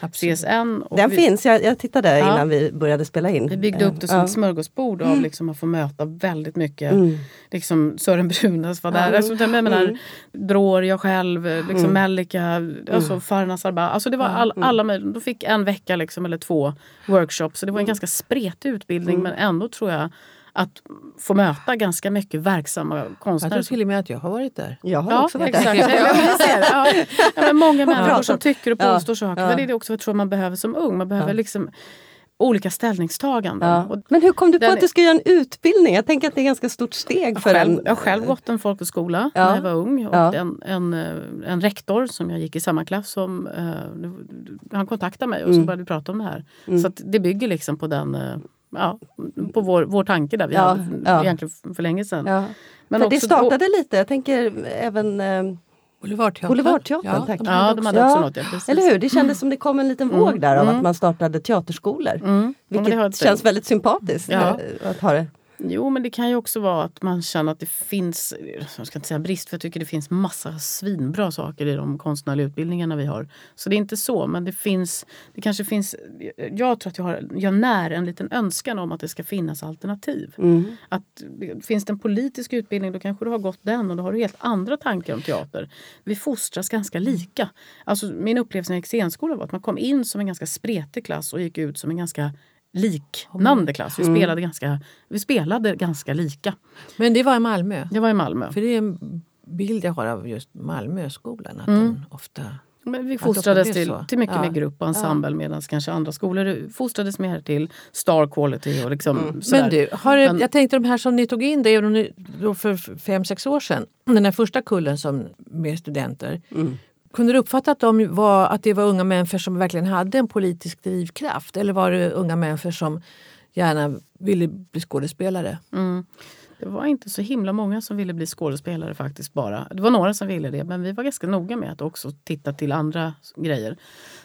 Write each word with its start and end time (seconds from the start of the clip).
absolut. 0.00 0.38
CSN. 0.38 0.82
Och 0.90 0.96
Den 0.96 1.10
vi, 1.10 1.16
finns, 1.16 1.46
jag, 1.46 1.62
jag 1.64 1.78
tittade 1.78 2.18
Ja. 2.18 2.34
innan 2.34 2.48
vi 2.48 2.72
började 2.72 3.04
spela 3.04 3.30
in. 3.30 3.46
vi 3.48 3.56
byggde 3.56 3.84
upp 3.84 4.00
det 4.00 4.08
som 4.08 4.16
Ja. 4.18 4.24
ett 4.24 4.30
smörgåsbord 4.30 5.02
av 5.02 5.20
liksom 5.20 5.48
att 5.48 5.58
få 5.58 5.66
möta 5.66 6.04
väldigt 6.04 6.56
mycket. 6.56 6.92
Mm. 6.92 7.18
Liksom 7.50 7.98
Sören 7.98 8.28
Brunas 8.28 8.82
var 8.82 8.90
där. 8.92 9.12
Alltså, 9.12 9.34
jag 9.34 9.50
menar, 9.50 9.98
Drår, 10.32 10.84
jag 10.84 11.00
själv, 11.00 11.44
liksom 11.44 11.76
Mm. 11.78 11.92
Mellika, 11.92 12.62
alltså 12.92 13.20
Farnas 13.20 13.64
Arba. 13.64 13.88
Alltså 13.88 14.10
det 14.10 14.16
var 14.16 14.26
all, 14.26 14.52
alla 14.56 14.84
möjliga. 14.84 15.10
De 15.12 15.20
fick 15.20 15.42
en 15.44 15.64
vecka 15.64 15.96
liksom, 15.96 16.24
eller 16.24 16.38
två 16.38 16.72
workshops. 17.06 17.60
Så 17.60 17.66
det 17.66 17.72
var 17.72 17.78
Mm. 17.78 17.82
en 17.84 17.86
ganska 17.86 18.06
spretig 18.06 18.68
utbildning 18.70 19.22
men 19.22 19.32
ändå 19.32 19.68
tror 19.68 19.90
jag 19.90 20.10
att 20.56 20.82
få 21.18 21.34
möta 21.34 21.76
ganska 21.76 22.10
mycket 22.10 22.40
verksamma 22.40 22.98
Jag 22.98 23.06
konstnärer. 23.18 23.54
tror 23.54 23.62
till 23.62 23.80
och 23.80 23.86
med 23.86 23.98
att 23.98 24.10
jag 24.10 24.18
har 24.18 24.30
varit 24.30 24.56
där. 24.56 24.78
Jag 24.82 25.00
har 25.00 25.12
Ja, 25.12 25.24
också 25.24 25.38
varit 25.38 25.54
exakt. 25.54 25.80
där. 25.88 27.06
Ja, 27.34 27.42
men 27.42 27.56
många 27.56 27.86
människor 27.86 28.22
som 28.22 28.38
tycker 28.38 28.70
och 28.72 28.78
Ja, 28.80 28.94
påstår 28.94 29.14
saker. 29.14 29.42
ja. 29.42 29.48
Men 29.48 29.56
det 29.56 29.62
är 29.62 29.66
det 29.66 29.74
också 29.74 29.92
jag 29.92 30.00
tror 30.00 30.14
man 30.14 30.28
behöver 30.28 30.56
som 30.56 30.76
ung. 30.76 30.98
Man 30.98 31.08
behöver 31.08 31.34
liksom 31.34 31.70
olika 32.38 32.70
ställningstaganden. 32.70 33.68
Ja. 33.68 33.96
Men 34.08 34.22
hur 34.22 34.32
kom 34.32 34.50
du 34.50 34.58
på 34.58 34.64
den 34.64 34.72
att 34.74 34.80
du 34.80 34.88
ska 34.88 35.00
göra 35.02 35.14
en 35.14 35.20
utbildning? 35.38 35.94
Jag 35.94 36.06
tänker 36.06 36.28
att 36.28 36.34
det 36.34 36.40
är 36.40 36.42
ett 36.42 36.46
ganska 36.46 36.68
stort 36.68 36.94
steg 36.94 37.40
för 37.40 37.50
själv, 37.54 37.70
en... 37.72 37.80
jag 37.84 37.90
har 37.90 37.96
själv 37.96 38.24
gått 38.26 38.48
en 38.48 38.58
folkhögskola 38.58 39.30
Ja. 39.34 39.44
när 39.48 39.54
jag 39.54 39.62
var 39.62 39.72
ung. 39.74 40.06
Och 40.06 40.14
Ja. 40.14 40.34
en, 40.34 40.62
en, 40.66 40.94
eh, 40.94 41.14
en 41.46 41.60
rektor 41.60 42.06
som 42.06 42.30
jag 42.30 42.40
gick 42.40 42.56
i 42.56 42.60
samma 42.60 42.84
klass 42.84 43.08
som, 43.10 43.46
eh, 43.46 44.10
han 44.76 44.86
kontaktade 44.86 45.30
mig 45.30 45.42
och 45.44 45.48
Mm. 45.50 45.62
så 45.62 45.66
började 45.66 45.82
vi 45.82 45.86
prata 45.86 46.12
om 46.12 46.18
det 46.18 46.24
här. 46.24 46.44
Så 46.80 46.86
att 46.86 47.00
det 47.04 47.20
bygger 47.20 47.48
liksom 47.48 47.76
på 47.78 47.86
den 47.86 48.14
eh, 48.14 48.36
Ja, 48.74 48.98
på 49.52 49.60
vår, 49.60 49.82
vår 49.82 50.04
tanke 50.04 50.36
där 50.36 50.48
vi 50.48 50.54
Ja, 50.54 50.60
hade 50.60 50.84
för, 50.84 51.00
ja. 51.04 51.22
egentligen 51.22 51.74
för, 51.74 51.82
länge 51.82 52.04
sedan. 52.04 52.26
Ja. 52.26 52.44
Men 52.88 53.00
för 53.00 53.10
det 53.10 53.20
startade 53.20 53.68
lite, 53.78 53.96
jag 53.96 54.08
tänker 54.08 54.66
även 54.66 55.20
eh, 55.20 55.42
Boulevardteatern. 56.00 56.48
Boulevardteatern, 56.48 57.26
tack. 57.26 57.40
Ja, 57.44 57.74
de 57.74 57.86
hade 57.86 57.98
Ja. 57.98 58.10
också 58.10 58.20
något. 58.20 58.36
Ja, 58.36 58.42
precis. 58.50 58.68
Eller 58.68 58.82
hur? 58.82 58.98
Det 58.98 59.08
kändes 59.08 59.38
som 59.38 59.50
det 59.50 59.56
kom 59.56 59.80
en 59.80 59.88
liten 59.88 60.08
våg 60.08 60.40
där 60.40 60.56
av 60.56 60.62
mm. 60.62 60.76
att 60.76 60.82
man 60.82 60.94
startade 60.94 61.40
teaterskolor. 61.40 62.14
Mm. 62.14 62.54
Vilket 62.68 63.16
känns 63.16 63.44
väldigt 63.44 63.66
sympatiskt 63.66 64.28
Ja. 64.28 64.58
att 64.84 65.00
ha 65.00 65.12
det. 65.12 65.26
Jo, 65.68 65.90
men 65.90 66.02
det 66.02 66.10
kan 66.10 66.28
ju 66.28 66.36
också 66.36 66.60
vara 66.60 66.84
att 66.84 67.02
man 67.02 67.22
känner 67.22 67.52
att 67.52 67.60
det 67.60 67.68
finns, 67.68 68.34
jag 68.76 68.86
ska 68.86 68.98
inte 68.98 69.08
säga 69.08 69.18
brist, 69.18 69.48
för 69.48 69.54
jag 69.54 69.60
tycker 69.60 69.80
det 69.80 69.86
finns 69.86 70.10
massa 70.10 70.58
svinbra 70.58 71.30
saker 71.30 71.66
i 71.66 71.74
de 71.74 71.98
konstnärliga 71.98 72.46
utbildningarna 72.46 72.96
vi 72.96 73.06
har. 73.06 73.28
Så 73.54 73.70
det 73.70 73.76
är 73.76 73.78
inte 73.78 73.96
så, 73.96 74.26
men 74.26 74.44
det 74.44 74.52
finns, 74.52 75.06
det 75.34 75.40
kanske 75.40 75.64
finns, 75.64 75.94
jag 76.52 76.80
tror 76.80 76.90
att 76.90 76.98
jag, 76.98 77.04
har, 77.04 77.28
jag 77.34 77.54
när 77.54 77.90
en 77.90 78.04
liten 78.04 78.32
önskan 78.32 78.78
om 78.78 78.92
att 78.92 79.00
det 79.00 79.08
ska 79.08 79.24
finnas 79.24 79.62
alternativ. 79.62 80.34
Mm. 80.38 80.64
Att, 80.88 81.22
finns 81.62 81.84
det 81.84 81.92
en 81.92 81.98
politisk 81.98 82.52
utbildning 82.52 82.92
då 82.92 82.98
kanske 82.98 83.24
du 83.24 83.30
har 83.30 83.38
gått 83.38 83.58
den 83.62 83.90
och 83.90 83.96
då 83.96 84.02
har 84.02 84.12
du 84.12 84.18
helt 84.18 84.36
andra 84.38 84.76
tankar 84.76 85.14
om 85.14 85.22
teater. 85.22 85.68
Vi 86.04 86.16
fostras 86.16 86.68
ganska 86.68 86.98
lika. 86.98 87.50
Alltså, 87.84 88.06
min 88.06 88.38
upplevelse 88.38 88.72
när 88.72 88.76
jag 88.76 88.78
gick 88.78 88.86
scenskola 88.86 89.36
var 89.36 89.44
att 89.44 89.52
man 89.52 89.60
kom 89.60 89.78
in 89.78 90.04
som 90.04 90.20
en 90.20 90.26
ganska 90.26 90.46
spretig 90.46 91.06
klass 91.06 91.32
och 91.32 91.40
gick 91.40 91.58
ut 91.58 91.78
som 91.78 91.90
en 91.90 91.96
ganska 91.96 92.32
liknande 92.74 93.72
klass. 93.72 93.98
Vi, 93.98 94.04
spelade 94.04 94.40
ganska, 94.40 94.80
vi 95.08 95.18
spelade 95.18 95.76
ganska 95.76 96.14
lika. 96.14 96.54
Men 96.96 97.14
det 97.14 97.22
var 97.22 97.36
i 97.36 97.40
Malmö. 97.40 97.88
Det 97.90 98.00
var 98.00 98.10
i 98.10 98.14
Malmö. 98.14 98.52
För 98.52 98.60
det 98.60 98.66
är 98.66 98.78
en 98.78 99.22
bild 99.46 99.84
jag 99.84 99.92
har 99.92 100.06
av 100.06 100.28
just 100.28 100.48
Malmöskolan. 100.54 101.60
Att 101.60 101.68
Mm. 101.68 101.80
den 101.84 102.04
ofta... 102.10 102.42
Men 102.86 103.06
vi 103.08 103.18
fostrades 103.18 103.72
till, 103.72 103.86
så. 103.86 104.04
till 104.08 104.18
mycket 104.18 104.36
Ja. 104.36 104.42
mer 104.42 104.50
grupp 104.50 104.82
och 104.82 104.88
ensemble 104.88 105.30
medan 105.30 105.60
kanske 105.62 105.92
andra 105.92 106.12
skolor 106.12 106.68
fostrades 106.72 107.18
mer 107.18 107.40
till 107.40 107.70
star 107.92 108.26
quality 108.26 108.84
och 108.84 108.90
liksom 108.90 109.42
sådär. 109.42 109.60
Men 109.62 109.70
du, 109.70 109.88
har 109.92 110.16
Men- 110.16 110.38
jag 110.38 110.50
tänkte 110.50 110.76
de 110.78 110.84
här 110.88 110.98
som 110.98 111.16
ni 111.16 111.26
tog 111.26 111.42
in 111.42 111.62
det 111.62 111.80
då 112.40 112.54
för 112.54 112.98
fem, 112.98 113.24
sex 113.24 113.46
år 113.46 113.60
sedan. 113.60 113.86
Den 114.04 114.24
här 114.24 114.32
första 114.32 114.62
kullen 114.62 114.98
som, 114.98 115.24
med 115.38 115.78
studenter. 115.78 116.40
Mm. 116.50 116.78
Kunde 117.14 117.32
du 117.32 117.38
uppfatta 117.38 117.70
att, 117.70 117.80
de 117.80 118.14
var, 118.14 118.46
att 118.46 118.62
det 118.62 118.72
var 118.72 118.84
unga 118.84 119.04
människor 119.04 119.38
som 119.38 119.58
verkligen 119.58 119.86
hade 119.86 120.18
en 120.18 120.28
politisk 120.28 120.82
drivkraft? 120.82 121.56
Eller 121.56 121.72
var 121.72 121.90
det 121.90 122.10
unga 122.10 122.36
människor 122.36 122.70
som 122.70 123.00
gärna 123.52 124.00
ville 124.18 124.48
bli 124.48 124.80
skådespelare? 124.80 125.58
Mm. 125.72 126.04
Det 126.64 126.70
var 126.70 126.86
inte 126.86 127.10
så 127.10 127.22
himla 127.22 127.52
många 127.52 127.80
som 127.80 127.96
ville 127.96 128.12
bli 128.12 128.26
skådespelare 128.26 128.94
faktiskt 128.94 129.32
bara. 129.32 129.68
Det 129.70 129.82
var 129.82 129.90
några 129.90 130.14
som 130.14 130.28
ville 130.28 130.50
det 130.50 130.64
men 130.64 130.82
vi 130.82 130.92
var 130.92 131.04
ganska 131.04 131.26
noga 131.26 131.56
med 131.56 131.72
att 131.72 131.80
också 131.80 132.10
titta 132.24 132.52
till 132.52 132.72
andra 132.72 133.14
grejer. 133.36 133.76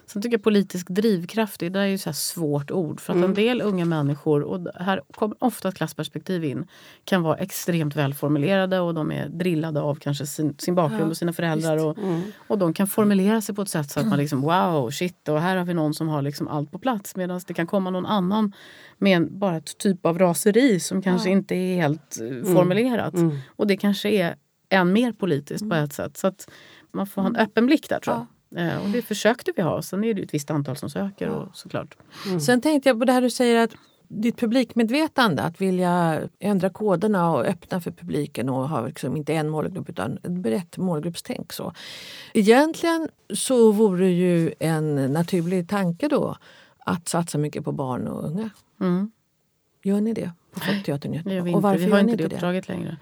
Sen 0.05 0.21
tycker 0.21 0.37
jag 0.37 0.43
politisk 0.43 0.89
drivkraft, 0.89 1.59
det 1.59 1.69
där 1.69 1.79
är 1.79 1.85
ju 1.85 1.97
så 1.97 2.13
svårt 2.13 2.71
ord. 2.71 2.99
För 2.99 3.13
att 3.13 3.23
en 3.23 3.33
del 3.33 3.61
unga 3.61 3.85
människor, 3.85 4.41
och 4.41 4.67
här 4.75 5.01
kommer 5.11 5.37
ofta 5.39 5.69
ett 5.69 5.75
klassperspektiv 5.75 6.43
in, 6.43 6.67
kan 7.03 7.23
vara 7.23 7.35
extremt 7.37 7.95
välformulerade 7.95 8.79
och 8.79 8.93
de 8.93 9.11
är 9.11 9.29
drillade 9.29 9.81
av 9.81 9.95
kanske 9.95 10.25
sin, 10.25 10.55
sin 10.57 10.75
bakgrund 10.75 11.11
och 11.11 11.17
sina 11.17 11.33
föräldrar. 11.33 11.85
Och, 11.85 11.97
och 12.47 12.57
de 12.57 12.73
kan 12.73 12.87
formulera 12.87 13.41
sig 13.41 13.55
på 13.55 13.61
ett 13.61 13.69
sätt 13.69 13.91
så 13.91 13.99
att 13.99 14.07
man 14.07 14.17
liksom 14.19 14.41
wow, 14.41 14.91
shit, 14.91 15.29
och 15.29 15.41
här 15.41 15.57
har 15.57 15.65
vi 15.65 15.73
någon 15.73 15.93
som 15.93 16.07
har 16.07 16.21
liksom 16.21 16.47
allt 16.47 16.71
på 16.71 16.79
plats. 16.79 17.15
Medan 17.15 17.41
det 17.47 17.53
kan 17.53 17.67
komma 17.67 17.89
någon 17.89 18.05
annan 18.05 18.53
med 18.99 19.17
en, 19.17 19.39
bara 19.39 19.57
ett 19.57 19.77
typ 19.77 20.05
av 20.05 20.19
raseri 20.19 20.79
som 20.79 21.01
kanske 21.01 21.29
inte 21.29 21.55
är 21.55 21.75
helt 21.75 22.19
eh, 22.21 22.53
formulerat. 22.53 23.13
Och 23.47 23.67
det 23.67 23.77
kanske 23.77 24.09
är 24.09 24.35
än 24.69 24.93
mer 24.93 25.11
politiskt 25.11 25.69
på 25.69 25.75
ett 25.75 25.93
sätt. 25.93 26.17
Så 26.17 26.27
att 26.27 26.49
man 26.91 27.07
får 27.07 27.21
ha 27.21 27.29
en 27.29 27.35
öppen 27.35 27.65
blick 27.65 27.89
där 27.89 27.99
tror 27.99 28.15
jag. 28.15 28.25
Eh, 28.67 28.83
och 28.83 28.89
det 28.89 29.01
försökte 29.01 29.51
vi 29.55 29.61
ha. 29.61 29.81
Sen 29.81 30.03
är 30.03 30.13
det 30.13 30.21
ett 30.21 30.33
visst 30.33 30.51
antal 30.51 30.75
som 30.75 30.89
söker 30.89 31.29
och 31.29 31.57
såklart. 31.57 31.97
Sen 32.45 32.61
tänkte 32.61 32.89
jag 32.89 32.99
på 32.99 33.05
det 33.05 33.13
här 33.13 33.21
du 33.21 33.29
säger 33.29 33.63
att 33.63 33.71
ditt 34.09 34.37
publikmedvetande, 34.37 35.43
att 35.43 35.61
vilja 35.61 36.21
ändra 36.39 36.69
koderna 36.69 37.31
och 37.31 37.45
öppna 37.45 37.81
för 37.81 37.91
publiken 37.91 38.49
och 38.49 38.69
ha 38.69 38.85
liksom 38.85 39.17
inte 39.17 39.33
en 39.33 39.49
målgrupp 39.49 39.89
utan 39.89 40.17
ett 40.17 40.31
brett 40.31 40.77
målgruppstänk. 40.77 41.53
Så. 41.53 41.73
Egentligen 42.33 43.09
så 43.33 43.71
vore 43.71 44.09
ju 44.09 44.53
en 44.59 45.13
naturlig 45.13 45.69
tanke 45.69 46.07
då 46.07 46.37
att 46.79 47.07
satsa 47.07 47.37
mycket 47.37 47.63
på 47.63 47.71
barn 47.71 48.07
och 48.07 48.25
unga. 48.25 48.49
Mm. 48.79 49.11
Gör 49.83 50.01
ni 50.01 50.13
det 50.13 50.31
på 50.51 50.59
Det 50.59 50.91
gör 50.91 50.99
vi, 51.09 51.15
Göteborg? 51.15 51.53
Och 51.55 51.61
varför 51.61 51.85
vi 51.85 51.91
har 51.91 51.99
inte 51.99 52.15
det 52.15 52.25
uppdraget 52.25 52.67
längre. 52.67 52.97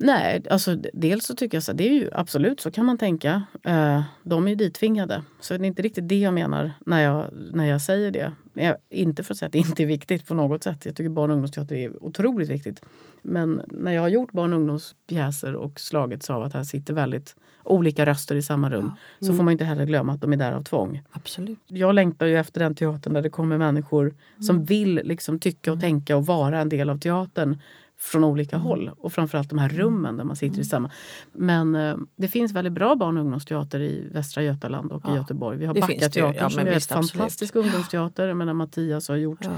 Nej, 0.00 0.42
alltså 0.50 0.76
dels 0.92 1.26
så 1.26 1.34
tycker 1.34 1.56
jag 1.56 1.62
så 1.62 1.72
det 1.72 1.88
är 1.88 1.92
ju 1.92 2.10
absolut 2.12 2.60
så 2.60 2.70
kan 2.70 2.86
man 2.86 2.98
tänka. 2.98 3.42
Eh, 3.62 4.02
de 4.22 4.44
är 4.46 4.48
ju 4.48 4.54
ditvingade. 4.54 5.22
Så 5.40 5.56
det 5.56 5.64
är 5.64 5.66
inte 5.66 5.82
riktigt 5.82 6.08
det 6.08 6.18
jag 6.18 6.34
menar 6.34 6.72
när 6.86 7.02
jag, 7.02 7.26
när 7.32 7.64
jag 7.64 7.82
säger 7.82 8.10
det. 8.10 8.32
Jag, 8.52 8.76
inte 8.90 9.22
för 9.22 9.34
att 9.34 9.38
säga 9.38 9.46
att 9.46 9.52
det 9.52 9.58
inte 9.58 9.82
är 9.82 9.86
viktigt 9.86 10.26
på 10.26 10.34
något 10.34 10.62
sätt. 10.62 10.86
Jag 10.86 10.96
tycker 10.96 11.10
barn 11.10 11.30
och 11.30 11.34
ungdomsteater 11.34 11.76
är 11.76 12.04
otroligt 12.04 12.48
viktigt. 12.48 12.82
Men 13.22 13.62
när 13.66 13.92
jag 13.92 14.02
har 14.02 14.08
gjort 14.08 14.32
barn 14.32 14.52
och 14.52 14.58
ungdomspjäser 14.58 15.54
och 15.54 15.80
slagits 15.80 16.30
av 16.30 16.42
att 16.42 16.54
här 16.54 16.64
sitter 16.64 16.94
väldigt 16.94 17.36
olika 17.64 18.06
röster 18.06 18.34
i 18.36 18.42
samma 18.42 18.70
rum 18.70 18.92
så 19.20 19.34
får 19.34 19.42
man 19.42 19.52
inte 19.52 19.64
heller 19.64 19.84
glömma 19.84 20.12
att 20.12 20.20
de 20.20 20.32
är 20.32 20.36
där 20.36 20.52
av 20.52 20.62
tvång. 20.62 21.02
Absolut. 21.12 21.58
Jag 21.66 21.94
längtar 21.94 22.26
ju 22.26 22.38
efter 22.38 22.60
den 22.60 22.74
teatern 22.74 23.12
där 23.12 23.22
det 23.22 23.30
kommer 23.30 23.58
människor 23.58 24.14
som 24.40 24.64
vill 24.64 24.94
liksom 25.04 25.38
tycka 25.38 25.72
och 25.72 25.80
tänka 25.80 26.16
och 26.16 26.26
vara 26.26 26.60
en 26.60 26.68
del 26.68 26.90
av 26.90 26.98
teatern 26.98 27.58
från 27.98 28.24
olika 28.24 28.56
håll. 28.56 28.90
Och 28.98 29.12
framförallt 29.12 29.50
de 29.50 29.58
här 29.58 29.68
rummen 29.68 30.16
där 30.16 30.24
man 30.24 30.36
sitter 30.36 30.60
i 30.60 30.64
samma. 30.64 30.90
Men 31.32 31.74
eh, 31.74 31.96
det 32.16 32.28
finns 32.28 32.52
väldigt 32.52 32.72
bra 32.72 32.94
barn 32.94 33.16
och 33.16 33.20
ungdomsteater 33.22 33.80
i 33.80 34.08
Västra 34.12 34.42
Götaland 34.42 34.92
och 34.92 35.04
i 35.04 35.08
Ja, 35.08 35.16
Göteborg. 35.16 35.58
Vi 35.58 35.66
har. 35.66 35.74
Backateatern 35.74 36.34
Ja, 36.38 36.50
som 36.50 36.66
är 36.66 36.74
visst, 36.74 36.92
absolut. 36.92 37.10
fantastisk 37.10 37.56
ungdomsteater. 37.56 38.28
Jag 38.28 38.36
menar, 38.36 38.52
Mattias 38.54 39.08
har 39.08 39.16
gjort 39.16 39.38
Ja. 39.42 39.50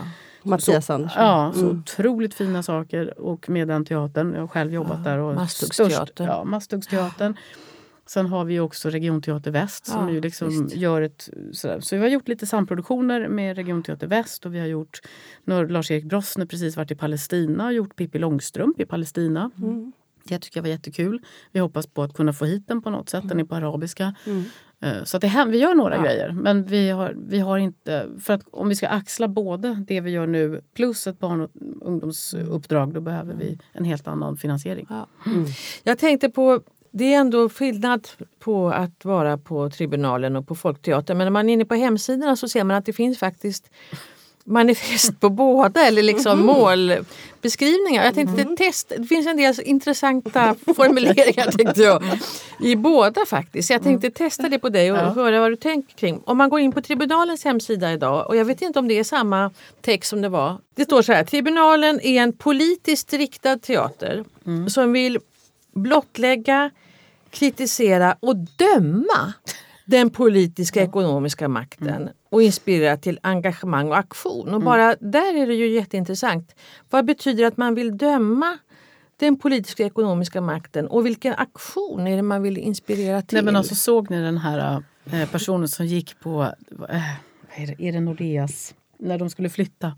Mattias 0.42 0.90
Andersson. 0.90 1.22
Ja, 1.24 1.52
så 1.54 1.60
Mm. 1.66 1.78
otroligt 1.78 2.34
fina 2.34 2.62
saker. 2.62 3.20
Och 3.20 3.50
med 3.50 3.68
den 3.68 3.84
teatern, 3.84 4.32
jag 4.34 4.40
har 4.40 4.48
själv 4.48 4.72
jobbat 4.74 5.04
där. 5.04 5.18
Och 5.18 5.34
Masthuggsteatern. 5.34 6.06
störst- 6.06 6.26
Ja, 6.26 6.44
Masthuggsteatern. 6.44 7.34
Sen 8.06 8.26
har 8.26 8.44
vi 8.44 8.60
också 8.60 8.90
Regionteater 8.90 9.50
Väst 9.50 9.86
som 9.86 10.08
Ja, 10.08 10.14
ju 10.14 10.20
liksom 10.20 10.68
gör 10.74 11.02
ett... 11.02 11.28
Sådär. 11.52 11.80
Så 11.80 11.96
vi 11.96 12.02
har 12.02 12.08
gjort 12.08 12.28
lite 12.28 12.46
samproduktioner 12.46 13.28
med 13.28 13.56
Regionteater 13.56 14.06
Väst 14.06 14.46
och 14.46 14.54
vi 14.54 14.58
har 14.58 14.66
gjort... 14.66 15.00
Nu 15.44 15.54
har 15.54 15.66
Lars-Erik 15.66 16.04
Brossner 16.04 16.46
precis 16.46 16.76
varit 16.76 16.90
i 16.90 16.94
Palestina 16.94 17.66
och 17.66 17.72
gjort 17.72 17.96
Pippi 17.96 18.18
Långstrump 18.18 18.80
i 18.80 18.86
Palestina. 18.86 19.50
Mm. 19.58 19.92
Det 20.24 20.38
tycker 20.38 20.58
jag 20.58 20.62
var 20.62 20.68
jättekul. 20.70 21.22
Vi 21.52 21.60
hoppas 21.60 21.86
på 21.86 22.02
att 22.02 22.14
kunna 22.14 22.32
få 22.32 22.44
hit 22.44 22.68
den 22.68 22.82
på 22.82 22.90
något 22.90 23.08
sätt. 23.08 23.28
Den 23.28 23.40
är 23.40 23.44
på 23.44 23.54
arabiska. 23.54 24.14
Mm. 24.26 24.44
Eh, 24.80 25.04
Så 25.04 25.16
att 25.16 25.20
det 25.20 25.44
vi 25.48 25.58
gör 25.58 25.74
några 25.74 25.96
Ja. 25.96 26.02
grejer. 26.02 26.32
Men 26.32 26.64
vi 26.64 26.90
har, 26.90 27.14
vi 27.28 27.38
har 27.38 27.58
inte... 27.58 28.08
För 28.20 28.34
att 28.34 28.42
om 28.50 28.68
vi 28.68 28.74
ska 28.76 28.88
axla 28.88 29.28
både 29.28 29.84
det 29.88 30.00
vi 30.00 30.10
gör 30.10 30.26
nu 30.26 30.60
plus 30.74 31.06
ett 31.06 31.18
barn 31.18 31.40
och 31.40 31.50
ungdomsuppdrag 31.80 32.94
då 32.94 33.00
behöver 33.00 33.34
vi 33.34 33.58
en 33.72 33.84
helt 33.84 34.08
annan 34.08 34.36
finansiering. 34.36 34.86
Ja. 34.90 35.08
Jag 35.82 35.98
tänkte 35.98 36.28
på, 36.28 36.60
det 36.98 37.14
är 37.14 37.18
ändå 37.20 37.48
skillnad 37.48 38.08
på 38.38 38.68
att 38.70 39.04
vara 39.04 39.38
på 39.38 39.70
Tribunalen 39.70 40.36
och 40.36 40.48
på 40.48 40.54
Folkteatern. 40.54 41.16
Men 41.18 41.24
när 41.24 41.30
man 41.30 41.48
är 41.48 41.52
inne 41.52 41.64
på 41.64 41.74
hemsidorna 41.74 42.36
så 42.36 42.48
ser 42.48 42.64
man 42.64 42.76
att 42.76 42.86
det 42.86 42.92
finns 42.92 43.18
faktiskt 43.18 43.70
manifest 44.44 45.20
på 45.20 45.28
båda 45.30 45.86
eller 45.86 46.02
liksom 46.02 46.46
målbeskrivningar. 46.46 48.04
Jag 48.04 48.14
tänkte 48.14 48.44
det, 48.44 48.56
test, 48.56 48.92
det 48.98 49.04
finns 49.04 49.26
en 49.26 49.36
del 49.36 49.54
intressanta 49.64 50.54
formuleringar 50.76 51.50
tänkte 51.50 51.82
jag, 51.82 52.02
i 52.60 52.76
båda 52.76 53.26
faktiskt. 53.26 53.66
Så 53.68 53.72
jag 53.74 53.82
tänkte 53.82 54.10
testa 54.10 54.48
det 54.48 54.58
på 54.58 54.68
dig 54.68 54.92
och 54.92 54.98
Ja. 54.98 55.02
höra 55.10 55.40
vad 55.40 55.52
du 55.52 55.56
tänker 55.56 55.96
kring. 55.96 56.22
Om 56.24 56.38
man 56.38 56.50
går 56.50 56.60
in 56.60 56.72
på 56.72 56.80
Tribunalens 56.82 57.44
hemsida 57.44 57.92
idag 57.92 58.26
och 58.28 58.36
jag 58.36 58.44
vet 58.44 58.62
inte 58.62 58.78
om 58.78 58.88
det 58.88 58.98
är 58.98 59.04
samma 59.04 59.50
text 59.80 60.10
som 60.10 60.22
det 60.22 60.28
var. 60.28 60.58
Det 60.74 60.84
står 60.84 61.02
så 61.02 61.12
här, 61.12 61.24
Tribunalen 61.24 62.00
är 62.00 62.22
en 62.22 62.32
politiskt 62.32 63.12
riktad 63.12 63.58
teater 63.58 64.24
som 64.68 64.92
vill 64.92 65.18
blottlägga, 65.74 66.70
kritisera 67.36 68.16
och 68.20 68.36
döma 68.36 69.32
den 69.84 70.10
politiska 70.10 70.82
ekonomiska 70.82 71.48
makten 71.48 72.08
och 72.30 72.42
inspirera 72.42 72.96
till 72.96 73.18
engagemang 73.22 73.88
och 73.88 73.96
aktion. 73.98 74.54
Och 74.54 74.60
bara 74.62 74.96
där 75.00 75.36
är 75.42 75.46
det 75.46 75.54
ju 75.54 75.68
jätteintressant. 75.68 76.54
Vad 76.90 77.04
betyder 77.04 77.44
att 77.44 77.56
man 77.56 77.74
vill 77.74 77.96
döma 77.98 78.58
den 79.18 79.38
politiska 79.38 79.84
ekonomiska 79.86 80.40
makten 80.40 80.86
och 80.86 81.06
vilken 81.06 81.34
aktion 81.34 82.06
är 82.06 82.16
det 82.16 82.22
man 82.22 82.42
vill 82.42 82.58
inspirera 82.58 83.22
till? 83.22 83.36
Nej, 83.36 83.44
men 83.44 83.56
alltså, 83.56 83.74
såg 83.74 84.10
ni 84.10 84.20
den 84.22 84.38
här 84.38 84.82
eh, 85.12 85.28
personen 85.30 85.68
som 85.68 85.86
gick 85.86 86.20
på, 86.20 86.42
eh, 86.88 87.10
är 87.62 87.66
det, 87.66 87.88
är 87.88 87.92
det 87.92 88.00
Nordeas, 88.00 88.74
när 88.98 89.18
de 89.18 89.30
skulle 89.30 89.48
flytta? 89.50 89.92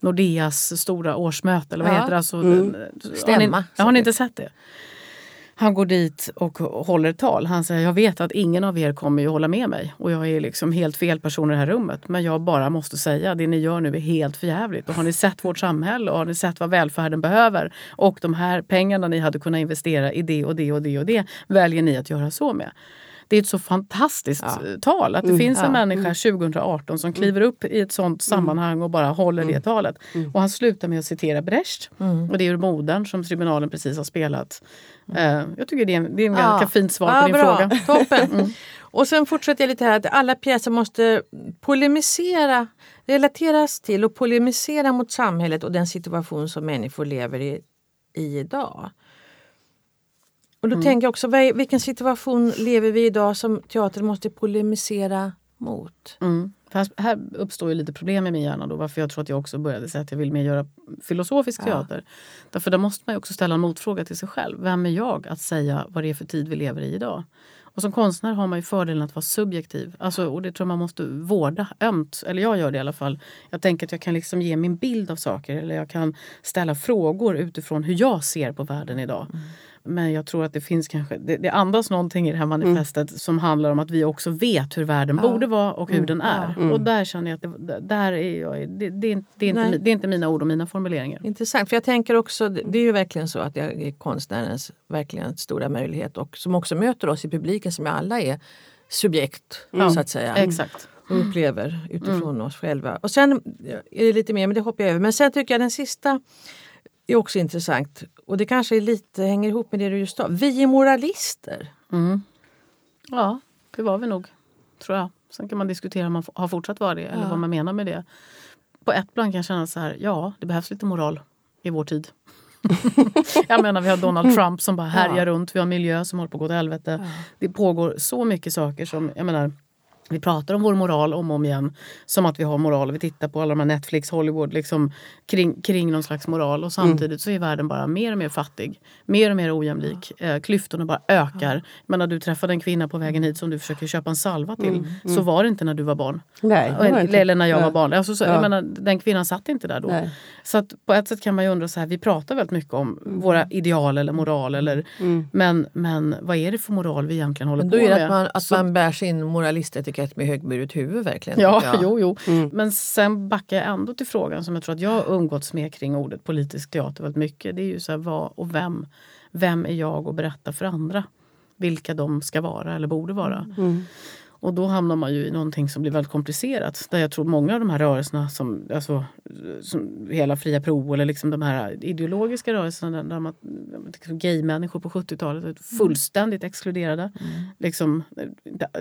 Nordeas 0.00 0.80
stora 0.80 1.16
årsmöte, 1.16 1.74
eller 1.74 1.84
vad 1.84 1.94
Ja. 1.94 1.98
heter 1.98 2.10
det? 2.10 2.16
Alltså, 2.16 2.36
Mm. 2.36 2.72
den- 2.72 2.80
Har 2.82 3.10
ni, 3.10 3.16
Stämma, 3.16 3.64
har 3.78 3.92
ni 3.92 3.98
inte 3.98 4.12
sett 4.12 4.36
det? 4.36 4.48
Han 5.60 5.74
går 5.74 5.86
dit 5.86 6.30
och 6.34 6.58
håller 6.58 7.08
ett 7.10 7.18
tal. 7.18 7.46
Han 7.46 7.64
säger, 7.64 7.82
jag 7.82 7.92
vet 7.92 8.20
att 8.20 8.32
ingen 8.32 8.64
av 8.64 8.78
er 8.78 8.92
kommer 8.92 9.24
att 9.24 9.30
hålla 9.30 9.48
med 9.48 9.68
mig 9.68 9.94
och 9.98 10.10
jag 10.10 10.28
är 10.28 10.40
liksom 10.40 10.72
helt 10.72 10.96
fel 10.96 11.20
person 11.20 11.50
i 11.50 11.52
det 11.52 11.58
här 11.58 11.66
rummet. 11.66 12.08
Men 12.08 12.22
jag 12.22 12.40
bara 12.40 12.70
måste 12.70 12.96
säga, 12.96 13.34
det 13.34 13.46
ni 13.46 13.58
gör 13.58 13.80
nu 13.80 13.88
är 13.88 14.00
helt 14.00 14.36
förjävligt. 14.36 14.88
Och 14.88 14.94
har 14.94 15.02
ni 15.02 15.12
sett 15.12 15.44
vårt 15.44 15.58
samhälle 15.58 16.10
och 16.10 16.18
har 16.18 16.24
ni 16.24 16.34
sett 16.34 16.60
vad 16.60 16.70
välfärden 16.70 17.20
behöver 17.20 17.74
och 17.90 18.18
de 18.22 18.34
här 18.34 18.62
pengarna 18.62 19.08
ni 19.08 19.18
hade 19.18 19.38
kunnat 19.38 19.58
investera 19.58 20.12
i 20.12 20.22
det 20.22 20.44
och 20.44 20.56
det 20.56 20.72
och 20.72 20.82
det 20.82 20.98
och 20.98 21.06
det 21.06 21.24
väljer 21.46 21.82
ni 21.82 21.96
att 21.96 22.10
göra 22.10 22.30
så 22.30 22.52
med 22.52 22.70
det 23.30 23.36
är 23.36 23.40
ett 23.40 23.46
så 23.46 23.58
fantastiskt 23.58 24.44
ja. 24.46 24.60
tal. 24.82 25.14
Att 25.14 25.22
det 25.22 25.28
mm, 25.28 25.38
finns 25.38 25.58
en 25.58 25.64
ja, 25.64 25.70
människa 25.70 26.30
2018 26.30 26.84
mm. 26.88 26.98
som 26.98 27.08
mm. 27.08 27.14
kliver 27.14 27.40
upp 27.40 27.64
i 27.64 27.80
ett 27.80 27.92
sånt 27.92 28.06
mm. 28.06 28.18
sammanhang 28.18 28.82
och 28.82 28.90
bara 28.90 29.06
håller 29.06 29.44
det 29.44 29.60
talet. 29.60 29.96
Och 30.32 30.40
han 30.40 30.50
slutar 30.50 30.88
med 30.88 30.98
att 30.98 31.04
citera 31.04 31.42
Brecht. 31.42 31.90
Och 32.30 32.38
det 32.38 32.44
är 32.44 32.52
ur 32.52 32.56
Modern 32.56 33.06
som 33.06 33.24
tribunalen 33.24 33.70
precis 33.70 33.96
har 33.96 34.04
spelat. 34.04 34.62
Uh, 35.10 35.42
jag 35.56 35.68
tycker 35.68 35.84
det 35.84 35.94
är, 35.94 36.00
det 36.00 36.22
är 36.22 36.26
en 36.26 36.34
ganska 36.34 36.68
fint 36.68 36.92
svar 36.92 37.20
på 37.20 37.26
din 37.26 37.32
bra. 37.32 37.56
fråga. 37.56 37.80
Toppen! 37.86 38.54
Och 38.80 39.08
sen 39.08 39.26
fortsätter 39.26 39.64
jag 39.64 39.68
lite 39.68 39.84
här 39.84 39.96
att 39.96 40.06
alla 40.06 40.34
pjäser 40.34 40.70
måste 40.70 41.22
polemisera, 41.60 42.66
relateras 43.06 43.80
till 43.80 44.04
och 44.04 44.14
polemisera 44.14 44.92
mot 44.92 45.10
samhället 45.10 45.64
och 45.64 45.72
den 45.72 45.86
situation 45.86 46.48
som 46.48 46.66
människor 46.66 47.04
lever 47.04 47.40
i, 47.40 47.60
i 48.16 48.38
idag. 48.38 48.90
Och 50.62 50.68
då 50.68 50.74
mm. 50.74 50.84
tänker 50.84 51.04
jag 51.04 51.10
också, 51.10 51.28
vilken 51.54 51.80
situation 51.80 52.50
lever 52.50 52.92
vi 52.92 53.00
i 53.00 53.06
idag 53.06 53.36
som 53.36 53.62
teatern 53.68 54.06
måste 54.06 54.30
polemisera 54.30 55.32
mot? 55.58 56.18
Mm. 56.20 56.52
Fast 56.70 56.92
här 56.96 57.18
uppstår 57.32 57.68
ju 57.68 57.74
lite 57.74 57.92
problem 57.92 58.26
i 58.26 58.30
min 58.30 58.42
hjärna 58.42 58.66
då 58.66 58.76
varför 58.76 59.00
jag 59.00 59.10
tror 59.10 59.22
att 59.22 59.28
jag 59.28 59.38
också 59.38 59.58
började 59.58 59.88
säga 59.88 60.02
att 60.02 60.10
jag 60.10 60.18
vill 60.18 60.32
mer 60.32 60.42
göra 60.42 60.66
filosofisk 61.02 61.64
teater. 61.64 62.02
Ja. 62.06 62.12
Därför 62.50 62.70
där 62.70 62.78
måste 62.78 63.04
man 63.06 63.16
också 63.16 63.32
ställa 63.32 63.54
en 63.54 63.60
motfråga 63.60 64.04
till 64.04 64.16
sig 64.16 64.28
själv. 64.28 64.62
Vem 64.62 64.86
är 64.86 64.90
jag 64.90 65.28
att 65.28 65.40
säga 65.40 65.86
vad 65.88 66.04
det 66.04 66.10
är 66.10 66.14
för 66.14 66.24
tid 66.24 66.48
vi 66.48 66.56
lever 66.56 66.82
i 66.82 66.94
idag? 66.94 67.24
Och 67.74 67.82
som 67.82 67.92
konstnär 67.92 68.32
har 68.32 68.46
man 68.46 68.58
ju 68.58 68.62
fördelen 68.62 69.02
att 69.02 69.14
vara 69.14 69.22
subjektiv. 69.22 69.96
Alltså, 69.98 70.26
och 70.26 70.42
det 70.42 70.52
tror 70.52 70.64
jag 70.64 70.68
man 70.68 70.78
måste 70.78 71.04
vårda 71.06 71.66
ömt. 71.80 72.22
Eller 72.26 72.42
jag 72.42 72.58
gör 72.58 72.70
det 72.70 72.76
i 72.76 72.80
alla 72.80 72.92
fall. 72.92 73.18
Jag 73.50 73.62
tänker 73.62 73.86
att 73.86 73.92
jag 73.92 74.00
kan 74.00 74.14
liksom 74.14 74.42
ge 74.42 74.56
min 74.56 74.76
bild 74.76 75.10
av 75.10 75.16
saker. 75.16 75.56
Eller 75.56 75.74
jag 75.74 75.90
kan 75.90 76.14
ställa 76.42 76.74
frågor 76.74 77.36
utifrån 77.36 77.84
hur 77.84 78.00
jag 78.00 78.24
ser 78.24 78.52
på 78.52 78.64
världen 78.64 78.98
idag. 78.98 79.26
Mm. 79.30 79.40
Men 79.84 80.12
jag 80.12 80.26
tror 80.26 80.44
att 80.44 80.52
det 80.52 80.60
finns 80.60 80.88
kanske, 80.88 81.18
det, 81.18 81.36
det 81.36 81.50
andas 81.50 81.90
någonting 81.90 82.28
i 82.28 82.32
det 82.32 82.38
här 82.38 82.44
mm. 82.44 82.60
manifestet 82.60 83.10
mm. 83.10 83.18
som 83.18 83.38
handlar 83.38 83.70
om 83.70 83.78
att 83.78 83.90
vi 83.90 84.04
också 84.04 84.30
vet 84.30 84.78
hur 84.78 84.84
världen 84.84 85.20
ja. 85.22 85.30
borde 85.30 85.46
vara 85.46 85.72
och 85.72 85.88
hur 85.88 85.96
mm. 85.96 86.06
den 86.06 86.20
är. 86.20 86.54
Mm. 86.56 86.72
Och 86.72 86.80
där 86.80 87.04
känner 87.04 87.30
jag 87.30 87.36
att 87.36 87.66
det, 87.66 87.80
där 87.80 88.12
är 88.12 88.40
jag, 88.40 88.68
det, 88.68 88.90
det, 88.90 89.12
är, 89.12 89.24
det, 89.36 89.46
är 89.46 89.50
inte, 89.50 89.78
det 89.78 89.90
är 89.90 89.92
inte 89.92 90.08
mina 90.08 90.28
ord 90.28 90.42
och 90.42 90.48
mina 90.48 90.66
formuleringar. 90.66 91.26
Intressant, 91.26 91.68
för 91.68 91.76
jag 91.76 91.84
tänker 91.84 92.14
också, 92.14 92.48
det 92.48 92.78
är 92.78 92.82
ju 92.82 92.92
verkligen 92.92 93.28
så 93.28 93.38
att 93.38 93.56
jag 93.56 93.82
är 93.82 93.92
konstnärens 93.92 94.72
verkligen 94.88 95.36
stora 95.36 95.68
möjlighet 95.68 96.16
och 96.16 96.36
som 96.36 96.54
också 96.54 96.74
möter 96.74 97.08
oss 97.08 97.24
i 97.24 97.28
publiken 97.28 97.72
som 97.72 97.86
alla 97.86 98.20
är 98.20 98.40
subjekt 98.88 99.66
så 99.94 100.00
att 100.00 100.08
säga. 100.08 100.36
Exakt 100.36 100.88
och 101.10 101.20
upplever 101.20 101.78
utifrån 101.90 102.34
mm. 102.34 102.40
oss 102.46 102.56
själva. 102.56 102.96
Och 102.96 103.10
sen 103.10 103.32
är 103.90 104.04
det 104.04 104.12
lite 104.12 104.32
mer, 104.32 104.46
men 104.46 104.54
det 104.54 104.60
hoppar 104.60 104.84
jag 104.84 104.90
över. 104.90 105.00
Men 105.00 105.12
sen 105.12 105.32
tycker 105.32 105.54
jag 105.54 105.60
den 105.60 105.70
sista 105.70 106.20
är 107.12 107.16
också 107.16 107.38
intressant. 107.38 108.02
Och 108.26 108.36
det 108.36 108.46
kanske 108.46 108.80
lite 108.80 109.22
hänger 109.22 109.48
ihop 109.48 109.72
med 109.72 109.80
det 109.80 109.88
du 109.88 109.98
just 109.98 110.16
sa. 110.16 110.26
Vi 110.30 110.62
är 110.62 110.66
moralister. 110.66 111.72
Mm. 111.92 112.22
Ja, 113.08 113.40
det 113.76 113.82
var 113.82 113.98
vi 113.98 114.06
nog, 114.06 114.26
tror 114.78 114.98
jag. 114.98 115.10
Sen 115.30 115.48
kan 115.48 115.58
man 115.58 115.66
diskutera 115.66 116.06
om 116.06 116.12
man 116.12 116.22
har 116.34 116.48
fortsatt 116.48 116.80
vara 116.80 116.94
det 116.94 117.06
eller 117.06 117.28
vad 117.28 117.38
man 117.38 117.50
menar 117.50 117.72
med 117.72 117.86
det. 117.86 118.04
På 118.84 118.92
ett 118.92 119.14
plan 119.14 119.32
kan 119.32 119.38
jag 119.38 119.44
känna 119.44 119.66
så 119.66 119.80
här, 119.80 119.96
ja, 120.00 120.32
det 120.38 120.46
behövs 120.46 120.70
lite 120.70 120.86
moral 120.86 121.20
i 121.62 121.70
vår 121.70 121.84
tid. 121.84 122.08
jag 123.48 123.62
menar, 123.62 123.80
vi 123.80 123.88
har 123.88 123.96
Donald 123.96 124.34
Trump 124.34 124.60
som 124.60 124.76
bara 124.76 124.86
härjar 124.86 125.16
ja. 125.16 125.26
runt. 125.26 125.54
Vi 125.54 125.58
har 125.58 125.66
miljö 125.66 126.04
som 126.04 126.18
håller 126.18 126.30
på 126.30 126.36
att 126.36 126.40
gå 126.40 126.46
till 126.48 126.56
helvete. 126.56 127.00
Ja. 127.02 127.24
Det 127.38 127.48
pågår 127.48 127.94
så 127.98 128.24
mycket 128.24 128.52
saker 128.52 128.86
som, 128.86 129.10
jag 129.16 129.26
menar, 129.26 129.52
vi 130.10 130.20
pratar 130.20 130.54
om 130.54 130.62
vår 130.62 130.74
moral 130.74 131.14
om 131.14 131.30
och 131.30 131.34
om 131.34 131.44
igen 131.44 131.74
som 132.06 132.26
att 132.26 132.40
vi 132.40 132.44
har 132.44 132.58
moral. 132.58 132.92
Vi 132.92 132.98
tittar 132.98 133.28
på 133.28 133.40
alla 133.40 133.48
de 133.48 133.60
här 133.60 133.66
Netflix, 133.66 134.10
Hollywood 134.10 134.52
liksom, 134.52 134.92
kring, 135.26 135.62
kring 135.62 135.92
någon 135.92 136.02
slags 136.02 136.28
moral. 136.28 136.64
Och 136.64 136.72
samtidigt 136.72 137.04
mm. 137.04 137.18
så 137.18 137.30
är 137.30 137.38
världen 137.38 137.68
bara 137.68 137.86
mer 137.86 138.12
och 138.12 138.18
mer 138.18 138.28
fattig. 138.28 138.80
Mer 139.06 139.30
och 139.30 139.36
mer 139.36 139.58
ojämlik. 139.58 140.12
Eh, 140.20 140.40
klyftorna 140.40 140.84
bara 140.84 141.00
ökar. 141.08 141.62
Men 141.86 141.98
när 141.98 142.06
du 142.06 142.20
träffade 142.20 142.52
en 142.52 142.60
kvinna 142.60 142.88
på 142.88 142.98
vägen 142.98 143.22
hit 143.22 143.38
som 143.38 143.50
du 143.50 143.58
försöker 143.58 143.86
köpa 143.86 144.10
en 144.10 144.16
salva 144.16 144.56
till 144.56 144.68
mm. 144.68 144.86
Mm. 145.04 145.16
så 145.16 145.22
var 145.22 145.42
det 145.42 145.48
inte 145.48 145.64
när 145.64 145.74
du 145.74 145.82
var 145.82 145.94
barn. 145.94 146.22
Nej, 146.40 146.72
var 146.78 147.14
Eller 147.14 147.34
när 147.34 147.46
jag 147.46 147.56
Nej. 147.56 147.64
var 147.64 147.72
barn. 147.72 147.92
Alltså, 147.92 148.16
så, 148.16 148.24
ja. 148.24 148.32
jag 148.32 148.42
menar, 148.42 148.62
den 148.62 148.98
kvinnan 148.98 149.24
satt 149.24 149.48
inte 149.48 149.68
där 149.68 149.80
då. 149.80 149.88
Nej. 149.88 150.10
Så 150.42 150.58
att 150.58 150.74
på 150.86 150.94
ett 150.94 151.08
sätt 151.08 151.20
kan 151.20 151.34
man 151.34 151.44
ju 151.44 151.50
undra, 151.50 151.68
så 151.68 151.80
här, 151.80 151.86
vi 151.86 151.98
pratar 151.98 152.34
väldigt 152.34 152.52
mycket 152.52 152.74
om 152.74 152.98
mm. 153.06 153.20
våra 153.20 153.46
ideal 153.50 153.98
eller 153.98 154.12
moral. 154.12 154.54
Eller, 154.54 154.84
mm. 155.00 155.28
men, 155.32 155.66
men 155.72 156.16
vad 156.20 156.36
är 156.36 156.52
det 156.52 156.58
för 156.58 156.72
moral 156.72 157.06
vi 157.06 157.14
egentligen 157.14 157.48
håller 157.48 157.62
men 157.62 157.70
på 157.70 157.76
med? 157.76 157.86
Då 157.86 157.92
är 157.92 157.98
det 157.98 158.04
att 158.04 158.10
man, 158.10 158.28
att 158.34 158.50
man 158.50 158.72
bär 158.72 158.92
sin 158.92 159.24
moralistetikett 159.24 159.99
etikett 160.00 160.16
med 160.16 160.26
högburet 160.26 160.76
huvud 160.76 161.04
verkligen. 161.04 161.40
Ja, 161.40 161.78
jo, 161.82 162.00
jo. 162.00 162.16
Mm. 162.26 162.50
Men 162.52 162.72
sen 162.72 163.28
backar 163.28 163.56
jag 163.56 163.66
ändå 163.66 163.94
till 163.94 164.06
frågan 164.06 164.44
som 164.44 164.54
jag 164.54 164.64
tror 164.64 164.74
att 164.74 164.80
jag 164.80 164.90
har 164.90 165.14
umgåtts 165.14 165.52
med 165.52 165.74
kring 165.74 165.96
ordet 165.96 166.24
politisk 166.24 166.70
teater 166.70 167.02
väldigt 167.02 167.18
mycket. 167.18 167.56
Det 167.56 167.62
är 167.62 167.66
ju 167.66 167.80
så 167.80 167.92
här, 167.92 167.98
vad 167.98 168.32
och 168.34 168.54
vem. 168.54 168.86
Vem 169.32 169.66
är 169.66 169.72
jag 169.72 170.08
att 170.08 170.14
berätta 170.14 170.52
för 170.52 170.64
andra 170.64 171.04
vilka 171.56 171.94
de 171.94 172.22
ska 172.22 172.40
vara 172.40 172.76
eller 172.76 172.86
borde 172.86 173.12
vara? 173.12 173.46
Mm. 173.58 173.82
Och 174.40 174.54
då 174.54 174.66
hamnar 174.66 174.96
man 174.96 175.14
ju 175.14 175.26
i 175.26 175.30
någonting 175.30 175.68
som 175.68 175.82
blir 175.82 175.92
väldigt 175.92 176.12
komplicerat. 176.12 176.86
Där 176.90 176.98
jag 176.98 177.10
tror 177.10 177.24
många 177.24 177.54
av 177.54 177.60
de 177.60 177.70
här 177.70 177.78
rörelserna, 177.78 178.28
som, 178.28 178.68
alltså, 178.74 179.04
som 179.62 180.08
hela 180.10 180.36
Fria 180.36 180.60
Pro 180.60 180.94
eller 180.94 181.04
liksom 181.04 181.30
de 181.30 181.42
här 181.42 181.84
ideologiska 181.84 182.52
rörelserna 182.52 183.02
där 183.02 183.20
man, 183.20 183.34
liksom 183.86 184.18
gay-människor 184.18 184.80
på 184.80 184.90
70-talet 184.90 185.44
är 185.44 185.76
fullständigt 185.78 186.44
exkluderade. 186.44 187.02
Mm. 187.02 187.42
Liksom, 187.58 188.02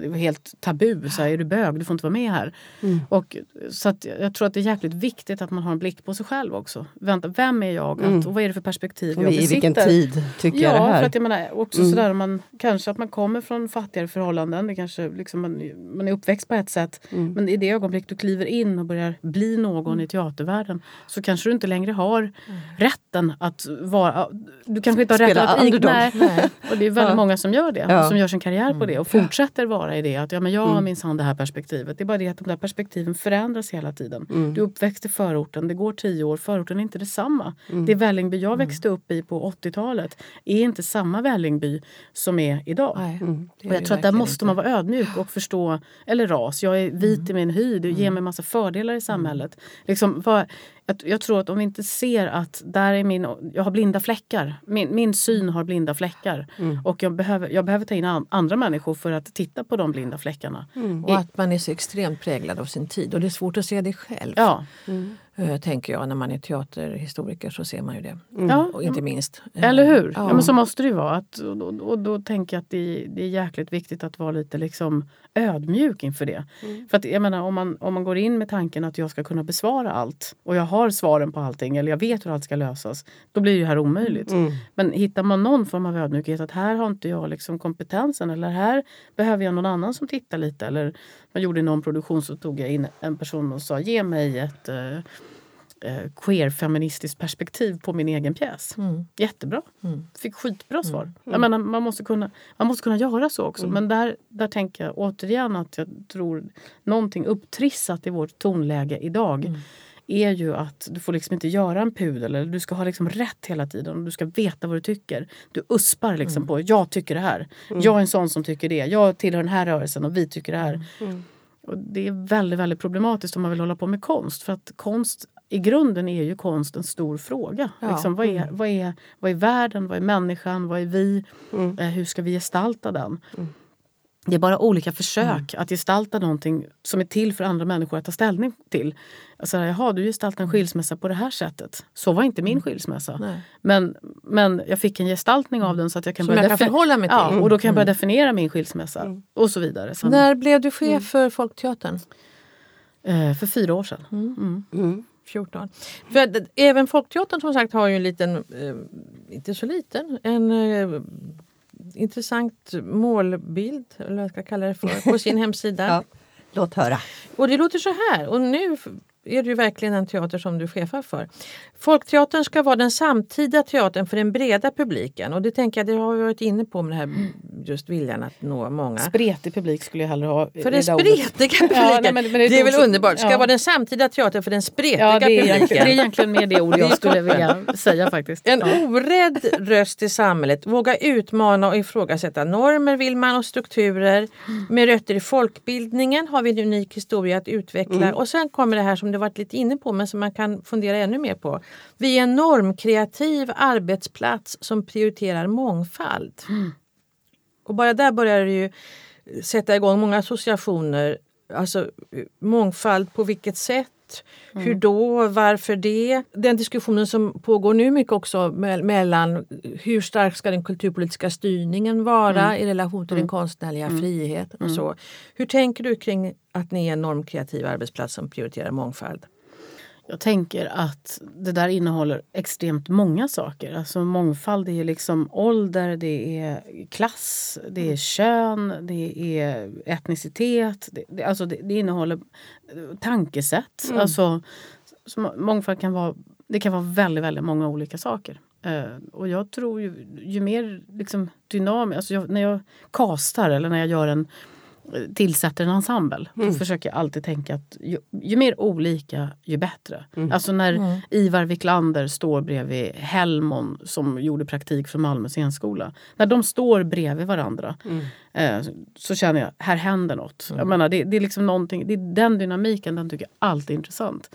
det 0.02 0.08
var 0.08 0.18
helt 0.18 0.54
tabu. 0.60 1.10
Så 1.10 1.22
här, 1.22 1.30
är 1.30 1.38
du 1.38 1.46
bög? 1.46 1.80
Du 1.80 1.86
får 1.86 1.94
inte 1.94 2.06
vara 2.06 2.14
med 2.14 2.32
här. 2.32 2.54
Mm. 2.82 3.00
Och, 3.10 3.38
så 3.70 3.90
att 3.90 4.06
jag 4.20 4.34
tror 4.34 4.48
att 4.48 4.54
det 4.54 4.60
är 4.60 4.62
jäkligt 4.62 4.94
viktigt 4.94 5.42
att 5.42 5.52
man 5.52 5.64
har 5.64 5.72
en 5.72 5.80
blick 5.80 6.06
på 6.06 6.14
sig 6.14 6.26
själv 6.26 6.56
också. 6.56 6.86
Vänta, 6.94 7.28
vem 7.28 7.64
är 7.64 7.72
jag? 7.72 8.02
Mm. 8.02 8.18
och 8.18 8.34
vad 8.34 8.44
är 8.44 8.48
det 8.48 8.54
för 8.54 8.62
perspektiv 8.62 9.18
jag 9.18 9.26
besitter? 9.26 9.44
I 9.44 9.48
vilken 9.48 9.74
tid 9.74 10.24
tycker 10.40 10.60
ja, 10.60 10.72
jag 10.72 10.82
det 10.82 10.94
här? 10.94 11.00
För 11.00 11.08
att 11.08 11.16
jag 11.16 11.22
menar, 11.22 11.52
också 11.52 11.82
mm. 11.82 11.92
sådär, 11.92 12.14
man, 12.14 12.42
kanske 12.60 12.92
att 12.92 12.98
man 12.98 13.08
kommer 13.08 13.42
från 13.42 13.70
fattigare 13.70 14.08
förhållanden. 14.08 14.68
Det 14.68 14.76
kanske 14.76 15.10
liksom 15.10 15.49
man, 15.52 15.98
man 15.98 16.08
är 16.08 16.12
uppväxt 16.12 16.48
på 16.48 16.54
ett 16.54 16.70
sätt. 16.70 17.08
Mm. 17.10 17.34
Men 17.34 17.50
i 17.50 17.58
det 17.58 17.70
ögonblick 17.70 18.08
du 18.08 18.16
kliver 18.16 18.46
in 18.46 18.80
och 18.80 18.86
börjar 18.86 19.16
bli 19.22 19.58
någon 19.58 19.94
mm. 19.94 20.06
i 20.06 20.08
teatervärlden 20.08 20.82
så 21.08 21.22
kanske 21.22 21.50
du 21.50 21.54
inte 21.54 21.68
längre 21.68 21.92
har 21.92 22.22
mm. 22.22 22.34
rätten 22.78 23.34
att 23.40 23.66
vara... 23.82 24.28
Du 24.66 24.82
kanske 24.82 25.02
inte 25.02 25.14
har 25.14 25.20
rätten 25.20 25.48
att... 25.48 25.84
Nej. 25.84 26.12
nej. 26.16 26.50
Och 26.72 26.78
det 26.78 26.86
är 26.86 26.92
väldigt 26.92 27.10
ja. 27.10 27.16
många 27.16 27.38
som 27.38 27.54
gör 27.54 27.72
det. 27.72 27.86
Ja. 27.90 28.04
Som 28.04 28.18
gör 28.18 28.28
sin 28.28 28.40
karriär 28.40 28.74
på 28.74 28.86
det 28.86 29.00
och 29.00 29.16
mm. 29.16 29.26
fortsätter 29.26 29.66
vara 29.66 29.98
i 29.98 30.02
det. 30.02 30.16
Att 30.16 30.32
ja, 30.32 30.40
men 30.40 30.52
jag 30.52 30.62
har 30.62 30.72
mm. 30.72 30.84
minsann 30.84 31.18
det 31.18 31.24
här 31.24 31.36
perspektivet. 31.36 31.98
Det 31.98 32.04
är 32.04 32.06
bara 32.06 32.18
det 32.18 32.28
att 32.28 32.38
de 32.38 32.48
där 32.48 32.58
perspektiven 32.58 33.16
förändras 33.16 33.72
hela 33.72 33.92
tiden. 33.92 34.28
Mm. 34.30 34.54
Du 34.54 34.62
är 34.62 34.66
uppväxt 34.66 35.06
i 35.06 35.10
förorten, 35.10 35.68
det 35.68 35.74
går 35.74 35.94
tio 35.94 36.24
år. 36.24 36.38
Förorten 36.38 36.78
är 36.78 36.82
inte 36.82 37.00
detsamma. 37.00 37.56
Mm. 37.70 37.86
Det 37.86 37.96
Vällingby 37.96 38.38
jag 38.38 38.58
växte 38.58 38.90
upp 38.90 39.12
i 39.12 39.22
på 39.22 39.52
80-talet 39.52 40.24
är 40.46 40.62
inte 40.62 40.84
samma 40.84 41.22
Vällingby 41.22 41.82
som 42.14 42.40
är 42.40 42.64
idag. 42.66 43.00
Mm. 43.22 43.50
Och 43.66 43.76
jag 43.76 43.86
tror 43.86 43.98
att 43.98 44.04
där 44.04 44.12
måste 44.12 44.46
man 44.46 44.56
vara 44.56 44.68
ödmjuk 44.68 45.18
och 45.18 45.32
förstå 45.40 45.80
eller 46.06 46.28
ras. 46.28 46.64
Jag 46.64 46.82
är 46.82 46.92
vit 46.92 47.20
mm. 47.20 47.30
i 47.30 47.34
min 47.34 47.50
hy, 47.50 47.80
det 47.80 47.90
ger 47.90 48.02
mm. 48.02 48.14
mig 48.14 48.24
massa 48.24 48.44
fördelar 48.44 48.94
i 48.94 49.02
samhället. 49.02 49.58
Liksom, 49.86 50.22
vad, 50.26 50.46
jag, 50.86 51.02
jag, 51.06 51.22
tror 51.22 51.40
att 51.40 51.50
om 51.50 51.58
vi 51.58 51.64
inte 51.64 51.84
ser 51.84 52.28
att 52.28 52.62
där 52.66 52.94
är 52.94 53.04
min, 53.04 53.28
jag 53.54 53.64
har 53.64 53.72
blinda 53.72 54.00
fläckar. 54.00 54.56
Min, 54.66 54.96
min 54.96 55.14
syn 55.14 55.50
har 55.50 55.64
blinda 55.64 55.94
fläckar. 55.94 56.48
Mm. 56.58 56.86
Och 56.86 57.04
jag 57.04 57.16
behöver, 57.16 57.50
jag 57.50 57.66
behöver 57.66 57.86
ta 57.86 57.96
in 57.96 58.06
andra 58.30 58.56
människor 58.56 58.94
för 58.94 59.12
att 59.12 59.34
titta 59.34 59.64
på 59.64 59.76
de 59.76 59.92
blinda 59.92 60.18
fläckarna. 60.18 60.66
Mm. 60.76 61.06
Och 61.06 61.18
att 61.18 61.38
man 61.38 61.52
är 61.52 61.58
så 61.58 61.72
extremt 61.72 62.22
präglad 62.22 62.60
av 62.60 62.66
sin 62.66 62.88
tid. 62.88 63.14
Och 63.14 63.20
det 63.20 63.28
är 63.28 63.30
svårt 63.30 63.58
att 63.58 63.66
se 63.66 63.82
det 63.82 63.94
själv. 63.94 64.34
Ja. 64.38 64.66
Mm. 64.88 65.18
Uh, 65.40 65.58
tänker 65.58 65.94
jag. 65.94 66.10
När 66.10 66.16
man 66.16 66.32
är 66.32 66.38
teaterhistoriker 66.38 67.50
så 67.50 67.66
ser 67.66 67.82
man 67.82 67.96
ju 67.96 68.02
det. 68.02 68.18
Mm. 68.36 68.50
Ja. 68.50 68.70
Och 68.74 68.84
inte 68.84 69.02
minst. 69.02 69.42
Eller 69.54 69.86
hur? 69.86 70.14
Ja. 70.16 70.28
ja. 70.28 70.34
men 70.34 70.44
så 70.44 70.54
måste 70.54 70.84
det 70.84 70.88
ju 70.88 70.96
vara. 70.96 71.16
Att, 71.16 71.38
och, 71.38 71.62
och, 71.62 71.82
och, 71.82 72.00
då 72.00 72.20
tänker 72.20 72.58
jag 72.58 72.62
att 72.62 72.70
det, 72.70 73.06
det 73.10 73.24
är 73.24 73.28
jäkligt 73.28 73.74
viktigt 73.74 74.04
att 74.04 74.20
vara 74.20 74.32
lite 74.32 74.58
liksom 74.58 75.06
ödmjuk 75.34 76.04
inför 76.04 76.26
det. 76.26 76.46
Mm. 76.64 76.88
För 76.90 76.98
att 76.98 77.06
jag 77.06 77.22
menar, 77.22 77.42
om 77.42 77.54
man, 77.54 77.78
om 77.80 77.94
man 77.94 78.04
går 78.04 78.18
in 78.18 78.38
med 78.38 78.50
tanken 78.50 78.84
att 78.84 78.98
jag 78.98 79.12
ska 79.12 79.24
kunna 79.24 79.44
besvara 79.44 79.92
allt 79.92 80.36
och 80.44 80.56
jag 80.56 80.64
har 80.64 80.90
svaren 80.90 81.32
på 81.32 81.40
allting 81.40 81.78
eller 81.78 81.92
jag 81.92 81.98
vet 81.98 82.26
hur 82.26 82.32
allt 82.32 82.44
ska 82.44 82.56
lösas. 82.56 83.06
Då 83.32 83.42
blir 83.42 83.60
det 83.60 83.66
här 83.66 83.78
omöjligt. 83.78 84.32
Mm. 84.32 84.52
Men 84.76 84.92
hittar 84.92 85.24
man 85.24 85.44
någon 85.44 85.66
form 85.66 85.86
av 85.86 85.98
ödmjukhet 85.98 86.40
att 86.40 86.52
här 86.52 86.76
har 86.76 86.88
inte 86.88 87.10
jag 87.10 87.30
liksom 87.30 87.60
kompetensen 87.60 88.30
eller 88.30 88.50
här 88.50 88.84
behöver 89.16 89.46
jag 89.46 89.54
någon 89.54 89.66
annan 89.66 89.94
som 89.94 90.08
tittar 90.08 90.38
lite. 90.38 90.66
Eller 90.66 90.94
man 91.34 91.44
gjorde 91.44 91.62
någon 91.62 91.82
produktion 91.82 92.22
så 92.22 92.36
tog 92.36 92.60
jag 92.60 92.70
in 92.70 92.88
en 93.00 93.18
person 93.18 93.54
och 93.54 93.62
sa 93.62 93.80
ge 93.80 94.04
mig 94.04 94.40
ett 94.40 94.70
uh, 94.70 95.00
eh, 95.82 96.12
queer-feministiskt 96.16 97.20
perspektiv 97.20 97.80
på 97.80 97.94
min 97.94 98.10
egen 98.10 98.34
pjäs. 98.34 98.78
Mm. 98.78 99.06
Jättebra. 99.18 99.62
Mm. 99.84 100.08
Fick 100.18 100.36
skitbra 100.36 100.84
svar. 100.84 101.04
Mm. 101.04 101.16
Jag 101.24 101.42
menar, 101.42 101.58
man, 101.58 101.84
måste 101.84 102.04
kunna, 102.04 102.32
man 102.58 102.68
måste 102.68 102.84
kunna 102.84 102.98
göra 102.98 103.30
så 103.30 103.46
också. 103.46 103.64
Mm. 103.64 103.74
Men 103.74 103.88
där, 103.88 104.16
där 104.30 104.48
tänker 104.48 104.84
jag 104.84 104.98
återigen 104.98 105.56
att 105.56 105.78
jag 105.78 105.88
tror 106.08 106.44
någonting 106.84 107.26
upptrissat 107.26 108.08
i 108.08 108.10
vårt 108.10 108.40
tonläge 108.40 108.98
idag 108.98 109.46
mm. 109.46 109.60
är 110.08 110.32
ju 110.32 110.56
att 110.56 110.88
du 110.92 111.00
får 111.00 111.14
liksom 111.14 111.34
inte 111.34 111.48
göra 111.48 111.82
en 111.82 111.94
pudel. 111.94 112.36
Eller 112.36 112.46
du 112.46 112.60
ska 112.60 112.76
ha 112.76 112.84
liksom 112.84 113.10
rätt 113.10 113.46
hela 113.46 113.68
tiden 113.68 113.98
och 113.98 114.04
du 114.04 114.12
ska 114.12 114.26
veta 114.26 114.68
vad 114.68 114.78
du 114.78 114.82
tycker. 114.82 115.28
Du 115.52 115.64
uspar 115.70 116.18
liksom 116.18 116.48
på 116.48 116.62
jag 116.62 116.90
tycker 116.90 117.16
det 117.16 117.22
här. 117.22 117.48
Jag 117.70 117.96
är 117.96 118.00
en 118.00 118.08
sån 118.08 118.30
som 118.30 118.44
tycker 118.44 118.70
det. 118.70 118.86
Jag 118.86 119.18
tillhör 119.18 119.44
den 119.44 119.52
här 119.52 119.66
rörelsen 119.66 120.06
och 120.06 120.18
vi 120.18 120.28
tycker 120.30 120.52
det 120.52 120.58
här. 120.58 120.86
Och 121.62 121.78
det 121.78 122.08
är 122.08 122.28
väldigt, 122.28 122.60
väldigt 122.60 122.80
problematiskt 122.80 123.36
om 123.36 123.42
man 123.42 123.52
vill 123.52 123.60
hålla 123.60 123.76
på 123.76 123.88
med 123.88 124.02
konst. 124.02 124.44
För 124.44 124.54
att 124.54 124.72
konst 124.76 125.26
i 125.50 125.60
grunden 125.60 126.10
är 126.10 126.24
ju 126.24 126.36
konst 126.36 126.76
en 126.76 126.84
stor 126.84 127.18
fråga. 127.18 127.70
Ja. 127.80 127.92
Liksom, 127.92 128.16
vad, 128.16 128.28
är, 128.28 128.48
vad, 128.52 128.68
är, 128.68 128.94
vad 129.20 129.32
är 129.32 129.36
världen? 129.36 129.88
Vad 129.88 129.98
är 129.98 130.02
människan? 130.02 130.68
Vad 130.68 130.82
är 130.82 130.86
vi? 130.86 131.24
Eh, 131.80 131.88
hur 131.88 132.06
ska 132.06 132.22
vi 132.22 132.32
gestalta 132.32 132.92
den? 132.92 133.20
Det 134.26 134.36
är 134.36 134.40
bara 134.40 134.60
olika 134.60 134.92
försök 134.92 135.54
att 135.58 135.70
gestalta 135.70 136.20
någonting 136.20 136.66
som 136.84 137.00
är 137.00 137.06
till 137.06 137.34
för 137.34 137.44
andra 137.44 137.66
människor 137.66 137.98
att 137.98 138.06
ta 138.06 138.12
ställning 138.12 138.54
till. 138.70 138.96
Alltså, 139.38 139.58
jaha, 139.58 139.94
du 139.94 140.04
gestaltar 140.06 140.44
en 140.44 140.50
skilsmässa 140.50 140.98
på 140.98 141.08
det 141.08 141.14
här 141.14 141.30
sättet. 141.30 141.86
Så 141.94 142.12
var 142.14 142.24
inte 142.24 142.42
min 142.42 142.62
skilsmässa. 142.62 143.18
Nej. 143.18 143.42
Men, 143.62 143.96
men 144.24 144.62
jag 144.68 144.80
fick 144.80 145.00
en 145.00 145.06
gestaltning 145.08 145.64
av 145.64 145.78
den 145.78 145.90
så 145.90 146.00
att 146.00 146.06
jag 146.06 146.16
kan 146.16 146.26
Som 146.26 146.36
börja 146.36 146.50
jag 146.50 146.60
kan 146.60 146.68
förhålla 146.68 146.98
mig 146.98 147.10
till. 147.10 147.18
Ja, 147.18 147.40
och 147.40 147.50
då 147.50 147.60
kan 147.60 147.68
jag 147.68 147.76
börja 147.76 147.86
definiera 147.86 148.34
min 148.34 148.50
skilsmässa. 148.50 149.22
Och 149.34 149.50
så 149.50 149.60
vidare. 149.60 149.96
Så, 149.96 150.10
När 150.10 150.36
blev 150.36 150.62
du 150.62 150.72
chef 150.72 151.10
för 151.10 151.30
Folkteatern? 151.30 152.00
eh, 153.04 153.34
för 153.34 153.48
fyra 153.48 153.74
år 153.74 153.84
sedan. 153.84 154.64
Mm. 155.36 155.46
14. 155.46 155.70
För 156.12 156.20
att, 156.20 156.50
även 156.56 156.88
Folkteatern 156.88 157.42
som 157.42 157.54
sagt 157.54 157.74
har 157.74 157.88
ju 157.88 157.96
en 157.96 158.04
liten, 158.04 158.36
eh, 158.36 158.76
inte 159.36 159.56
så 159.56 159.66
liten, 159.66 160.20
en 160.24 160.52
eh, 160.52 161.02
intressant 161.94 162.74
målbild, 162.84 163.86
eller 163.98 164.16
vad 164.16 164.24
jag 164.24 164.32
ska 164.32 164.44
kalla 164.44 164.66
det 164.66 164.76
för, 164.76 165.12
på 165.12 165.20
sin 165.20 165.38
hemsida. 165.44 165.88
Ja. 165.88 166.04
Låt 166.52 166.74
höra. 166.74 166.98
Och 167.36 167.48
det 167.48 167.58
låter 167.58 167.80
så 167.80 167.90
här, 167.90 168.28
och 168.28 168.42
nu 168.42 168.78
är 169.26 169.44
det 169.44 169.50
ju 169.50 169.56
verkligen 169.56 169.94
en 169.94 170.08
teater 170.08 170.38
som 170.38 170.58
du 170.58 170.68
chefar 170.68 171.02
för. 171.02 171.30
Folkteatern 171.80 172.44
ska 172.44 172.64
vara 172.64 172.76
den 172.76 172.92
samtida 172.92 173.64
teatern 173.64 174.06
för 174.06 174.18
den 174.18 174.32
breda 174.32 174.72
publiken 174.72 175.34
och 175.34 175.42
det 175.42 175.52
tänker 175.52 175.80
jag, 175.80 175.88
det 175.88 175.94
har 175.94 176.14
vi 176.16 176.24
varit 176.24 176.42
inne 176.42 176.66
på 176.66 176.82
med 176.82 176.92
det 176.92 176.96
här 176.96 177.10
just 177.66 177.90
viljan 177.90 178.24
att 178.24 178.34
nå 178.42 178.70
många. 178.70 178.98
Spretig 178.98 179.54
publik 179.54 179.84
skulle 179.84 180.04
jag 180.04 180.10
hellre 180.10 180.28
ha. 180.28 180.50
i 180.54 180.62
För 180.64 180.72
den 180.72 180.84
spretiga 180.84 181.26
publiken. 181.28 181.70
Ja, 181.76 182.00
nej, 182.04 182.14
men- 182.14 182.24
men 182.32 182.34
det 182.34 182.46
är 182.46 182.50
det 182.50 182.60
är 182.60 182.64
väl 182.64 182.74
som- 182.74 182.84
underbart. 182.84 183.20
Ska 183.20 183.32
ja. 183.32 183.38
vara 183.38 183.48
den 183.48 183.60
samtida 183.60 184.10
teatern 184.10 184.44
för 184.44 184.52
den 184.52 184.62
spretiga 184.62 185.14
Ja, 185.14 185.20
det 185.20 185.26
är, 185.40 185.42
publiken. 185.54 185.68
det 185.70 185.78
är 185.78 185.88
egentligen 185.88 186.32
mer 186.32 186.48
det 186.48 186.62
ord 186.62 186.78
jag 186.78 186.98
skulle 186.98 187.22
vilja 187.22 187.58
säga 187.76 188.10
faktiskt. 188.10 188.48
En 188.48 188.60
Ja. 188.60 188.88
orädd 188.88 189.46
röst 189.60 190.02
i 190.04 190.10
samhället, 190.10 190.66
våga 190.66 190.96
utmana 190.96 191.68
och 191.68 191.78
ifrågasätta 191.78 192.44
normer 192.44 192.98
vill 192.98 193.18
man 193.18 193.36
och 193.38 193.46
strukturer. 193.46 194.28
Med 194.70 194.86
rötter 194.86 195.16
i 195.16 195.20
folkbildningen 195.20 196.28
har 196.28 196.42
vi 196.44 196.50
en 196.50 196.58
unik 196.60 196.98
historia 196.98 197.38
att 197.38 197.48
utveckla. 197.48 198.14
Och 198.14 198.28
sen 198.28 198.50
kommer 198.50 198.78
det 198.78 198.84
här 198.84 198.96
som 198.96 199.09
du 199.12 199.18
varit 199.18 199.38
lite 199.38 199.58
inne 199.58 199.78
på 199.78 199.92
men 199.92 200.08
som 200.08 200.20
man 200.20 200.32
kan 200.32 200.62
fundera 200.64 200.98
ännu 200.98 201.18
mer 201.18 201.36
på. 201.36 201.60
Vi 201.98 202.18
är 202.20 202.24
en 202.24 202.36
normkreativ 202.36 203.52
arbetsplats 203.56 204.58
som 204.62 204.86
prioriterar 204.86 205.48
mångfald. 205.48 206.34
Och 207.64 207.76
bara 207.76 207.94
där 207.94 208.12
börjar 208.12 208.46
det 208.46 208.52
ju 208.52 208.72
sätta 209.44 209.76
igång 209.76 210.00
många 210.00 210.18
associationer. 210.18 211.18
Alltså 211.54 211.80
eh, 212.12 212.24
mångfald 212.40 213.14
på 213.14 213.24
vilket 213.24 213.58
sätt? 213.58 213.88
Hur 214.54 214.76
då? 214.76 215.28
Varför 215.28 215.76
det? 215.76 216.24
Den 216.34 216.58
diskussionen 216.58 217.08
som 217.08 217.40
pågår 217.42 217.74
nu 217.74 217.92
mycket 217.92 218.14
också 218.14 218.38
me- 218.38 218.84
mellan 218.84 219.46
hur 219.84 220.02
stark 220.02 220.36
ska 220.36 220.52
den 220.52 220.64
kulturpolitiska 220.64 221.30
styrningen 221.30 222.04
vara 222.04 222.58
i 222.58 222.66
relation 222.66 223.08
till 223.08 223.18
den 223.18 223.28
konstnärliga 223.28 223.90
friheten 223.90 224.62
och 224.62 224.72
så. 224.72 224.96
Hur 225.36 225.46
tänker 225.46 225.84
du 225.84 225.96
kring 225.96 226.34
att 226.52 226.72
ni 226.72 226.88
är 226.88 226.94
en 226.94 227.02
normkreativ 227.02 227.66
arbetsplats 227.66 228.14
som 228.14 228.30
prioriterar 228.30 228.72
mångfald? 228.72 229.26
Jag 230.12 230.20
tänker 230.20 230.66
att 230.66 231.22
det 231.36 231.52
där 231.52 231.68
innehåller 231.68 232.22
extremt 232.34 232.90
många 232.90 233.28
saker. 233.28 233.74
Alltså 233.74 234.06
mångfald 234.06 234.70
är 234.70 234.84
liksom 234.84 235.30
ålder, 235.32 235.98
det 235.98 236.40
är 236.40 236.62
klass, 236.90 237.58
det 237.70 237.92
är 237.92 237.96
kön, 237.96 238.74
det 238.82 239.40
är 239.40 239.72
etnicitet. 239.86 240.90
Det, 240.92 241.04
det, 241.10 241.24
alltså 241.24 241.46
det, 241.46 241.60
det 241.64 241.74
innehåller 241.74 242.16
eh, 242.16 242.98
tankesätt. 243.00 243.92
Alltså, 243.94 244.42
så 245.06 245.22
må- 245.22 245.36
mångfald 245.38 245.80
kan 245.80 245.94
vara, 245.94 246.16
det 246.48 246.60
kan 246.60 246.72
vara 246.72 246.82
väldigt, 246.84 247.24
väldigt 247.24 247.44
många 247.44 247.68
olika 247.68 247.98
saker. 247.98 248.40
Eh, 248.62 248.84
och 249.12 249.28
jag 249.28 249.52
tror 249.52 249.82
ju, 249.82 250.08
ju 250.22 250.42
mer 250.42 250.82
liksom 250.94 251.30
dynamiskt, 251.48 251.98
alltså 251.98 252.14
jag, 252.14 252.30
när 252.30 252.42
jag 252.42 252.60
kastar 252.92 253.50
eller 253.50 253.70
när 253.70 253.80
jag 253.80 253.88
gör 253.88 254.08
en 254.08 254.28
tillsätter 255.16 255.64
en 255.64 255.70
ensemble. 255.70 256.26
Då 256.34 256.52
försöker 256.52 256.90
jag 256.90 256.98
alltid 256.98 257.24
tänka 257.24 257.56
att 257.56 257.78
ju, 257.80 257.98
ju 258.24 258.36
mer 258.36 258.60
olika 258.62 259.30
ju 259.44 259.58
bättre. 259.58 260.06
Alltså 260.32 260.52
när 260.52 261.02
Ivar 261.10 261.46
Wiklander 261.46 262.08
står 262.08 262.42
bredvid 262.42 262.92
Helmon 262.96 263.78
som 263.84 264.22
gjorde 264.22 264.46
praktik 264.46 264.88
från 264.88 265.02
Malmö 265.02 265.30
scenskola. 265.30 265.94
När 266.16 266.26
de 266.26 266.44
står 266.44 266.84
bredvid 266.84 267.28
varandra 267.28 267.78
eh, 268.34 268.62
så 268.96 269.16
känner 269.16 269.42
jag 269.42 269.52
här 269.58 269.76
händer 269.76 270.16
något. 270.16 270.52
Jag 270.58 270.68
menar, 270.68 270.90
det, 270.90 271.04
det 271.04 271.18
är 271.18 271.22
liksom 271.22 271.46
någonting, 271.46 271.88
det 271.88 271.94
är 271.94 272.16
den 272.16 272.38
dynamiken 272.38 272.96
den 272.96 273.10
tycker 273.10 273.26
jag 273.26 273.50
alltid 273.50 273.70
är 273.70 273.78
intressant. 273.78 274.30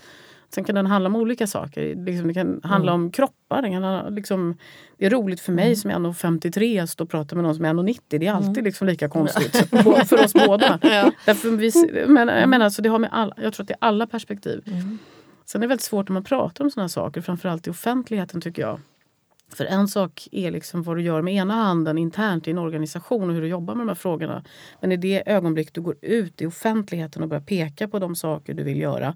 Sen 0.49 0.63
kan 0.63 0.75
den 0.75 0.85
handla 0.85 1.09
om 1.09 1.15
olika 1.15 1.47
saker. 1.47 2.05
Liksom, 2.05 2.27
det 2.27 2.33
kan 2.33 2.61
handla 2.63 2.93
om 2.93 3.11
kroppar. 3.11 3.61
Det, 3.61 3.69
kan, 3.69 4.15
liksom, 4.15 4.57
det 4.97 5.05
är 5.05 5.09
roligt 5.09 5.39
för 5.39 5.51
mig 5.51 5.75
som 5.75 5.91
är 5.91 5.95
1,53 5.95 6.83
att 6.83 6.89
stå 6.89 7.03
och 7.03 7.09
prata 7.09 7.35
med 7.35 7.43
någon 7.43 7.55
som 7.55 7.65
är 7.65 7.73
1,90. 7.73 7.99
Det 8.07 8.27
är 8.27 8.33
alltid 8.33 8.63
liksom 8.63 8.87
lika 8.87 9.09
konstigt 9.09 9.55
så 9.69 9.95
för, 10.05 10.23
oss 10.23 10.33
båda. 10.33 10.79
Därför 11.25 11.49
vi, 11.49 11.71
men, 12.07 12.27
jag, 12.27 12.49
menar, 12.49 12.65
alltså, 12.65 12.81
det 12.81 12.89
har 12.89 12.99
med 12.99 13.09
alla, 13.13 13.33
jag 13.37 13.53
tror 13.53 13.63
att 13.63 13.67
det 13.67 13.73
är 13.73 13.87
alla 13.87 14.07
perspektiv. 14.07 14.63
Sen 15.45 15.59
är 15.59 15.63
det 15.63 15.67
väldigt 15.67 15.83
svårt 15.83 16.09
när 16.09 16.13
man 16.13 16.23
pratar 16.23 16.63
om 16.63 16.71
såna 16.71 16.89
saker, 16.89 17.21
framförallt 17.21 17.67
i 17.67 17.69
offentligheten 17.69 18.41
tycker 18.41 18.61
jag. 18.61 18.79
För 19.49 19.65
en 19.65 19.87
sak 19.87 20.27
är 20.31 20.51
liksom 20.51 20.83
vad 20.83 20.97
du 20.97 21.01
gör 21.01 21.21
med 21.21 21.33
ena 21.33 21.53
handen 21.53 21.97
internt 21.97 22.47
i 22.47 22.51
en 22.51 22.57
organisation 22.57 23.29
och 23.29 23.35
hur 23.35 23.41
du 23.41 23.47
jobbar 23.47 23.75
med 23.75 23.81
de 23.81 23.87
här 23.87 23.95
frågorna. 23.95 24.43
Men 24.81 24.91
i 24.91 24.97
det 24.97 25.23
ögonblick 25.25 25.73
du 25.73 25.81
går 25.81 25.95
ut 26.01 26.41
i 26.41 26.45
offentligheten 26.45 27.23
och 27.23 27.29
börjar 27.29 27.43
peka 27.43 27.87
på 27.87 27.99
de 27.99 28.15
saker 28.15 28.53
du 28.53 28.63
vill 28.63 28.79
göra 28.79 29.15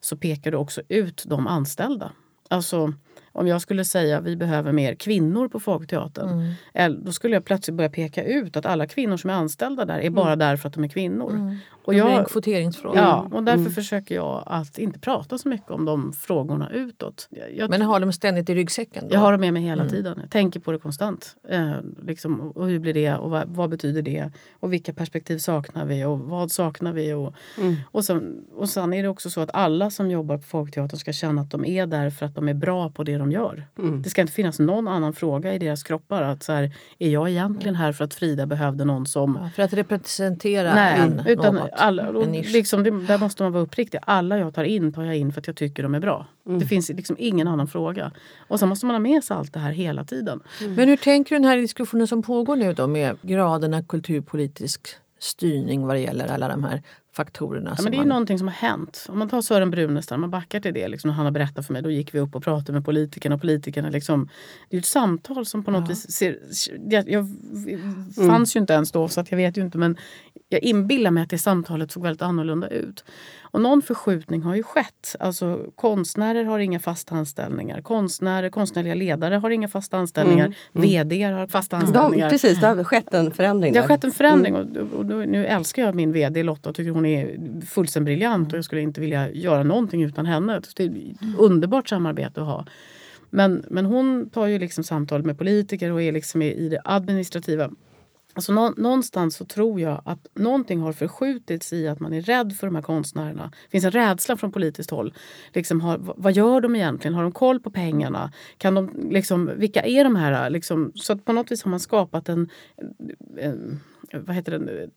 så 0.00 0.16
pekar 0.16 0.50
du 0.50 0.56
också 0.56 0.82
ut 0.88 1.24
de 1.26 1.46
anställda. 1.46 2.12
Alltså 2.48 2.92
om 3.32 3.46
jag 3.46 3.60
skulle 3.60 3.84
säga 3.84 4.20
vi 4.20 4.36
behöver 4.36 4.72
mer 4.72 4.94
kvinnor 4.94 5.48
på 5.48 5.60
Folkteatern. 5.60 6.54
eller 6.74 6.98
Då 6.98 7.12
skulle 7.12 7.36
jag 7.36 7.44
plötsligt 7.44 7.76
börja 7.76 7.90
peka 7.90 8.24
ut 8.24 8.56
att 8.56 8.66
alla 8.66 8.86
kvinnor 8.86 9.16
som 9.16 9.30
är 9.30 9.34
anställda 9.34 9.84
där 9.84 9.98
är 9.98 10.10
bara 10.10 10.36
där 10.36 10.56
för 10.56 10.68
att 10.68 10.74
de 10.74 10.84
är 10.84 10.88
kvinnor. 10.88 11.58
Och 11.88 11.94
Det 11.94 12.02
blir 12.02 12.10
en 12.10 12.16
jag, 12.16 12.28
kvoteringsfråga. 12.28 13.00
Ja, 13.00 13.28
och 13.32 13.42
därför 13.42 13.70
försöker 13.70 14.14
jag 14.14 14.42
att 14.46 14.78
inte 14.78 14.98
prata 14.98 15.38
så 15.38 15.48
mycket 15.48 15.70
om 15.70 15.84
de 15.84 16.12
frågorna 16.12 16.70
utåt. 16.70 17.28
Jag, 17.30 17.56
jag, 17.56 17.70
Men 17.70 17.82
har 17.82 18.00
de 18.00 18.12
ständigt 18.12 18.50
i 18.50 18.54
ryggsäcken? 18.54 19.08
Då? 19.08 19.14
jag 19.14 19.20
har 19.20 19.32
dem 19.32 19.40
med 19.40 19.52
mig 19.52 19.62
hela 19.62 19.88
tiden. 19.88 20.18
Jag 20.20 20.30
tänker 20.30 20.60
på 20.60 20.72
det 20.72 20.78
konstant. 20.78 21.36
Eh, 21.48 21.72
liksom, 22.02 22.40
och 22.40 22.66
hur 22.66 22.78
blir 22.78 22.94
det 22.94 23.14
och 23.14 23.30
vad, 23.30 23.48
vad 23.48 23.70
betyder 23.70 24.02
det? 24.02 24.30
Och 24.60 24.72
vilka 24.72 24.92
perspektiv 24.92 25.38
saknar 25.38 25.84
vi 25.84 26.04
och 26.04 26.18
vad 26.18 26.50
saknar 26.50 26.92
vi? 26.92 27.12
Och, 27.12 27.34
och, 27.84 28.04
sen, 28.04 28.44
och 28.54 28.68
sen 28.68 28.92
är 28.92 29.02
det 29.02 29.08
också 29.08 29.30
så 29.30 29.40
att 29.40 29.50
alla 29.52 29.90
som 29.90 30.10
jobbar 30.10 30.36
på 30.36 30.42
Folkteatern 30.42 30.98
ska 30.98 31.12
känna 31.12 31.42
att 31.42 31.50
de 31.50 31.64
är 31.64 31.86
där 31.86 32.10
för 32.10 32.26
att 32.26 32.34
de 32.34 32.48
är 32.48 32.54
bra 32.54 32.90
på 32.90 33.04
det 33.08 33.18
de 33.18 33.32
gör. 33.32 33.66
Det 34.02 34.10
ska 34.10 34.20
inte 34.20 34.32
finnas 34.32 34.58
någon 34.58 34.88
annan 34.88 35.12
fråga 35.12 35.54
i 35.54 35.58
deras 35.58 35.82
kroppar. 35.82 36.22
Att 36.22 36.42
så 36.42 36.52
här, 36.52 36.72
är 36.98 37.10
jag 37.10 37.30
egentligen 37.30 37.74
här 37.74 37.92
för 37.92 38.04
att 38.04 38.14
Frida 38.14 38.46
behövde 38.46 38.84
någon 38.84 39.06
som 39.06 39.38
Ja, 39.42 39.50
För 39.56 39.62
att 39.62 39.72
representera 39.72 40.74
Nej, 40.74 41.00
en, 41.00 41.22
utan 41.26 41.54
något, 41.54 41.70
alla, 41.72 42.08
och 42.08 42.24
en 42.24 42.30
nisch. 42.32 42.52
liksom, 42.52 42.82
det, 42.82 42.90
där 42.90 43.18
måste 43.18 43.42
man 43.42 43.52
vara 43.52 43.62
uppriktig. 43.62 44.00
Alla 44.02 44.38
jag 44.38 44.54
tar 44.54 44.64
in 44.64 44.92
tar 44.92 45.04
jag 45.04 45.16
in 45.16 45.32
för 45.32 45.40
att 45.40 45.46
jag 45.46 45.56
tycker 45.56 45.82
de 45.82 45.94
är 45.94 46.00
bra. 46.00 46.26
Mm. 46.46 46.58
Det 46.58 46.66
finns 46.66 46.88
liksom 46.88 47.16
ingen 47.18 47.48
annan 47.48 47.68
fråga. 47.68 48.12
Och 48.48 48.58
sen 48.58 48.68
måste 48.68 48.86
man 48.86 48.94
ha 48.94 49.00
med 49.00 49.24
sig 49.24 49.36
allt 49.36 49.52
det 49.52 49.60
här 49.60 49.72
hela 49.72 50.04
tiden. 50.04 50.40
Men 50.76 50.88
hur 50.88 50.96
tänker 50.96 51.34
du 51.34 51.40
den 51.40 51.48
här 51.48 51.56
diskussionen 51.56 52.06
som 52.06 52.22
pågår 52.22 52.56
nu 52.56 52.72
då 52.72 52.86
med 52.86 53.16
graden 53.22 53.74
av 53.74 53.82
kulturpolitisk 53.82 54.88
styrning 55.18 55.86
vad 55.86 55.96
det 55.96 56.00
gäller 56.00 56.26
alla 56.26 56.48
de 56.48 56.64
här 56.64 56.82
faktorerna? 57.18 57.74
Ja, 57.76 57.82
men 57.82 57.92
det 57.92 57.96
är 57.96 57.98
man... 57.98 58.08
någonting 58.08 58.38
som 58.38 58.48
har 58.48 58.54
hänt. 58.54 59.06
Om 59.08 59.18
man 59.18 59.28
tar 59.28 59.42
Sören 59.42 59.70
Brunestam, 59.70 60.20
man 60.20 60.30
backar 60.30 60.60
till 60.60 60.74
det. 60.74 60.88
Liksom, 60.88 61.10
han 61.10 61.24
har 61.24 61.32
berättat 61.32 61.66
för 61.66 61.72
mig, 61.72 61.82
då 61.82 61.90
gick 61.90 62.14
vi 62.14 62.20
upp 62.20 62.34
och 62.34 62.42
pratade 62.42 62.72
med 62.72 62.84
politikerna. 62.84 63.34
Och 63.34 63.40
politikerna 63.40 63.90
liksom, 63.90 64.28
det 64.68 64.76
är 64.76 64.80
ett 64.80 64.86
samtal 64.86 65.46
som 65.46 65.64
på 65.64 65.70
något 65.70 65.90
vis 65.90 66.10
ser... 66.10 66.38
Jag, 66.88 67.10
jag 67.10 67.26
fanns 68.16 68.56
ju 68.56 68.60
inte 68.60 68.72
ens 68.72 68.92
då, 68.92 69.08
så 69.08 69.20
att 69.20 69.30
jag 69.30 69.36
vet 69.36 69.56
ju 69.56 69.62
inte. 69.62 69.78
Men 69.78 69.96
jag 70.48 70.62
inbillar 70.62 71.10
mig 71.10 71.22
att 71.22 71.30
det 71.30 71.38
samtalet 71.38 71.92
såg 71.92 72.02
väldigt 72.02 72.22
annorlunda 72.22 72.68
ut. 72.68 73.04
Och 73.50 73.60
någon 73.60 73.82
förskjutning 73.82 74.42
har 74.42 74.54
ju 74.54 74.62
skett. 74.62 75.16
Alltså, 75.20 75.60
konstnärer 75.76 76.44
har 76.44 76.58
inga 76.58 76.80
fasta 76.80 77.14
anställningar. 77.14 77.80
Konstnärer, 77.80 78.50
konstnärliga 78.50 78.94
ledare 78.94 79.34
har 79.34 79.50
inga 79.50 79.68
fasta 79.68 79.96
anställningar. 79.96 80.54
VD 80.72 81.22
har 81.22 81.46
fasta 81.46 81.76
De, 81.76 81.82
anställningar. 81.82 82.30
precis, 82.30 82.60
det 82.60 82.66
har 82.66 82.84
skett 82.84 83.14
en 83.14 83.30
förändring. 83.30 83.72
Det 83.72 83.78
har 83.78 83.88
där. 83.88 83.94
skett 83.94 84.04
en 84.04 84.12
förändring 84.12 84.54
och, 84.54 84.76
och 84.98 85.06
nu, 85.06 85.26
nu 85.26 85.46
älskar 85.46 85.82
jag 85.84 85.94
min 85.94 86.12
vd 86.12 86.42
Lotta 86.42 86.68
och 86.68 86.74
tycker 86.74 86.90
hon 86.90 87.06
är 87.06 87.36
fullständigt 87.66 88.06
briljant 88.06 88.52
och 88.52 88.58
jag 88.58 88.64
skulle 88.64 88.80
inte 88.80 89.00
vilja 89.00 89.30
göra 89.30 89.62
någonting 89.62 90.02
utan 90.02 90.26
henne. 90.26 90.60
Det 90.76 90.82
är 90.82 90.88
ett 90.88 90.94
underbart 91.38 91.88
samarbete 91.88 92.40
att 92.40 92.46
ha. 92.46 92.66
Men, 93.30 93.64
men 93.70 93.86
hon 93.86 94.30
tar 94.30 94.46
ju 94.46 94.58
liksom 94.58 94.84
samtal 94.84 95.24
med 95.24 95.38
politiker 95.38 95.92
och 95.92 96.02
är 96.02 96.12
liksom 96.12 96.42
i, 96.42 96.52
i 96.52 96.68
det 96.68 96.80
administrativa. 96.84 97.70
Alltså 98.38 98.52
nå, 98.52 98.74
någonstans 98.76 99.36
så 99.36 99.44
tror 99.44 99.80
jag 99.80 100.02
att 100.04 100.26
någonting 100.34 100.80
har 100.80 100.92
förskjutits 100.92 101.72
i 101.72 101.88
att 101.88 102.00
man 102.00 102.12
är 102.12 102.20
rädd 102.20 102.56
för 102.56 102.66
de 102.66 102.74
här 102.74 102.82
konstnärerna. 102.82 103.52
Det 103.64 103.70
finns 103.70 103.84
en 103.84 103.90
rädsla 103.90 104.36
från 104.36 104.52
politiskt 104.52 104.90
håll. 104.90 105.14
Liksom 105.52 105.80
har, 105.80 105.98
vad 106.00 106.32
gör 106.32 106.60
de 106.60 106.76
egentligen? 106.76 107.14
Har 107.14 107.22
de 107.22 107.32
koll 107.32 107.60
på 107.60 107.70
pengarna? 107.70 108.32
Kan 108.58 108.74
de, 108.74 108.90
liksom, 109.10 109.50
vilka 109.56 109.82
är 109.82 110.04
de 110.04 110.16
här? 110.16 110.50
Liksom, 110.50 110.92
så 110.94 111.12
att 111.12 111.24
på 111.24 111.32
något 111.32 111.50
vis 111.50 111.62
har 111.62 111.70
man 111.70 111.80
skapat 111.80 112.28
en, 112.28 112.48
en 113.36 113.80
vad 114.12 114.36
heter 114.36 114.58
det, 114.58 114.88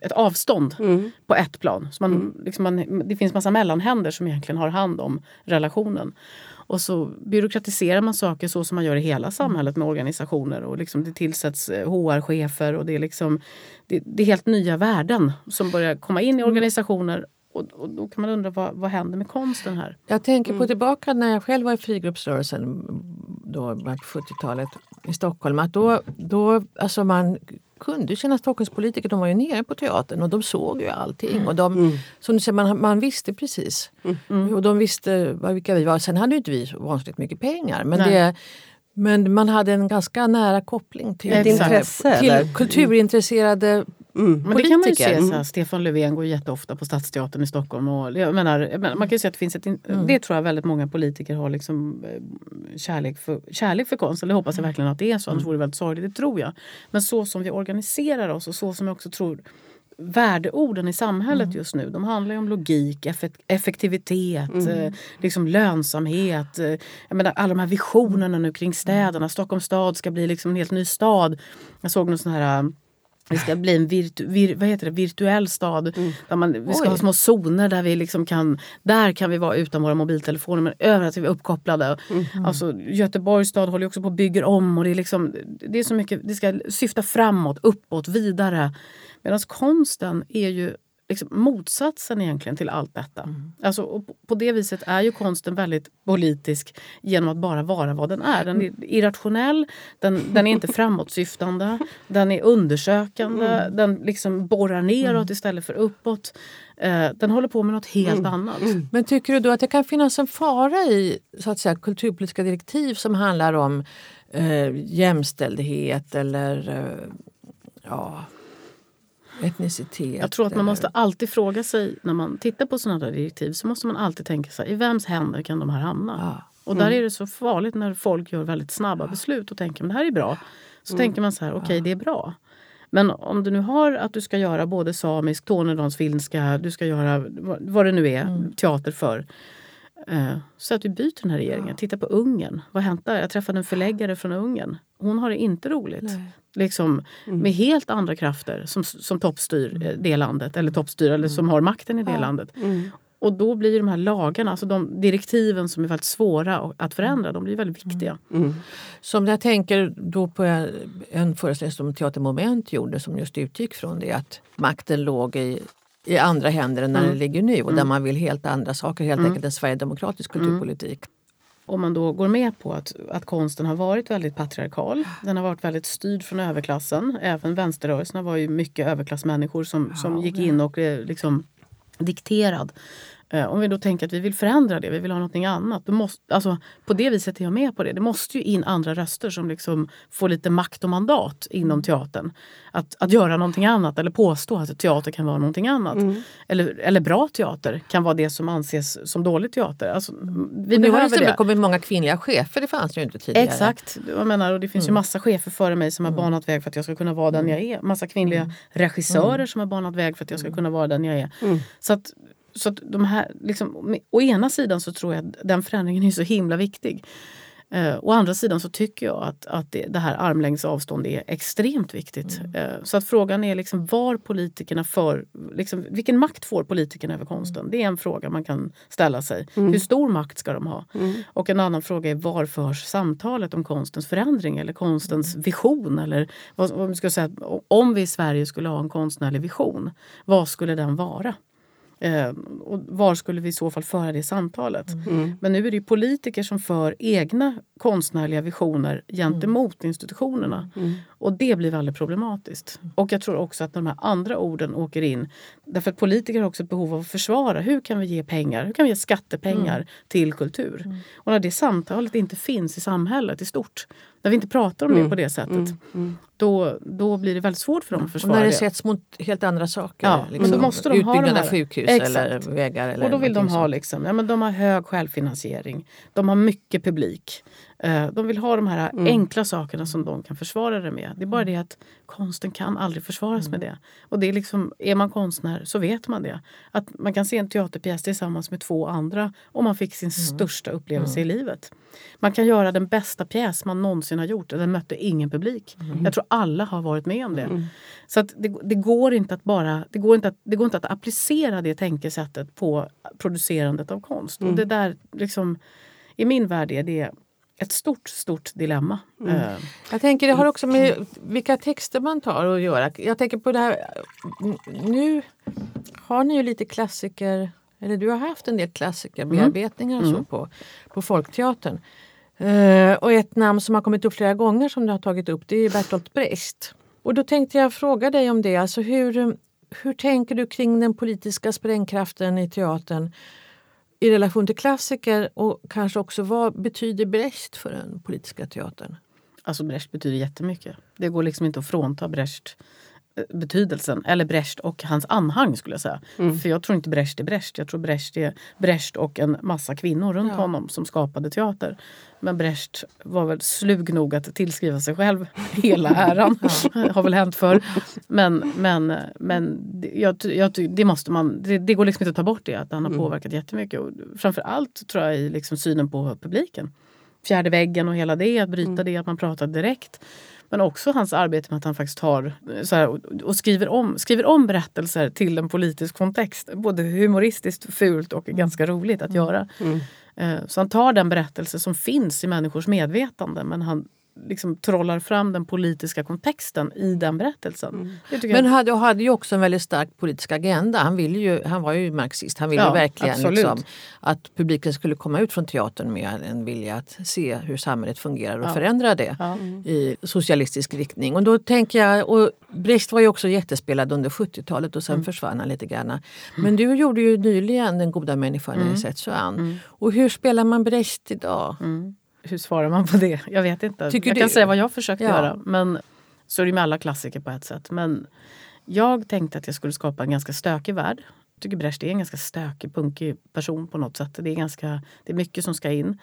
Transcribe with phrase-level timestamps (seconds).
[0.00, 1.10] ett avstånd mm.
[1.26, 1.88] på ett plan.
[1.92, 2.34] Så man, mm.
[2.44, 6.14] liksom man, det finns massa mellanhänder som egentligen har hand om relationen.
[6.68, 10.62] Och så byråkratiserar man saker så som man gör i hela samhället med organisationer.
[10.62, 13.40] Och liksom det tillsätts HR-chefer och det är, liksom,
[13.86, 16.48] det, det, är helt nya värden som börjar komma in i mm.
[16.48, 17.26] organisationer.
[17.52, 19.96] Och, och då kan man undra vad, vad händer med konsten här?
[20.06, 20.68] Jag tänker på mm.
[20.68, 22.86] tillbaka när jag själv var i frigruppsrörelsen
[23.44, 24.68] då, på 70-talet
[25.08, 25.58] i Stockholm.
[25.58, 27.38] Att då, då, alltså man
[27.80, 31.46] kunde känna Stockholmspolitiker, de var ju nere på teatern och de såg ju allting.
[31.46, 31.92] Och de, mm.
[32.20, 33.90] som du säger, man, man visste precis.
[34.28, 34.54] Mm.
[34.54, 35.98] Och de visste vilka vi var.
[35.98, 37.84] Sen hade ju inte vi så vansinnigt mycket pengar.
[37.84, 38.34] Men, det,
[38.98, 43.84] men man hade en ganska nära koppling till, intresse, till kulturintresserade
[44.16, 44.42] Mm.
[44.42, 45.22] Men det kan man ju se.
[45.22, 47.88] Så här, Stefan Löfven går jätteofta på Stadsteatern i Stockholm.
[47.88, 49.66] Och, jag menar, man kan se att det finns ett...
[49.66, 50.06] Mm.
[50.06, 54.22] Det tror jag väldigt många politiker har liksom, eh, kärlek, för, kärlek för konst.
[54.22, 54.68] Eller hoppas jag mm.
[54.68, 55.30] verkligen att det är så.
[55.30, 55.46] Annars mm.
[55.46, 56.10] vore det väldigt sorgligt.
[56.10, 56.52] Det tror jag.
[56.90, 59.42] Men så som vi organiserar oss och så som jag också tror
[59.98, 61.56] värdeorden i samhället mm.
[61.56, 61.90] just nu.
[61.90, 63.06] De handlar om logik,
[63.46, 64.68] effektivitet, mm.
[64.68, 66.58] eh, liksom lönsamhet.
[66.58, 66.66] Eh,
[67.08, 69.28] jag menar, alla de här visionerna nu kring städerna.
[69.28, 71.40] Stockholms stad ska bli liksom en helt ny stad.
[71.80, 72.72] Jag såg någon sån här
[73.28, 75.96] det ska bli en virtu, vir, vad heter det, virtuell stad.
[75.96, 76.12] Mm.
[76.28, 76.88] Där man, vi ska Oj.
[76.88, 80.72] ha små zoner där vi liksom kan, där kan vi vara utan våra mobiltelefoner men
[80.78, 81.96] överallt är vi uppkopplade.
[82.10, 82.44] Mm.
[82.44, 85.34] Alltså, Göteborgs stad håller också på och bygger om och det är, liksom,
[85.68, 88.74] det är så mycket, det ska syfta framåt, uppåt, vidare.
[89.26, 90.76] Medan konsten är ju
[91.08, 93.22] liksom motsatsen egentligen till allt detta.
[93.22, 93.52] Mm.
[93.62, 98.22] Alltså, på det viset är ju konsten väldigt politisk genom att bara vara vad den
[98.22, 98.44] är.
[98.44, 99.66] Den är irrationell,
[99.98, 103.76] den, den är inte framåtsyftande, den är undersökande, mm.
[103.76, 105.32] den liksom borrar neråt mm.
[105.32, 106.38] istället för uppåt.
[106.76, 108.32] Eh, den håller på med något helt mm.
[108.32, 108.60] annat.
[108.60, 108.88] Mm.
[108.92, 112.42] Men tycker du då att det kan finnas en fara i så att säga, kulturpolitiska
[112.42, 113.84] direktiv som handlar om
[114.30, 117.08] eh, jämställdhet eller eh,
[117.82, 118.24] ja,
[119.42, 120.20] etnicitet.
[120.20, 123.66] Jag tror att man måste alltid fråga sig när man tittar på sådana direktiv så
[123.66, 126.18] måste man alltid tänka sig i vems händer kan de här hamna?
[126.20, 126.42] Ja.
[126.64, 126.98] Och där mm.
[126.98, 129.10] är det så farligt när folk gör väldigt snabba ja.
[129.10, 130.38] beslut och tänker att det här är bra.
[130.82, 130.98] Så mm.
[130.98, 132.34] tänker man så här, okej okay, det är bra.
[132.90, 137.24] Men om du nu har att du ska göra både samisk, tornedalsfinska, du ska göra
[137.60, 138.52] vad det nu är, mm.
[138.52, 139.26] teater för.
[140.06, 141.68] Eh, så att vi byter den här regeringen.
[141.68, 141.74] Ja.
[141.74, 142.60] Titta på Ungern.
[142.72, 143.20] Vad hänt där?
[143.20, 144.76] Jag träffade en förläggare från Ungern.
[144.98, 146.02] Hon har det inte roligt.
[146.02, 146.32] Nej.
[146.56, 147.38] Liksom, mm.
[147.40, 150.02] Med helt andra krafter som, som toppstyr mm.
[150.02, 150.56] det landet.
[150.56, 151.52] Eller toppstyr, eller som mm.
[151.52, 152.18] har makten i det ja.
[152.18, 152.48] landet.
[152.56, 152.90] Mm.
[153.18, 157.32] Och då blir de här lagarna, alltså de direktiven som är väldigt svåra att förändra,
[157.32, 158.18] de blir väldigt viktiga.
[158.30, 158.42] Mm.
[158.42, 158.54] mm.
[159.00, 160.66] Som jag tänker då på
[161.10, 165.58] en föreställning som Teatermoment gjorde som just utgick från det att makten låg i
[166.08, 167.10] i andra händer än när mm.
[167.10, 169.30] den ligger nu och där man vill helt andra saker, helt mm.
[169.30, 171.00] enkelt en sverigedemokratisk kulturpolitik
[171.66, 175.04] om man då går med på att, att konsten har varit väldigt patriarkal.
[175.22, 177.18] Den har varit väldigt styrd från överklassen.
[177.22, 181.44] Även vänsterrörelserna var ju mycket överklassmänniskor som, som gick in och eh, liksom
[181.98, 182.72] dikterad
[183.32, 185.86] om vi då tänker att vi vill förändra det, vi vill ha någonting annat.
[185.86, 187.92] Då måste, alltså, på det viset är jag med på det.
[187.92, 191.82] Det måste ju in andra röster som liksom får lite makt och mandat inom mm.
[191.82, 192.32] teatern.
[192.70, 195.94] Att, att göra någonting annat eller påstå att teater kan vara någonting annat.
[195.94, 196.22] Mm.
[196.48, 199.88] Eller, eller bra teater kan vara det som anses som dålig teater.
[199.88, 200.12] Alltså,
[200.66, 203.46] vi nu har det kommit många kvinnliga chefer, det fanns ju inte tidigare.
[203.46, 204.92] Exakt, jag menar, och det finns mm.
[204.92, 206.24] ju massa chefer före mig som har mm.
[206.24, 207.82] banat väg för att jag ska kunna vara den jag är.
[207.82, 208.52] Massa kvinnliga mm.
[208.70, 209.46] regissörer mm.
[209.46, 211.30] som har banat väg för att jag ska kunna vara den jag är.
[211.80, 212.12] Så att
[212.56, 216.22] så de här, liksom, å ena sidan så tror jag att den förändringen är så
[216.22, 217.04] himla viktig.
[217.70, 221.22] Eh, å andra sidan så tycker jag att, att det, det här armlängds avstånd är
[221.26, 222.38] extremt viktigt.
[222.38, 222.54] Mm.
[222.54, 227.24] Eh, så att frågan är liksom var politikerna för, liksom, vilken makt får politikerna över
[227.24, 227.60] konsten?
[227.60, 227.70] Mm.
[227.70, 229.48] Det är en fråga man kan ställa sig.
[229.54, 229.72] Mm.
[229.72, 230.84] Hur stor makt ska de ha?
[230.94, 231.14] Mm.
[231.26, 235.42] Och en annan fråga är var förs samtalet om konstens förändring eller konstens mm.
[235.42, 235.98] vision?
[235.98, 237.30] Eller vad, vad ska säga,
[237.68, 239.90] om vi i Sverige skulle ha en konstnärlig vision,
[240.24, 241.34] vad skulle den vara?
[242.00, 242.28] Eh,
[242.60, 244.92] och var skulle vi i så fall föra det samtalet?
[244.92, 245.08] Mm.
[245.08, 245.36] mm.
[245.40, 249.88] Men nu är det politiker som för egna konstnärliga visioner gentemot mm.
[249.88, 250.70] institutionerna.
[250.76, 250.94] Mm.
[251.08, 252.78] Och det blir väldigt problematiskt.
[252.82, 252.92] Mm.
[252.94, 255.28] Och jag tror också att de här andra orden åker in.
[255.64, 257.60] Därför att politiker har också ett behov av att försvara.
[257.60, 258.64] Hur kan vi ge pengar?
[258.64, 259.88] Hur kan vi ge skattepengar mm.
[260.08, 261.00] till kultur?
[261.16, 263.86] Och när det samtalet inte finns i samhället i stort,
[264.26, 265.74] när vi inte pratar om det på det sättet,
[266.36, 268.50] då, då blir det väldigt svårt för dem att försvara och när det.
[268.50, 270.06] det sätts mot helt andra saker.
[270.06, 272.16] Ja, liksom, men då måste de Utbyggnad ha av sjukhus Exakt.
[272.16, 272.88] eller vägar.
[272.88, 275.88] Eller och då vill de ha liksom, ja, men de har hög självfinansiering.
[276.12, 277.44] De har mycket publik.
[277.78, 281.12] Eh, De vill ha de här enkla sakerna som de kan försvara det med.
[281.16, 283.78] Det är bara det att konsten kan aldrig försvaras med det.
[284.08, 286.40] Och det är, liksom, är man konstnär så vet man det.
[286.70, 290.70] Att man kan se en teaterpjäs tillsammans med två andra och man fick sin största
[290.70, 291.72] upplevelse i livet.
[292.18, 295.76] Man kan göra den bästa pjäs man någonsin har gjort och den mötte ingen publik.
[296.04, 297.68] Jag tror alla har varit med om det.
[298.06, 300.76] Så att det, det, går inte att bara, det, går inte att, det går inte
[300.76, 304.42] att applicera det tänkesättet på producerandet av konst.
[304.42, 305.58] Och det där, liksom,
[306.16, 307.10] I min värld är det
[307.58, 308.98] ett stort, stort dilemma.
[309.28, 309.52] Eh,
[309.90, 312.90] Jag tänker det har också med vilka texter man tar att göra.
[312.96, 313.76] Jag tänker på det här,
[314.84, 315.22] nu
[316.02, 317.50] har ni ju lite klassiker,
[317.80, 320.48] eller du har haft en del klassikerbearbetningar och så på,
[320.88, 321.80] på Folkteatern.
[322.38, 325.42] Eh, och ett namn som har kommit upp flera gånger som du har tagit upp
[325.48, 326.74] det är Bertolt Brecht.
[327.02, 328.56] Och då tänkte jag fråga dig om det.
[328.56, 329.36] Alltså hur,
[329.82, 333.12] hur tänker du kring den politiska sprängkraften i teatern
[334.00, 338.96] i relation till klassiker och kanske också vad betyder Brecht för den politiska teatern?
[339.42, 340.76] Alltså Brecht betyder jättemycket.
[340.96, 342.64] Det går liksom inte att frånta Brecht eh,
[343.34, 344.02] betydelsen.
[344.06, 346.00] Eller Brecht och hans anhang skulle jag säga.
[346.42, 347.58] För jag tror inte Brecht är Brecht.
[347.58, 350.38] Jag tror Brecht är Brecht och en massa kvinnor runt Ja.
[350.40, 351.76] honom som skapade teater.
[352.20, 356.38] Men Brecht var väl slug nog att tillskriva sig själv hela äran.
[356.94, 357.62] har väl hänt förr.
[358.08, 362.16] Men, men, men det- jag, jag, det, måste man, det, det går liksom inte att
[362.16, 362.54] ta bort det.
[362.54, 363.80] Att han har påverkat jättemycket.
[363.80, 366.72] Och framför allt tror jag i liksom synen på publiken
[367.28, 370.00] fjärde väggen och hela det, att bryta det, att man pratar direkt.
[370.50, 372.32] Men också hans arbete med att han faktiskt tar
[372.62, 372.88] så här,
[373.24, 376.50] och, skriver, om, skriver om berättelser till en politisk kontext.
[376.54, 379.48] Både humoristiskt, fult och ganska roligt att göra.
[380.16, 383.88] Eh, Så han tar den berättelse som finns i människors medvetande men han
[384.28, 387.98] liksom trollar fram den politiska kontexten i den berättelsen.
[388.10, 390.78] Tycker Men hade, hade ju också en väldigt stark politisk agenda.
[390.78, 392.38] Han, ville ju, han var ju marxist.
[392.38, 393.62] Han ville Ja, verkligen liksom,
[394.00, 398.38] att publiken skulle komma ut från teatern med en vilja att se hur samhället fungerar
[398.38, 398.52] och Ja.
[398.54, 399.36] förändra det ja.
[399.70, 401.16] i socialistisk riktning.
[401.16, 405.04] Och då tänker jag, och Brecht var ju också jättespelad under 70-talet och sen Mm.
[405.04, 406.00] försvann han lite grann.
[406.38, 408.74] Men du gjorde ju nyligen Den goda människan Mm.
[408.74, 409.58] i Setsuan.
[409.66, 411.56] Och hur spelar man Brecht idag?
[412.26, 413.20] Hur svarar man på det?
[413.26, 413.90] Jag vet inte.
[413.90, 414.32] Tycker jag kan du?
[414.32, 415.08] säga vad jag försökt Ja.
[415.08, 415.36] göra.
[415.44, 415.78] Men
[416.26, 417.70] så är det med alla klassiker på ett sätt.
[417.70, 418.06] Men
[418.64, 421.02] jag tänkte att jag skulle skapa en ganska stökig värld.
[421.34, 424.10] Jag tycker Brecht är en ganska stökig, punkig person på något sätt.
[424.18, 425.98] Det är, ganska, det är mycket som ska in.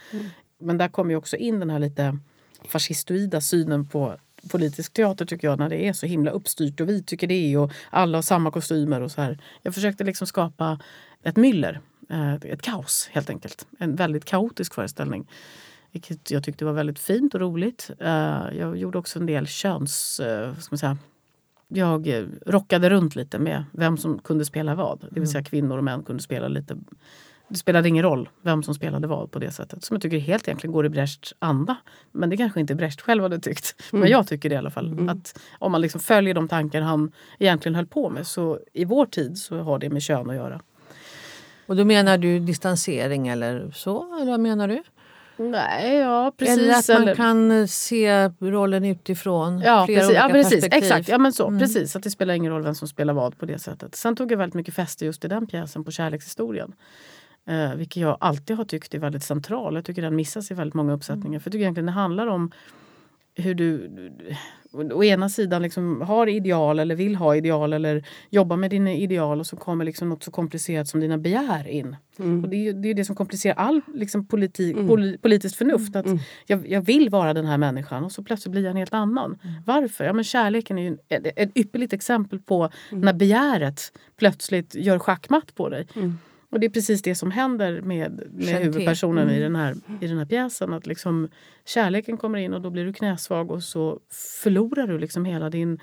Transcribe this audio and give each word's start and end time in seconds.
Men 0.60 0.78
där 0.78 0.88
kommer 0.88 1.12
ju 1.12 1.18
också 1.18 1.38
in 1.38 1.60
den 1.60 1.70
här 1.70 1.80
lite 1.80 2.18
fascistoida 2.68 3.42
synen 3.42 3.86
på 3.88 4.16
politisk 4.52 4.94
teater 4.94 5.26
tycker 5.26 5.48
jag 5.48 5.60
när 5.60 5.70
det 5.70 5.88
är 5.88 5.94
så 5.94 6.06
himla 6.06 6.32
uppstyrt 6.32 6.80
och 6.82 6.90
vi 6.90 7.04
tycker 7.04 7.28
det 7.28 7.58
och 7.58 7.72
alla 7.90 8.18
har 8.18 8.22
samma 8.22 8.52
kostymer 8.52 9.02
och 9.02 9.12
så 9.12 9.22
här. 9.22 9.40
Jag 9.62 9.74
försökte 9.74 10.04
liksom 10.04 10.28
skapa 10.28 10.80
ett 11.24 11.36
myller, 11.36 11.80
eh, 12.10 12.34
ett 12.34 12.62
kaos 12.62 13.10
helt 13.12 13.30
enkelt. 13.30 13.68
En 13.80 13.96
väldigt 13.96 14.26
kaotisk 14.26 14.74
föreställning. 14.74 15.28
Vilket 15.94 16.32
jag 16.32 16.44
tyckte 16.44 16.66
var 16.66 16.74
väldigt 16.74 17.00
fint 17.00 17.34
och 17.34 17.40
roligt. 17.42 17.92
Eh, 18.00 18.44
Jag 18.58 18.78
gjorde 18.78 18.98
också 18.98 19.20
en 19.20 19.26
del 19.26 19.48
köns... 19.48 20.20
eh, 20.20 20.56
ska 20.56 20.74
man 20.74 20.78
säga, 20.78 20.98
jag 21.68 22.08
eh, 22.08 22.24
rockade 22.46 22.90
runt 22.90 23.16
lite 23.16 23.40
med 23.40 23.64
vem 23.72 23.98
som 23.98 24.20
kunde 24.20 24.46
spela 24.46 24.76
vad. 24.76 25.06
Det 25.12 25.20
vill 25.20 25.30
säga 25.30 25.44
kvinnor 25.44 25.78
och 25.78 25.84
män 25.84 26.04
kunde 26.04 26.24
spela 26.24 26.48
lite. 26.48 26.78
Det 27.48 27.58
spelade 27.58 27.90
ingen 27.90 28.04
roll 28.04 28.30
vem 28.42 28.64
som 28.64 28.76
spelade 28.76 29.08
vad 29.08 29.32
på 29.32 29.40
det 29.40 29.52
sättet. 29.52 29.84
Som 29.84 29.96
jag 29.96 30.02
tycker 30.02 30.18
helt 30.18 30.48
egentligen 30.48 30.72
går 30.72 30.86
i 30.86 30.90
Brechts 30.90 31.34
anda. 31.40 31.78
Men 32.12 32.30
det 32.30 32.38
kanske 32.38 32.60
inte 32.60 32.76
Brecht 32.76 33.02
själv 33.02 33.24
hade 33.24 33.40
tyckt. 33.40 33.82
Men 33.92 34.10
jag 34.10 34.28
tycker 34.28 34.50
det 34.50 34.56
i 34.56 34.58
alla 34.58 34.72
fall. 34.72 35.10
Att 35.10 35.40
om 35.60 35.72
man 35.72 35.82
liksom 35.82 36.02
följer 36.02 36.34
de 36.34 36.48
tankar 36.48 36.82
han 36.82 37.12
egentligen 37.40 37.76
höll 37.76 37.88
på 37.88 38.10
med 38.10 38.28
så 38.28 38.60
i 38.74 38.86
vår 38.86 39.06
tid 39.06 39.38
så 39.38 39.58
har 39.60 39.80
det 39.80 39.90
med 39.90 40.02
kön 40.02 40.30
att 40.30 40.36
göra. 40.36 40.62
Och 41.66 41.76
då 41.76 41.86
menar 41.86 42.18
du 42.18 42.40
distansering 42.40 43.28
eller 43.28 43.72
så? 43.72 44.16
Eller 44.22 44.32
vad 44.32 44.40
menar 44.40 44.68
du? 44.68 44.84
Nej, 45.38 45.96
ja 45.98 46.32
precis. 46.38 46.58
eller 46.58 46.74
att 46.74 46.88
man 46.90 47.02
eller- 47.02 47.16
kan 47.16 47.52
eh, 47.52 47.66
se 47.66 48.30
rollen 48.40 48.86
utifrån 48.86 49.60
Ja, 49.60 49.86
flera 49.86 50.00
precis, 50.00 50.16
ja, 50.16 50.24
olika 50.26 50.34
precis 50.34 50.52
perspektiv. 50.54 50.84
exakt. 50.84 51.10
Ja, 51.10 51.18
men 51.18 51.34
så, 51.34 51.60
precis. 51.60 51.96
Att 51.96 52.04
det 52.04 52.10
spelar 52.12 52.34
ingen 52.34 52.52
roll 52.52 52.64
vem 52.64 52.76
som 52.76 52.88
spelar 52.88 53.14
vad 53.14 53.38
på 53.38 53.46
det 53.46 53.60
sättet. 53.60 53.96
Sen 53.96 54.16
tog 54.16 54.32
jag 54.32 54.38
väldigt 54.38 54.54
mycket 54.56 54.74
fäste 54.74 55.06
just 55.06 55.26
i 55.26 55.28
den 55.28 55.48
pjäsen 55.48 55.84
på 55.84 55.92
kärlekshistorien. 55.92 56.74
Eh, 57.48 57.74
vilket 57.76 58.02
jag 58.02 58.18
alltid 58.20 58.58
har 58.58 58.66
tyckt 58.66 58.94
är 58.94 59.00
väldigt 59.00 59.24
central. 59.24 59.76
Jag 59.76 59.86
tycker 59.86 60.02
den 60.02 60.16
missas 60.16 60.52
i 60.52 60.54
väldigt 60.54 60.74
många 60.74 60.94
uppsättningar. 60.94 61.40
För 61.40 61.48
jag 61.48 61.52
tycker 61.52 61.64
egentligen 61.64 61.86
det 61.86 61.92
handlar 61.92 62.28
om 62.28 62.52
hur 63.36 63.54
du 63.56 63.92
å 64.74 65.04
ena 65.04 65.30
sidan 65.30 65.62
liksom 65.62 66.02
har 66.02 66.28
ideal 66.28 66.80
eller 66.80 66.96
vill 66.96 67.16
ha 67.16 67.36
ideal 67.36 67.74
eller 67.74 68.06
jobbar 68.30 68.58
med 68.58 68.72
dina 68.72 68.94
ideal 68.94 69.40
och 69.40 69.48
så 69.48 69.56
kommer 69.56 69.86
liksom 69.86 70.10
något 70.10 70.24
så 70.24 70.32
komplicerat 70.32 70.88
som 70.88 71.00
dina 71.00 71.18
begär 71.18 71.68
in. 71.68 71.96
Och 72.44 72.50
det 72.50 72.56
är 72.56 72.60
ju 72.60 72.74
det, 72.74 72.90
är 72.90 72.94
det 72.94 73.06
som 73.06 73.16
komplicerar 73.16 73.56
all 73.56 73.82
liksom 73.94 74.28
politi, 74.28 74.74
poli, 74.74 75.18
politiskt 75.18 75.56
förnuft. 75.56 75.96
Att 75.96 76.06
jag, 76.46 76.68
jag 76.68 76.82
vill 76.82 77.10
vara 77.10 77.34
den 77.34 77.46
här 77.46 77.58
människan 77.58 78.04
och 78.04 78.12
så 78.12 78.24
plötsligt 78.24 78.52
blir 78.52 78.64
jag 78.64 78.72
en 78.72 78.78
helt 78.78 78.94
annan. 78.94 79.38
Varför? 79.66 80.04
Ja, 80.04 80.14
men 80.14 80.24
kärleken 80.24 80.78
är 80.78 80.84
ju 80.84 80.98
ett, 81.10 81.28
ett 81.36 81.58
ypperligt 81.58 81.94
exempel 81.94 82.40
på 82.40 82.70
när 82.92 83.14
begäret 83.14 83.82
plötsligt 84.18 84.76
gör 84.76 85.00
schackmatt 85.00 85.56
på 85.56 85.70
dig. 85.70 85.88
Och 86.54 86.60
det 86.60 86.66
är 86.66 86.70
precis 86.70 87.02
det 87.02 87.16
som 87.16 87.32
händer 87.32 87.82
med, 87.82 88.24
med 88.32 88.56
huvudpersonen 88.56 89.30
i, 89.30 89.40
den 89.40 89.56
här, 89.56 89.76
i 90.02 90.08
den 90.08 90.18
här 90.18 90.26
pjäsen. 90.26 90.74
Att 90.74 90.88
liksom 90.88 91.30
kärleken 91.66 92.18
kommer 92.18 92.40
in 92.40 92.54
och 92.54 92.62
då 92.62 92.70
blir 92.70 92.86
du 92.86 92.94
knäsvag 92.94 93.52
och 93.52 93.64
så 93.64 94.00
förlorar 94.44 94.88
du 94.88 95.00
liksom 95.00 95.26
hela 95.26 95.50
din 95.50 95.80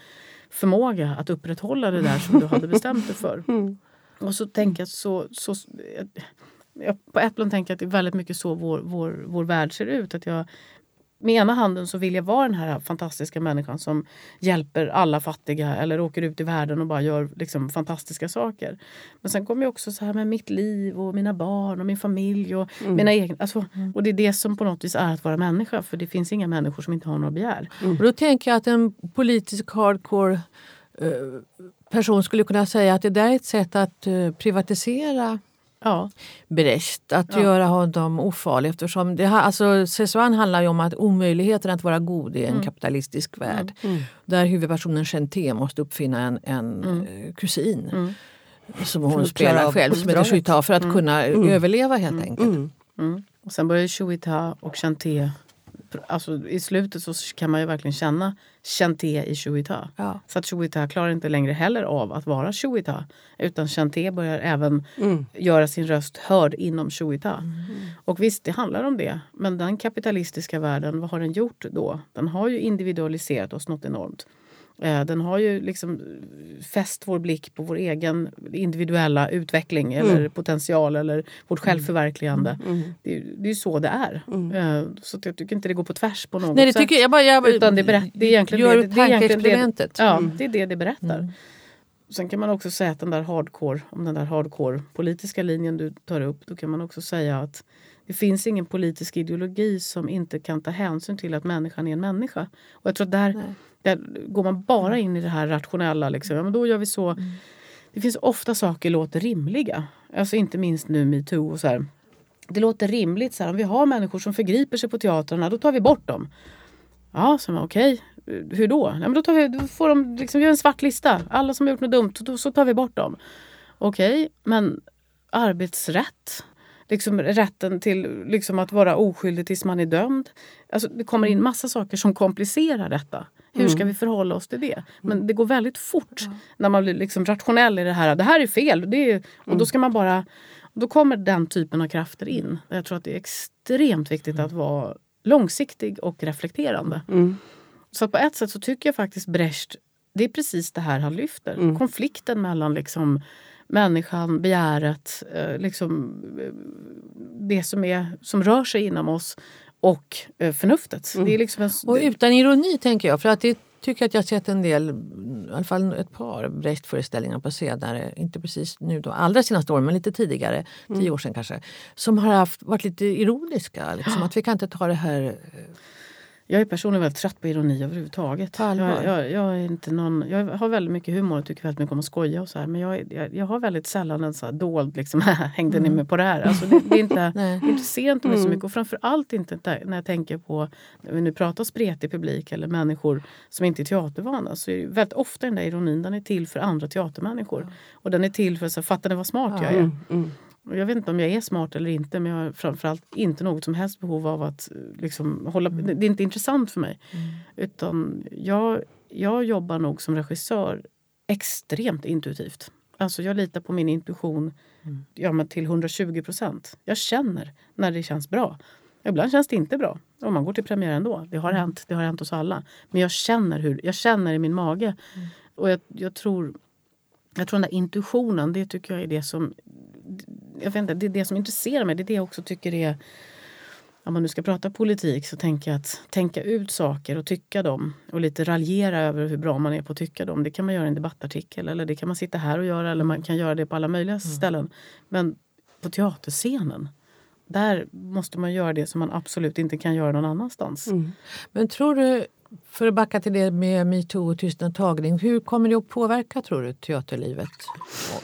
förmåga 0.50 1.16
att 1.18 1.30
upprätthålla 1.30 1.90
det 1.90 2.02
där 2.02 2.18
som 2.18 2.40
du 2.40 2.46
hade 2.46 2.68
bestämt 2.68 3.06
dig 3.06 3.16
för. 3.16 3.44
Och 4.18 4.34
så 4.34 4.46
tänker 4.46 4.80
jag 4.80 4.88
så... 4.88 5.26
så 5.30 5.54
jag, 6.74 7.12
på 7.12 7.20
ett 7.20 7.36
plan 7.36 7.50
tänker 7.50 7.70
jag 7.70 7.74
att 7.74 7.78
det 7.78 7.84
är 7.84 7.90
väldigt 7.90 8.14
mycket 8.14 8.36
så 8.36 8.54
vår, 8.54 8.78
vår, 8.78 9.24
vår 9.26 9.44
värld 9.44 9.76
ser 9.76 9.86
ut. 9.86 10.14
Att 10.14 10.26
jag, 10.26 10.44
med 11.20 11.34
ena 11.34 11.54
handen 11.54 11.86
så 11.86 11.98
vill 11.98 12.14
jag 12.14 12.22
vara 12.22 12.48
den 12.48 12.54
här 12.54 12.80
fantastiska 12.80 13.40
människan 13.40 13.78
som 13.78 14.04
hjälper 14.38 14.86
alla 14.86 15.20
fattiga 15.20 15.76
eller 15.76 16.00
åker 16.00 16.22
ut 16.22 16.40
i 16.40 16.44
världen 16.44 16.80
och 16.80 16.86
bara 16.86 17.02
gör 17.02 17.30
liksom 17.36 17.68
fantastiska 17.68 18.28
saker. 18.28 18.78
Men 19.20 19.30
sen 19.30 19.46
kommer 19.46 19.62
jag 19.62 19.70
också 19.70 19.92
så 19.92 20.04
här 20.04 20.14
med 20.14 20.26
mitt 20.26 20.50
liv 20.50 21.00
och 21.00 21.14
mina 21.14 21.34
barn 21.34 21.80
och 21.80 21.86
min 21.86 21.96
familj 21.96 22.56
och 22.56 22.68
mina 22.86 23.12
egna... 23.12 23.36
Alltså, 23.38 23.64
och 23.94 24.02
det 24.02 24.10
är 24.10 24.14
det 24.14 24.32
som 24.32 24.56
på 24.56 24.64
något 24.64 24.84
vis 24.84 24.94
är 24.94 25.14
att 25.14 25.24
vara 25.24 25.36
människa. 25.36 25.82
För 25.82 25.96
det 25.96 26.06
finns 26.06 26.32
inga 26.32 26.46
människor 26.46 26.82
som 26.82 26.92
inte 26.92 27.08
har 27.08 27.18
några 27.18 27.30
begär. 27.30 27.68
Och 27.84 28.04
då 28.04 28.12
tänker 28.12 28.50
jag 28.50 28.58
att 28.58 28.66
en 28.66 28.92
politisk 29.14 29.70
hardcore 29.70 30.40
eh, 30.98 31.10
person 31.90 32.22
skulle 32.22 32.44
kunna 32.44 32.66
säga 32.66 32.94
att 32.94 33.02
det 33.02 33.10
där 33.10 33.30
är 33.30 33.36
ett 33.36 33.44
sätt 33.44 33.76
att 33.76 34.06
eh, 34.06 34.32
privatisera 34.32 35.38
Ja, 35.84 36.10
Brecht, 36.48 37.12
att 37.12 37.34
Ja. 37.34 37.42
göra 37.42 37.66
honom 37.66 38.20
ofarlig. 38.20 38.68
Eftersom 38.70 39.16
det, 39.16 39.26
ha- 39.26 39.40
alltså, 39.40 39.86
Szechuan 39.86 40.34
handlar 40.34 40.62
ju 40.62 40.68
om 40.68 40.80
att 40.80 40.94
omöjligheten 40.94 41.70
att 41.70 41.84
vara 41.84 41.98
god 41.98 42.36
i 42.36 42.44
en 42.44 42.50
Mm. 42.52 42.62
kapitalistisk 42.64 43.38
värld. 43.40 43.72
Där 44.24 44.44
huvudpersonen 44.46 45.04
Chanté 45.04 45.54
måste 45.54 45.82
uppfinna 45.82 46.20
en, 46.20 46.38
en 46.42 46.84
eh, 47.06 47.34
kusin 47.34 47.88
Mm. 47.92 48.14
som 48.84 49.02
hon 49.02 49.26
spelar 49.26 49.72
själv, 49.72 49.94
som 49.94 50.08
heter. 50.08 50.24
Shuita, 50.24 50.62
för 50.62 50.74
att 50.74 50.82
kunna 50.92 51.24
överleva 51.26 51.96
helt 51.96 52.22
enkelt. 52.22 52.48
Mm. 52.48 52.70
Mm. 52.98 53.22
Och 53.44 53.52
sen 53.52 53.68
började 53.68 53.88
Shuita 53.88 54.56
och 54.60 54.76
Chanté 54.76 55.30
alltså, 56.06 56.48
i 56.48 56.60
slutet 56.60 57.02
så 57.02 57.12
kan 57.34 57.50
man 57.50 57.60
ju 57.60 57.66
verkligen 57.66 57.92
känna 57.92 58.36
Chanté 58.78 59.24
i 59.24 59.34
Shuita. 59.36 59.90
Ja. 59.96 60.20
Så 60.26 60.38
att 60.38 60.46
Shuita 60.46 60.88
klarar 60.88 61.10
inte 61.10 61.28
längre 61.28 61.52
heller 61.52 61.82
av 61.82 62.12
att 62.12 62.26
vara 62.26 62.52
Shuita. 62.52 63.04
Utan 63.38 63.68
Chanté 63.68 64.10
börjar 64.10 64.38
även 64.38 64.84
Mm. 64.96 65.26
göra 65.34 65.68
sin 65.68 65.86
röst 65.86 66.16
hörd 66.16 66.54
inom 66.54 66.90
Shuita. 66.90 67.42
Och 68.04 68.20
visst, 68.22 68.44
det 68.44 68.50
handlar 68.50 68.84
om 68.84 68.96
det. 68.96 69.20
Men 69.32 69.58
den 69.58 69.76
kapitalistiska 69.76 70.60
världen, 70.60 71.00
vad 71.00 71.10
har 71.10 71.20
den 71.20 71.32
gjort 71.32 71.64
då? 71.70 72.00
Den 72.12 72.28
har 72.28 72.48
ju 72.48 72.58
individualiserat 72.60 73.52
oss 73.52 73.68
något 73.68 73.84
enormt. 73.84 74.26
Eh, 74.82 75.04
Den 75.04 75.20
har 75.20 75.38
ju 75.38 75.60
liksom 75.60 76.00
fäst 76.72 77.02
vår 77.08 77.18
blick 77.18 77.54
på 77.54 77.62
vår 77.62 77.76
egen 77.76 78.28
individuella 78.52 79.28
utveckling 79.30 79.94
eller 79.94 80.28
potential 80.28 80.96
eller 80.96 81.24
vårt 81.48 81.58
självförverkligande. 81.58 82.58
Det, 83.02 83.16
är- 83.16 83.24
det 83.36 83.46
är 83.46 83.48
ju 83.48 83.54
så 83.54 83.78
det 83.78 83.88
är. 83.88 84.14
Eh, 84.54 84.88
Så 85.02 85.18
jag 85.24 85.36
tycker 85.36 85.56
inte 85.56 85.68
det 85.68 85.74
går 85.74 85.84
på 85.84 85.92
tvärs 85.94 86.26
på 86.26 86.38
något 86.38 86.56
Nej, 86.56 86.66
det 86.66 86.72
sätt. 86.72 86.80
tycker 86.82 86.96
jag 86.96 87.10
bara... 87.10 87.22
Jag, 87.22 87.48
Utan 87.48 87.74
det, 87.76 87.82
berätt, 87.84 88.10
det 88.14 88.26
är 88.26 88.30
egentligen 88.30 88.64
gör 88.66 88.76
det, 88.76 88.86
det, 88.86 89.00
är 89.00 89.06
egentligen 89.08 89.42
det, 89.76 89.88
ja, 89.98 90.22
det 90.38 90.44
är 90.44 90.48
det 90.48 90.66
det 90.66 90.76
berättar. 90.76 91.28
Sen 92.10 92.28
kan 92.28 92.40
man 92.40 92.50
också 92.50 92.70
säga 92.70 92.90
att 92.90 93.00
den 93.00 93.10
där 93.10 93.22
hardcore, 93.22 93.80
om 93.90 94.04
den 94.04 94.14
där 94.14 94.24
hardcore 94.24 94.82
politiska 94.94 95.42
linjen 95.42 95.76
du 95.76 95.92
tar 96.04 96.20
upp, 96.20 96.46
då 96.46 96.56
kan 96.56 96.70
man 96.70 96.80
också 96.80 97.00
säga 97.00 97.38
att 97.40 97.64
det 98.06 98.12
finns 98.12 98.46
ingen 98.46 98.66
politisk 98.66 99.16
ideologi 99.16 99.80
som 99.80 100.08
inte 100.08 100.38
kan 100.38 100.60
ta 100.62 100.70
hänsyn 100.70 101.16
till 101.18 101.34
att 101.34 101.44
människan 101.44 101.88
är 101.88 101.92
en 101.92 102.00
människa. 102.00 102.48
Och 102.72 102.86
jag 102.88 102.94
tror 102.94 103.06
där, 103.06 103.32
Nej. 103.34 103.44
Där 103.82 103.98
går 104.26 104.44
man 104.44 104.62
bara 104.62 104.98
in 104.98 105.16
i 105.16 105.20
det 105.20 105.28
här 105.28 105.46
rationella. 105.46 106.08
Liksom. 106.08 106.36
Ja, 106.36 106.42
men 106.42 106.52
då 106.52 106.66
gör 106.66 106.78
vi 106.78 106.86
så. 106.86 107.16
Det 107.92 108.00
finns 108.00 108.16
ofta 108.22 108.54
saker 108.54 108.90
låter 108.90 109.20
rimliga. 109.20 109.84
Alltså 110.16 110.36
inte 110.36 110.58
minst 110.58 110.88
nu 110.88 111.04
metoo 111.04 111.50
och 111.50 111.60
så 111.60 111.68
här. 111.68 111.86
Det 112.48 112.60
låter 112.60 112.88
rimligt. 112.88 113.34
Så 113.34 113.42
här, 113.42 113.50
om 113.50 113.56
vi 113.56 113.62
har 113.62 113.86
människor 113.86 114.18
som 114.18 114.34
förgriper 114.34 114.76
sig 114.76 114.88
på 114.88 114.98
teatrarna, 114.98 115.50
då 115.50 115.58
tar 115.58 115.72
vi 115.72 115.80
bort 115.80 116.06
dem. 116.06 116.28
Ja, 117.12 117.38
så 117.40 117.52
man, 117.52 117.64
okej. 117.64 118.02
Hur 118.26 118.66
då? 118.66 118.90
Nej, 118.90 119.00
men 119.00 119.14
då, 119.14 119.22
tar 119.22 119.34
vi, 119.34 119.48
då 119.48 119.60
får 119.66 119.88
de 119.88 120.16
liksom, 120.16 120.38
vi 120.38 120.44
har 120.44 120.50
en 120.50 120.56
svart 120.56 120.82
lista. 120.82 121.22
Alla 121.30 121.54
som 121.54 121.66
har 121.66 121.72
gjort 121.72 121.80
något 121.80 121.90
dumt, 121.90 122.12
då, 122.20 122.38
så 122.38 122.52
tar 122.52 122.64
vi 122.64 122.74
bort 122.74 122.96
dem. 122.96 123.16
Okej, 123.78 124.28
men 124.44 124.80
arbetsrätt? 125.30 126.44
Liksom 126.88 127.20
rätten 127.20 127.80
till 127.80 128.24
liksom, 128.26 128.58
att 128.58 128.72
vara 128.72 128.96
oskyldig 128.96 129.46
tills 129.46 129.64
man 129.64 129.80
är 129.80 129.86
dömd. 129.86 130.30
Alltså, 130.72 130.88
det 130.88 131.04
kommer 131.04 131.28
in 131.28 131.42
massa 131.42 131.68
saker 131.68 131.96
som 131.96 132.14
komplicerar 132.14 132.88
detta. 132.88 133.26
Hur 133.52 133.68
ska 133.68 133.84
vi 133.84 133.94
förhålla 133.94 134.34
oss 134.34 134.48
till 134.48 134.60
det? 134.60 134.82
Men 135.00 135.26
det 135.26 135.32
går 135.32 135.46
väldigt 135.46 135.78
fort 135.78 136.28
när 136.56 136.68
man 136.68 136.82
blir 136.82 136.94
liksom 136.94 137.24
rationell 137.24 137.78
i 137.78 137.84
det 137.84 137.92
här. 137.92 138.16
Det 138.16 138.24
här 138.24 138.40
är 138.40 138.46
fel. 138.46 138.90
Det 138.90 139.10
är, 139.12 139.22
och 139.38 139.56
då 139.56 139.66
ska 139.66 139.78
man 139.78 139.92
bara... 139.92 140.26
Då 140.72 140.88
kommer 140.88 141.16
den 141.16 141.46
typen 141.46 141.80
av 141.80 141.88
krafter 141.88 142.28
in. 142.28 142.58
Jag 142.68 142.84
tror 142.84 142.98
att 142.98 143.04
det 143.04 143.12
är 143.12 143.16
extremt 143.16 144.10
viktigt 144.10 144.38
att 144.38 144.52
vara 144.52 144.96
långsiktig 145.22 145.98
och 145.98 146.22
reflekterande. 146.22 147.00
Mm. 147.08 147.36
Så 147.90 148.08
på 148.08 148.18
ett 148.18 148.36
sätt 148.36 148.50
så 148.50 148.60
tycker 148.60 148.88
jag 148.88 148.96
faktiskt 148.96 149.26
Brecht, 149.26 149.76
det 150.14 150.24
är 150.24 150.28
precis 150.28 150.72
det 150.72 150.80
här 150.80 150.98
han 150.98 151.16
lyfter. 151.16 151.54
Mm. 151.54 151.78
Konflikten 151.78 152.40
mellan 152.40 152.74
liksom 152.74 153.20
människan, 153.66 154.42
begäret, 154.42 155.22
eh, 155.34 155.58
liksom, 155.58 156.22
eh, 156.40 156.52
det 157.48 157.62
som, 157.62 157.84
är, 157.84 158.06
som 158.22 158.42
rör 158.42 158.64
sig 158.64 158.84
inom 158.84 159.08
oss 159.08 159.36
och 159.80 160.16
eh, 160.38 160.52
förnuftet. 160.52 161.12
Mm. 161.14 161.26
Det 161.26 161.34
är 161.34 161.38
liksom 161.38 161.62
en, 161.62 161.70
Och 161.86 161.96
utan 161.96 162.32
ironi 162.32 162.78
tänker 162.78 163.08
jag. 163.08 163.22
För 163.22 163.28
att 163.28 163.40
det 163.40 163.58
tycker 163.80 164.04
att 164.06 164.14
jag 164.14 164.18
har 164.22 164.26
sett 164.26 164.48
en 164.48 164.62
del, 164.62 164.90
i 164.90 165.52
alla 165.52 165.64
fall 165.64 165.92
ett 165.92 166.12
par 166.12 166.48
Brecht-föreställningar 166.48 167.38
på 167.38 167.50
senare, 167.50 168.12
inte 168.16 168.40
precis 168.40 168.80
nu 168.80 169.00
då, 169.00 169.10
allra 169.10 169.42
senaste 169.42 169.72
åren 169.72 169.84
men 169.84 169.94
lite 169.94 170.12
tidigare, 170.12 170.66
Mm. 170.88 171.00
tio 171.00 171.10
år 171.10 171.18
sedan 171.18 171.34
kanske, 171.34 171.60
som 171.94 172.18
har 172.18 172.34
haft, 172.34 172.62
varit 172.62 172.84
lite 172.84 173.04
ironiska. 173.06 173.94
Liksom, 173.94 174.22
att 174.22 174.36
vi 174.36 174.42
kan 174.42 174.52
inte 174.52 174.68
ta 174.68 174.86
det 174.86 174.94
här... 174.94 175.38
Jag 176.52 176.60
är 176.60 176.64
personligen 176.64 177.02
väldigt 177.02 177.18
trött 177.18 177.40
på 177.40 177.48
ironi 177.48 177.84
överhuvudtaget. 177.84 178.58
Jag, 178.58 178.78
jag, 178.78 179.30
jag, 179.30 179.54
är 179.54 179.64
inte 179.64 179.92
någon, 179.92 180.24
jag 180.28 180.44
har 180.44 180.68
väldigt 180.68 180.92
mycket 180.92 181.14
humor 181.14 181.38
och 181.38 181.46
tycker 181.46 181.62
väldigt 181.62 181.78
mycket 181.78 181.92
om 181.92 181.98
att 181.98 182.04
skoja. 182.04 182.42
och 182.42 182.48
så 182.48 182.58
här, 182.58 182.66
Men 182.66 182.80
jag, 182.80 183.12
jag, 183.12 183.34
jag 183.34 183.46
har 183.46 183.60
väldigt 183.60 183.86
sällan 183.86 184.24
en 184.24 184.34
så 184.34 184.46
här 184.46 184.52
dold, 184.52 184.96
liksom, 184.96 185.20
hängde 185.54 185.80
ni 185.80 185.90
med 185.90 186.08
på 186.08 186.16
det 186.16 186.22
här? 186.22 186.40
Alltså 186.40 186.66
det, 186.66 186.80
det 186.84 186.94
är 186.94 186.98
inte, 186.98 187.32
det 187.34 188.00
inte 188.00 188.28
mig 188.28 188.38
så 188.38 188.48
mycket. 188.48 188.64
Och 188.64 188.72
framförallt 188.72 189.32
inte 189.32 189.58
när 189.84 189.96
jag 189.96 190.04
tänker 190.04 190.38
på, 190.38 190.68
när 191.00 191.12
vi 191.12 191.20
nu 191.20 191.32
pratar 191.32 191.64
spretig 191.64 192.10
publik 192.10 192.52
eller 192.52 192.66
människor 192.66 193.22
som 193.48 193.66
inte 193.66 193.82
är 193.82 193.84
teatervana. 193.84 194.56
Så 194.56 194.70
är 194.70 194.76
det 194.76 194.86
väldigt 194.86 195.12
ofta 195.12 195.46
den 195.46 195.54
där 195.54 195.62
ironin, 195.62 196.02
den 196.02 196.14
är 196.14 196.20
till 196.20 196.46
för 196.46 196.60
andra 196.60 196.88
teatermänniskor. 196.88 197.66
Och 197.92 198.10
den 198.10 198.24
är 198.24 198.30
till 198.30 198.58
för, 198.58 198.68
så 198.68 198.80
här, 198.80 198.84
fattar 198.84 199.10
ni 199.10 199.16
vad 199.16 199.26
smart 199.26 199.62
jag 199.62 199.72
är? 199.72 199.90
Mm. 200.10 200.30
Mm. 200.64 200.72
Och 200.72 200.80
Jag 200.80 200.86
vet 200.86 200.96
inte 200.96 201.10
om 201.10 201.20
jag 201.20 201.30
är 201.30 201.40
smart 201.40 201.76
eller 201.76 201.90
inte 201.90 202.20
men 202.20 202.32
jag 202.32 202.44
har 202.44 202.52
framförallt 202.52 203.14
inte 203.14 203.44
något 203.44 203.64
som 203.64 203.74
helst 203.74 204.00
behov 204.00 204.26
av 204.26 204.42
att 204.42 204.68
liksom, 204.98 205.46
hålla... 205.46 205.70
Det 205.70 205.94
det 205.94 206.06
är 206.06 206.10
inte 206.10 206.22
intressant 206.22 206.70
för 206.70 206.80
mig. 206.80 206.98
Utan 207.56 208.24
jag, 208.30 208.82
jag 209.08 209.44
jobbar 209.44 209.78
nog 209.78 210.02
som 210.02 210.16
regissör 210.16 210.86
extremt 211.26 212.04
intuitivt. 212.04 212.72
Alltså 212.96 213.22
jag 213.22 213.36
litar 213.36 213.60
på 213.60 213.72
min 213.72 213.88
intuition 213.88 214.52
ja, 215.14 215.32
men 215.32 215.48
till 215.48 215.64
120 215.64 216.22
procent. 216.22 216.78
Jag 216.84 216.96
känner 216.96 217.52
när 217.74 217.90
det 217.90 218.02
känns 218.02 218.30
bra. 218.30 218.58
Ibland 219.04 219.30
känns 219.30 219.48
det 219.48 219.56
inte 219.56 219.78
bra. 219.78 219.98
Om 220.22 220.34
man 220.34 220.44
går 220.44 220.52
till 220.52 220.64
premiär 220.64 220.92
ändå. 220.92 221.26
Det 221.28 221.36
har 221.36 221.52
hänt, 221.52 221.84
det 221.88 221.94
har 221.94 222.02
hänt 222.02 222.20
oss 222.20 222.32
alla. 222.32 222.62
Men 222.90 223.00
jag 223.00 223.10
känner, 223.10 223.58
hur, 223.58 223.80
jag 223.82 223.94
känner 223.94 224.34
i 224.34 224.38
min 224.38 224.54
mage. 224.54 224.96
Och 225.54 225.70
jag, 225.70 225.80
jag 225.88 226.14
tror 226.14 226.54
jag 227.34 227.48
tror 227.48 227.60
den 227.60 227.70
där 227.70 227.74
intuitionen, 227.74 228.52
det 228.52 228.66
tycker 228.66 228.94
jag 228.94 229.02
är 229.02 229.06
det 229.06 229.22
som 229.22 229.54
jag 230.54 230.70
vet 230.70 230.76
inte, 230.76 230.94
det 230.94 231.06
är 231.06 231.10
det 231.10 231.24
som 231.24 231.36
intresserar 231.36 231.84
mig. 231.84 231.94
Det 231.94 232.02
är 232.02 232.04
det 232.04 232.14
jag 232.14 232.24
också 232.24 232.42
tycker 232.42 232.74
är... 232.74 232.96
Om 234.04 234.12
man 234.14 234.22
nu 234.22 234.28
ska 234.28 234.42
prata 234.42 234.70
politik 234.70 235.26
så 235.26 235.36
tänker 235.36 235.70
jag 235.70 235.78
att 235.78 236.00
tänka 236.10 236.42
ut 236.42 236.70
saker 236.70 237.16
och 237.16 237.26
tycka 237.26 237.62
dem 237.62 237.94
och 238.12 238.20
lite 238.20 238.44
raljera 238.44 238.98
över 238.98 239.26
hur 239.26 239.36
bra 239.36 239.58
man 239.58 239.72
är 239.72 239.82
på 239.82 239.92
att 239.92 239.98
tycka 239.98 240.24
dem. 240.24 240.42
Det 240.42 240.50
kan 240.50 240.64
man 240.64 240.74
göra 240.74 240.84
i 240.84 240.88
en 240.88 240.94
debattartikel 240.94 241.68
eller 241.68 241.84
det 241.84 241.96
kan 241.96 242.08
man 242.08 242.16
sitta 242.16 242.38
här 242.38 242.58
och 242.58 242.64
göra 242.64 242.90
eller 242.90 243.04
man 243.04 243.22
kan 243.22 243.36
göra 243.36 243.54
det 243.54 243.66
på 243.66 243.76
alla 243.76 243.88
möjliga 243.88 244.20
ställen. 244.20 244.70
Men 245.08 245.36
på 245.80 245.90
teaterscenen, 245.90 246.88
där 247.46 247.86
måste 247.90 248.38
man 248.38 248.52
göra 248.52 248.72
det 248.72 248.86
som 248.86 248.98
man 248.98 249.10
absolut 249.12 249.58
inte 249.58 249.78
kan 249.78 249.94
göra 249.94 250.12
någon 250.12 250.24
annanstans. 250.24 250.88
Men 251.52 251.68
tror 251.68 251.94
du, 251.94 252.26
för 252.70 252.86
att 252.86 252.94
backa 252.94 253.20
till 253.20 253.32
det 253.32 253.50
med 253.50 253.86
metoo 253.86 254.30
och 254.30 254.38
tystnad 254.38 254.74
tagning, 254.74 255.18
hur 255.18 255.40
kommer 255.40 255.68
det 255.68 255.74
att 255.74 255.88
påverka 255.88 256.42
tror 256.42 256.62
du 256.62 256.72
teaterlivet? 256.72 257.48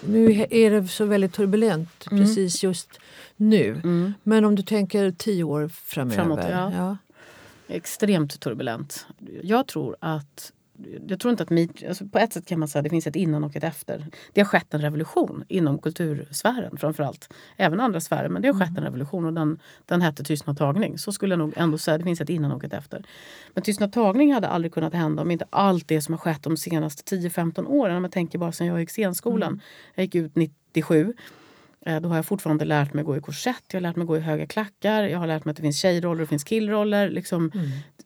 Nu 0.07 0.47
är 0.51 0.71
det 0.71 0.89
så 0.89 1.05
väldigt 1.05 1.33
turbulent 1.33 2.05
precis 2.11 2.63
just 2.63 3.01
nu. 3.37 3.81
Men 4.23 4.45
om 4.45 4.55
du 4.55 4.63
tänker 4.63 5.11
tio 5.11 5.45
år 5.45 5.69
framöver. 5.69 6.17
Framåt, 6.17 6.41
ja. 6.51 6.73
ja. 6.73 6.97
extremt 7.69 8.41
turbulent. 8.41 9.07
Jag 9.43 9.67
tror 9.67 9.97
att 10.01 10.53
jag 11.09 11.21
tror 11.21 11.31
inte 11.31 11.43
att 11.43 11.85
alltså 11.89 12.07
på 12.07 12.19
ett 12.19 12.33
sätt 12.33 12.47
kan 12.47 12.59
man 12.59 12.69
säga 12.69 12.81
att 12.81 12.85
det 12.85 12.91
finns 12.91 13.07
ett 13.07 13.17
innan 13.17 13.45
och 13.45 13.57
ett 13.57 13.65
efter. 13.65 14.07
Det 14.33 14.41
har 14.41 14.49
skett 14.49 14.75
en 14.75 14.81
revolution 14.81 15.45
inom 15.49 15.79
kultursfären 15.79 16.77
framförallt. 16.77 17.33
Även 17.57 17.81
andra 17.81 18.01
sfärer, 18.01 18.29
men 18.29 18.43
det 18.43 18.49
har 18.49 18.61
skett 18.61 18.79
en 18.79 18.85
revolution 18.85 19.25
och 19.25 19.33
den, 19.33 19.59
den 19.87 20.03
hette 20.03 20.25
tystnad 20.25 20.59
tagning. 20.59 20.99
Så 20.99 21.13
skulle 21.13 21.33
jag 21.33 21.39
nog 21.39 21.53
ändå 21.57 21.79
säga, 21.79 21.99
det 21.99 22.05
finns 22.05 22.21
ett 22.21 22.29
innan 22.29 22.53
och 22.53 22.65
ett 22.65 22.73
efter. 22.73 23.05
Men 23.55 23.63
tystnad 23.63 23.93
tagning 23.93 24.33
hade 24.35 24.49
aldrig 24.49 24.75
kunnat 24.75 24.95
hända 24.95 25.23
om 25.23 25.31
inte 25.31 25.47
allt 25.51 25.89
det 25.89 26.03
som 26.03 26.13
har 26.15 26.19
skett 26.19 26.43
de 26.43 26.57
senaste 26.57 27.17
10-15 27.17 27.67
åren. 27.67 27.97
Om 27.97 28.05
jag 28.05 28.13
tänker 28.13 28.39
bara 28.39 28.53
sen 28.53 28.67
jag 28.67 28.81
gick 28.81 28.91
scenskolan. 28.91 29.61
Jag 29.95 30.05
gick 30.05 30.15
ut 30.15 30.37
97. 30.37 31.15
Eh, 31.87 32.01
Då 32.01 32.09
har 32.09 32.17
jag 32.17 32.27
fortfarande 32.27 32.65
lärt 32.65 32.95
mig 32.95 33.05
gå 33.05 33.17
i 33.17 33.21
korsett, 33.21 33.63
jag 33.73 33.77
har 33.77 33.83
lärt 33.83 33.97
mig 33.97 34.07
gå 34.07 34.17
i 34.17 34.21
höga 34.21 34.47
klackar, 34.47 35.03
jag 35.03 35.19
har 35.19 35.27
lärt 35.27 35.45
mig 35.45 35.51
att 35.51 35.57
det 35.57 35.63
finns 35.63 35.79
tjejroller 35.81 36.21
och 36.21 36.27
det 36.27 36.27
finns 36.27 36.45
killroller. 36.45 37.11
Liksom, 37.11 37.51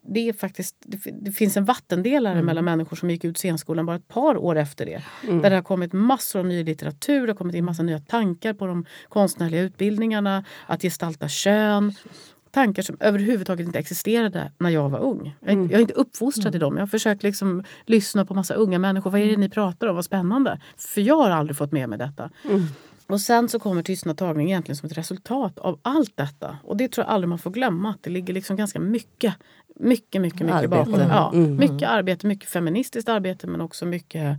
det, 0.07 0.29
är 0.29 0.33
faktiskt, 0.33 0.75
det, 0.79 0.97
det 1.21 1.31
finns 1.31 1.57
en 1.57 1.65
vattendelare 1.65 2.41
mellan 2.43 2.65
människor 2.65 2.95
som 2.97 3.09
gick 3.09 3.23
ut 3.23 3.37
scenskolan 3.37 3.85
bara 3.85 3.95
ett 3.95 4.07
par 4.07 4.37
år 4.37 4.55
efter 4.55 4.85
det. 4.85 5.03
Där 5.41 5.49
det 5.49 5.55
har 5.55 5.63
kommit 5.63 5.93
massor 5.93 6.39
av 6.39 6.45
ny 6.45 6.63
litteratur, 6.63 7.27
det 7.27 7.33
har 7.33 7.37
kommit 7.37 7.55
in 7.55 7.65
massa 7.65 7.83
nya 7.83 7.99
tankar 7.99 8.53
på 8.53 8.67
de 8.67 8.85
konstnärliga 9.09 9.61
utbildningarna, 9.61 10.43
att 10.67 10.81
gestalta 10.81 11.27
kön. 11.27 11.93
Tankar 12.51 12.83
som 12.83 12.97
överhuvudtaget 12.99 13.65
inte 13.67 13.79
existerade 13.79 14.51
när 14.57 14.69
jag 14.69 14.89
var 14.89 14.99
ung. 14.99 15.35
Jag, 15.39 15.49
är- 15.53 15.57
jag 15.61 15.71
är 15.73 15.79
inte 15.79 15.93
uppfostrad 15.93 16.55
i 16.55 16.57
dem. 16.57 16.75
Jag 16.77 16.81
har 16.81 16.87
försökt 16.87 17.23
liksom 17.23 17.63
lyssna 17.85 18.25
på 18.25 18.33
massa 18.33 18.53
unga 18.53 18.79
människor. 18.79 19.11
Vad 19.11 19.21
är 19.21 19.25
det 19.27 19.37
ni 19.37 19.49
pratar 19.49 19.87
om? 19.87 19.95
Vad 19.95 20.05
spännande. 20.05 20.59
För 20.77 21.01
jag 21.01 21.17
har 21.17 21.29
aldrig 21.29 21.57
fått 21.57 21.71
med 21.71 21.89
mig 21.89 21.97
detta. 21.99 22.29
Och 23.07 23.21
sen 23.21 23.49
så 23.49 23.59
kommer 23.59 23.83
tystnad 23.83 24.17
tagning 24.17 24.47
egentligen 24.47 24.75
som 24.77 24.87
ett 24.89 24.97
resultat 24.97 25.59
av 25.59 25.79
allt 25.81 26.17
detta. 26.17 26.57
Och 26.63 26.77
det 26.77 26.87
tror 26.91 27.05
jag 27.05 27.13
aldrig 27.13 27.29
man 27.29 27.39
får 27.39 27.51
glömma. 27.51 27.89
Att 27.89 28.03
det 28.03 28.09
ligger 28.09 28.33
liksom 28.33 28.55
ganska 28.55 28.79
mycket, 28.79 29.33
mycket, 29.75 30.21
mycket, 30.21 30.39
mycket 30.39 30.55
Arbete. 30.55 30.67
bakom. 30.67 30.93
det. 30.93 31.07
Ja, 31.09 31.31
Mm. 31.33 31.55
Mycket 31.55 31.89
arbete, 31.89 32.27
mycket 32.27 32.49
feministiskt 32.49 33.09
arbete 33.09 33.47
men 33.47 33.61
också 33.61 33.85
mycket 33.85 34.37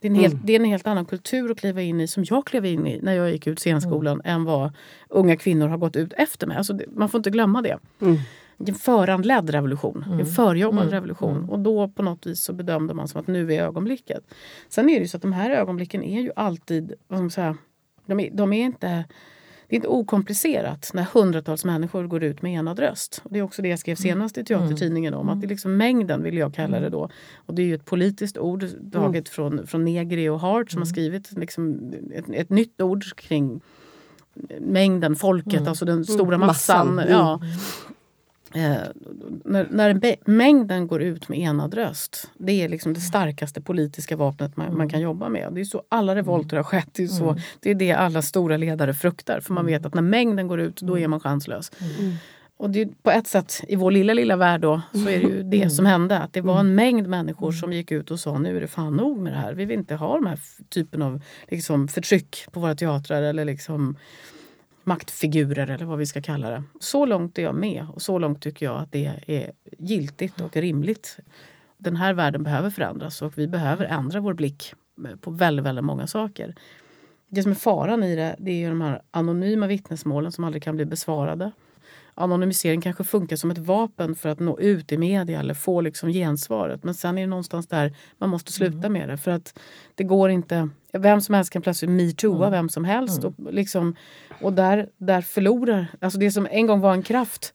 det 0.00 0.08
är, 0.08 0.10
en 0.10 0.16
helt, 0.16 0.46
det 0.46 0.52
är 0.52 0.60
en 0.60 0.64
helt 0.64 0.86
annan 0.86 1.04
kultur 1.06 1.50
att 1.50 1.58
kliva 1.58 1.82
in 1.82 2.00
i 2.00 2.06
som 2.06 2.24
jag 2.26 2.46
klev 2.46 2.66
in 2.66 2.86
i 2.86 3.00
när 3.02 3.12
jag 3.12 3.30
gick 3.30 3.46
ut 3.46 3.58
scenskolan 3.58 4.20
än 4.24 4.44
vad 4.44 4.72
unga 5.08 5.36
kvinnor 5.36 5.68
har 5.68 5.78
gått 5.78 5.96
ut 5.96 6.12
efter 6.12 6.46
mig. 6.46 6.56
Alltså 6.56 6.72
det, 6.72 6.84
man 6.96 7.08
får 7.08 7.18
inte 7.18 7.30
glömma 7.30 7.62
det. 7.62 7.78
Mm. 8.00 8.16
Det 8.56 8.70
är 8.70 8.72
en 8.72 8.78
föranledd 8.78 9.50
revolution, 9.50 10.04
en 10.20 10.26
förjobbad 10.26 10.90
revolution. 10.90 11.50
Och 11.50 11.58
då 11.58 11.88
på 11.88 12.02
något 12.02 12.26
vis 12.26 12.42
så 12.42 12.52
bedömde 12.52 12.94
man 12.94 13.08
som 13.08 13.20
att 13.20 13.26
nu 13.26 13.52
är 13.54 13.62
ögonblicket. 13.62 14.24
Sen 14.68 14.90
är 14.90 14.94
det 14.94 15.00
ju 15.02 15.08
så 15.08 15.16
att 15.16 15.22
de 15.22 15.32
här 15.32 15.50
ögonblicken 15.50 16.02
är 16.02 16.20
ju 16.20 16.30
alltid, 16.36 16.92
vad 17.08 17.18
ska 17.18 17.22
man 17.22 17.30
säga, 17.30 17.56
de 18.06 18.20
är, 18.20 18.30
de 18.32 18.52
är 18.52 18.64
inte 18.64 19.04
det 19.70 19.74
är 19.74 19.76
inte 19.76 19.88
okomplicerat 19.88 20.90
när 20.94 21.02
hundratals 21.02 21.64
människor 21.64 22.06
går 22.06 22.22
ut 22.22 22.42
med 22.42 22.52
enad 22.52 22.78
röst. 22.78 23.20
Och 23.24 23.32
det 23.32 23.38
är 23.38 23.42
också 23.42 23.62
det 23.62 23.68
jag 23.68 23.78
skrev 23.78 23.94
senast 23.96 24.38
i 24.38 24.44
Teatertidningen 24.44 25.14
om. 25.14 25.28
Att 25.28 25.40
det 25.40 25.46
är 25.46 25.48
liksom 25.48 25.76
mängden 25.76 26.22
vill 26.22 26.36
jag 26.36 26.54
kalla 26.54 26.80
det 26.80 26.88
då. 26.88 27.10
Och 27.46 27.54
det 27.54 27.62
är 27.62 27.66
ju 27.66 27.74
ett 27.74 27.84
politiskt 27.84 28.38
ord 28.38 28.64
taget 28.92 29.28
från, 29.28 29.66
från 29.66 29.84
Negri 29.84 30.28
och 30.28 30.40
Hart 30.40 30.70
som 30.70 30.80
har 30.80 30.86
skrivit 30.86 31.32
liksom 31.32 31.92
ett, 32.14 32.24
ett 32.30 32.50
nytt 32.50 32.80
ord 32.80 33.04
kring 33.16 33.60
mängden, 34.60 35.16
folket, 35.16 35.54
Mm. 35.54 35.68
alltså 35.68 35.84
den 35.84 36.04
stora 36.04 36.38
massan. 36.38 36.94
Massan. 36.94 37.10
Ja. 37.10 37.40
Eh, 38.54 38.76
när 39.44 39.68
när 39.70 40.16
mängden 40.30 40.86
går 40.86 41.02
ut 41.02 41.28
med 41.28 41.38
enad 41.38 41.74
röst, 41.74 42.30
det 42.38 42.52
är 42.52 42.68
liksom 42.68 42.94
det 42.94 43.00
starkaste 43.00 43.60
politiska 43.60 44.16
vapnet 44.16 44.56
man, 44.56 44.76
man 44.76 44.88
kan 44.88 45.00
jobba 45.00 45.28
med. 45.28 45.52
Det 45.52 45.60
är 45.60 45.64
så 45.64 45.82
alla 45.88 46.14
revolter 46.14 46.56
har 46.56 46.64
skett. 46.64 46.88
Det 46.92 47.02
är, 47.02 47.06
så, 47.06 47.36
det 47.60 47.70
är 47.70 47.74
det 47.74 47.92
alla 47.92 48.22
stora 48.22 48.56
ledare 48.56 48.94
fruktar. 48.94 49.40
För 49.40 49.54
man 49.54 49.66
vet 49.66 49.86
att 49.86 49.94
när 49.94 50.02
mängden 50.02 50.48
går 50.48 50.60
ut, 50.60 50.80
då 50.80 50.98
är 50.98 51.08
man 51.08 51.20
chanslös. 51.20 51.72
Och 52.56 52.70
det 52.70 52.80
är 52.80 52.88
på 53.02 53.10
ett 53.10 53.26
sätt, 53.26 53.64
i 53.68 53.76
vår 53.76 53.90
lilla, 53.90 54.14
lilla 54.14 54.36
värld 54.36 54.60
då, 54.60 54.80
så 54.92 55.08
är 55.08 55.20
det 55.20 55.28
ju 55.28 55.42
det 55.42 55.70
som 55.70 55.86
hände. 55.86 56.18
Att 56.18 56.32
det 56.32 56.40
var 56.40 56.60
en 56.60 56.74
mängd 56.74 57.06
människor 57.06 57.52
som 57.52 57.72
gick 57.72 57.90
ut 57.90 58.10
och 58.10 58.20
sa 58.20 58.38
nu 58.38 58.56
är 58.56 58.60
det 58.60 58.66
fan 58.66 58.96
nog 58.96 59.18
med 59.18 59.32
det 59.32 59.38
här. 59.38 59.54
Vi 59.54 59.64
vill 59.64 59.78
inte 59.78 59.94
ha 59.94 60.14
den 60.14 60.26
här 60.26 60.38
typen 60.68 61.02
av 61.02 61.22
liksom, 61.48 61.88
förtryck 61.88 62.46
på 62.52 62.60
våra 62.60 62.74
teatrar 62.74 63.22
eller 63.22 63.44
liksom 63.44 63.96
maktfigurer 64.90 65.70
eller 65.70 65.84
vad 65.84 65.98
vi 65.98 66.06
ska 66.06 66.22
kalla 66.22 66.50
det. 66.50 66.62
Så 66.80 67.06
långt 67.06 67.38
är 67.38 67.42
jag 67.42 67.54
med 67.54 67.86
och 67.94 68.02
så 68.02 68.18
långt 68.18 68.42
tycker 68.42 68.66
jag 68.66 68.76
att 68.76 68.92
det 68.92 69.12
är 69.26 69.52
giltigt 69.78 70.40
och 70.40 70.56
rimligt. 70.56 71.18
Den 71.78 71.96
här 71.96 72.14
världen 72.14 72.42
behöver 72.42 72.70
förändras 72.70 73.22
och 73.22 73.38
vi 73.38 73.48
behöver 73.48 73.84
ändra 73.84 74.20
vår 74.20 74.34
blick 74.34 74.74
på 75.20 75.30
väldigt, 75.30 75.66
väldigt 75.66 75.84
många 75.84 76.06
saker. 76.06 76.54
Det 77.28 77.42
som 77.42 77.50
är 77.50 77.56
faran 77.56 78.02
i 78.02 78.16
det, 78.16 78.36
det 78.38 78.50
är 78.50 78.56
ju 78.56 78.68
de 78.68 78.80
här 78.80 79.02
anonyma 79.10 79.66
vittnesmålen 79.66 80.32
som 80.32 80.44
aldrig 80.44 80.62
kan 80.62 80.76
bli 80.76 80.84
besvarade. 80.84 81.50
Anonymisering 82.20 82.80
kanske 82.80 83.04
funkar 83.04 83.36
som 83.36 83.50
ett 83.50 83.58
vapen 83.58 84.14
för 84.14 84.28
att 84.28 84.38
nå 84.38 84.60
ut 84.60 84.92
i 84.92 84.98
media 84.98 85.40
eller 85.40 85.54
få 85.54 85.80
liksom 85.80 86.08
gensvaret. 86.08 86.84
Men 86.84 86.94
sen 86.94 87.18
är 87.18 87.22
det 87.22 87.26
någonstans 87.26 87.66
där 87.66 87.96
man 88.18 88.30
måste 88.30 88.52
sluta 88.52 88.88
med 88.88 89.08
det. 89.08 89.16
För 89.16 89.30
att 89.30 89.58
det 89.94 90.04
går 90.04 90.30
inte... 90.30 90.68
Vem 90.92 91.20
som 91.20 91.34
helst 91.34 91.52
kan 91.52 91.62
plötsligt 91.62 91.90
metooa 91.90 92.50
vem 92.50 92.68
som 92.68 92.84
helst. 92.84 93.24
Och, 93.24 93.34
liksom, 93.50 93.96
och 94.40 94.52
där, 94.52 94.88
där 94.98 95.20
förlorar... 95.20 95.86
Alltså 96.00 96.18
det 96.18 96.30
som 96.30 96.48
en 96.50 96.66
gång 96.66 96.80
var 96.80 96.92
en 96.92 97.02
kraft 97.02 97.54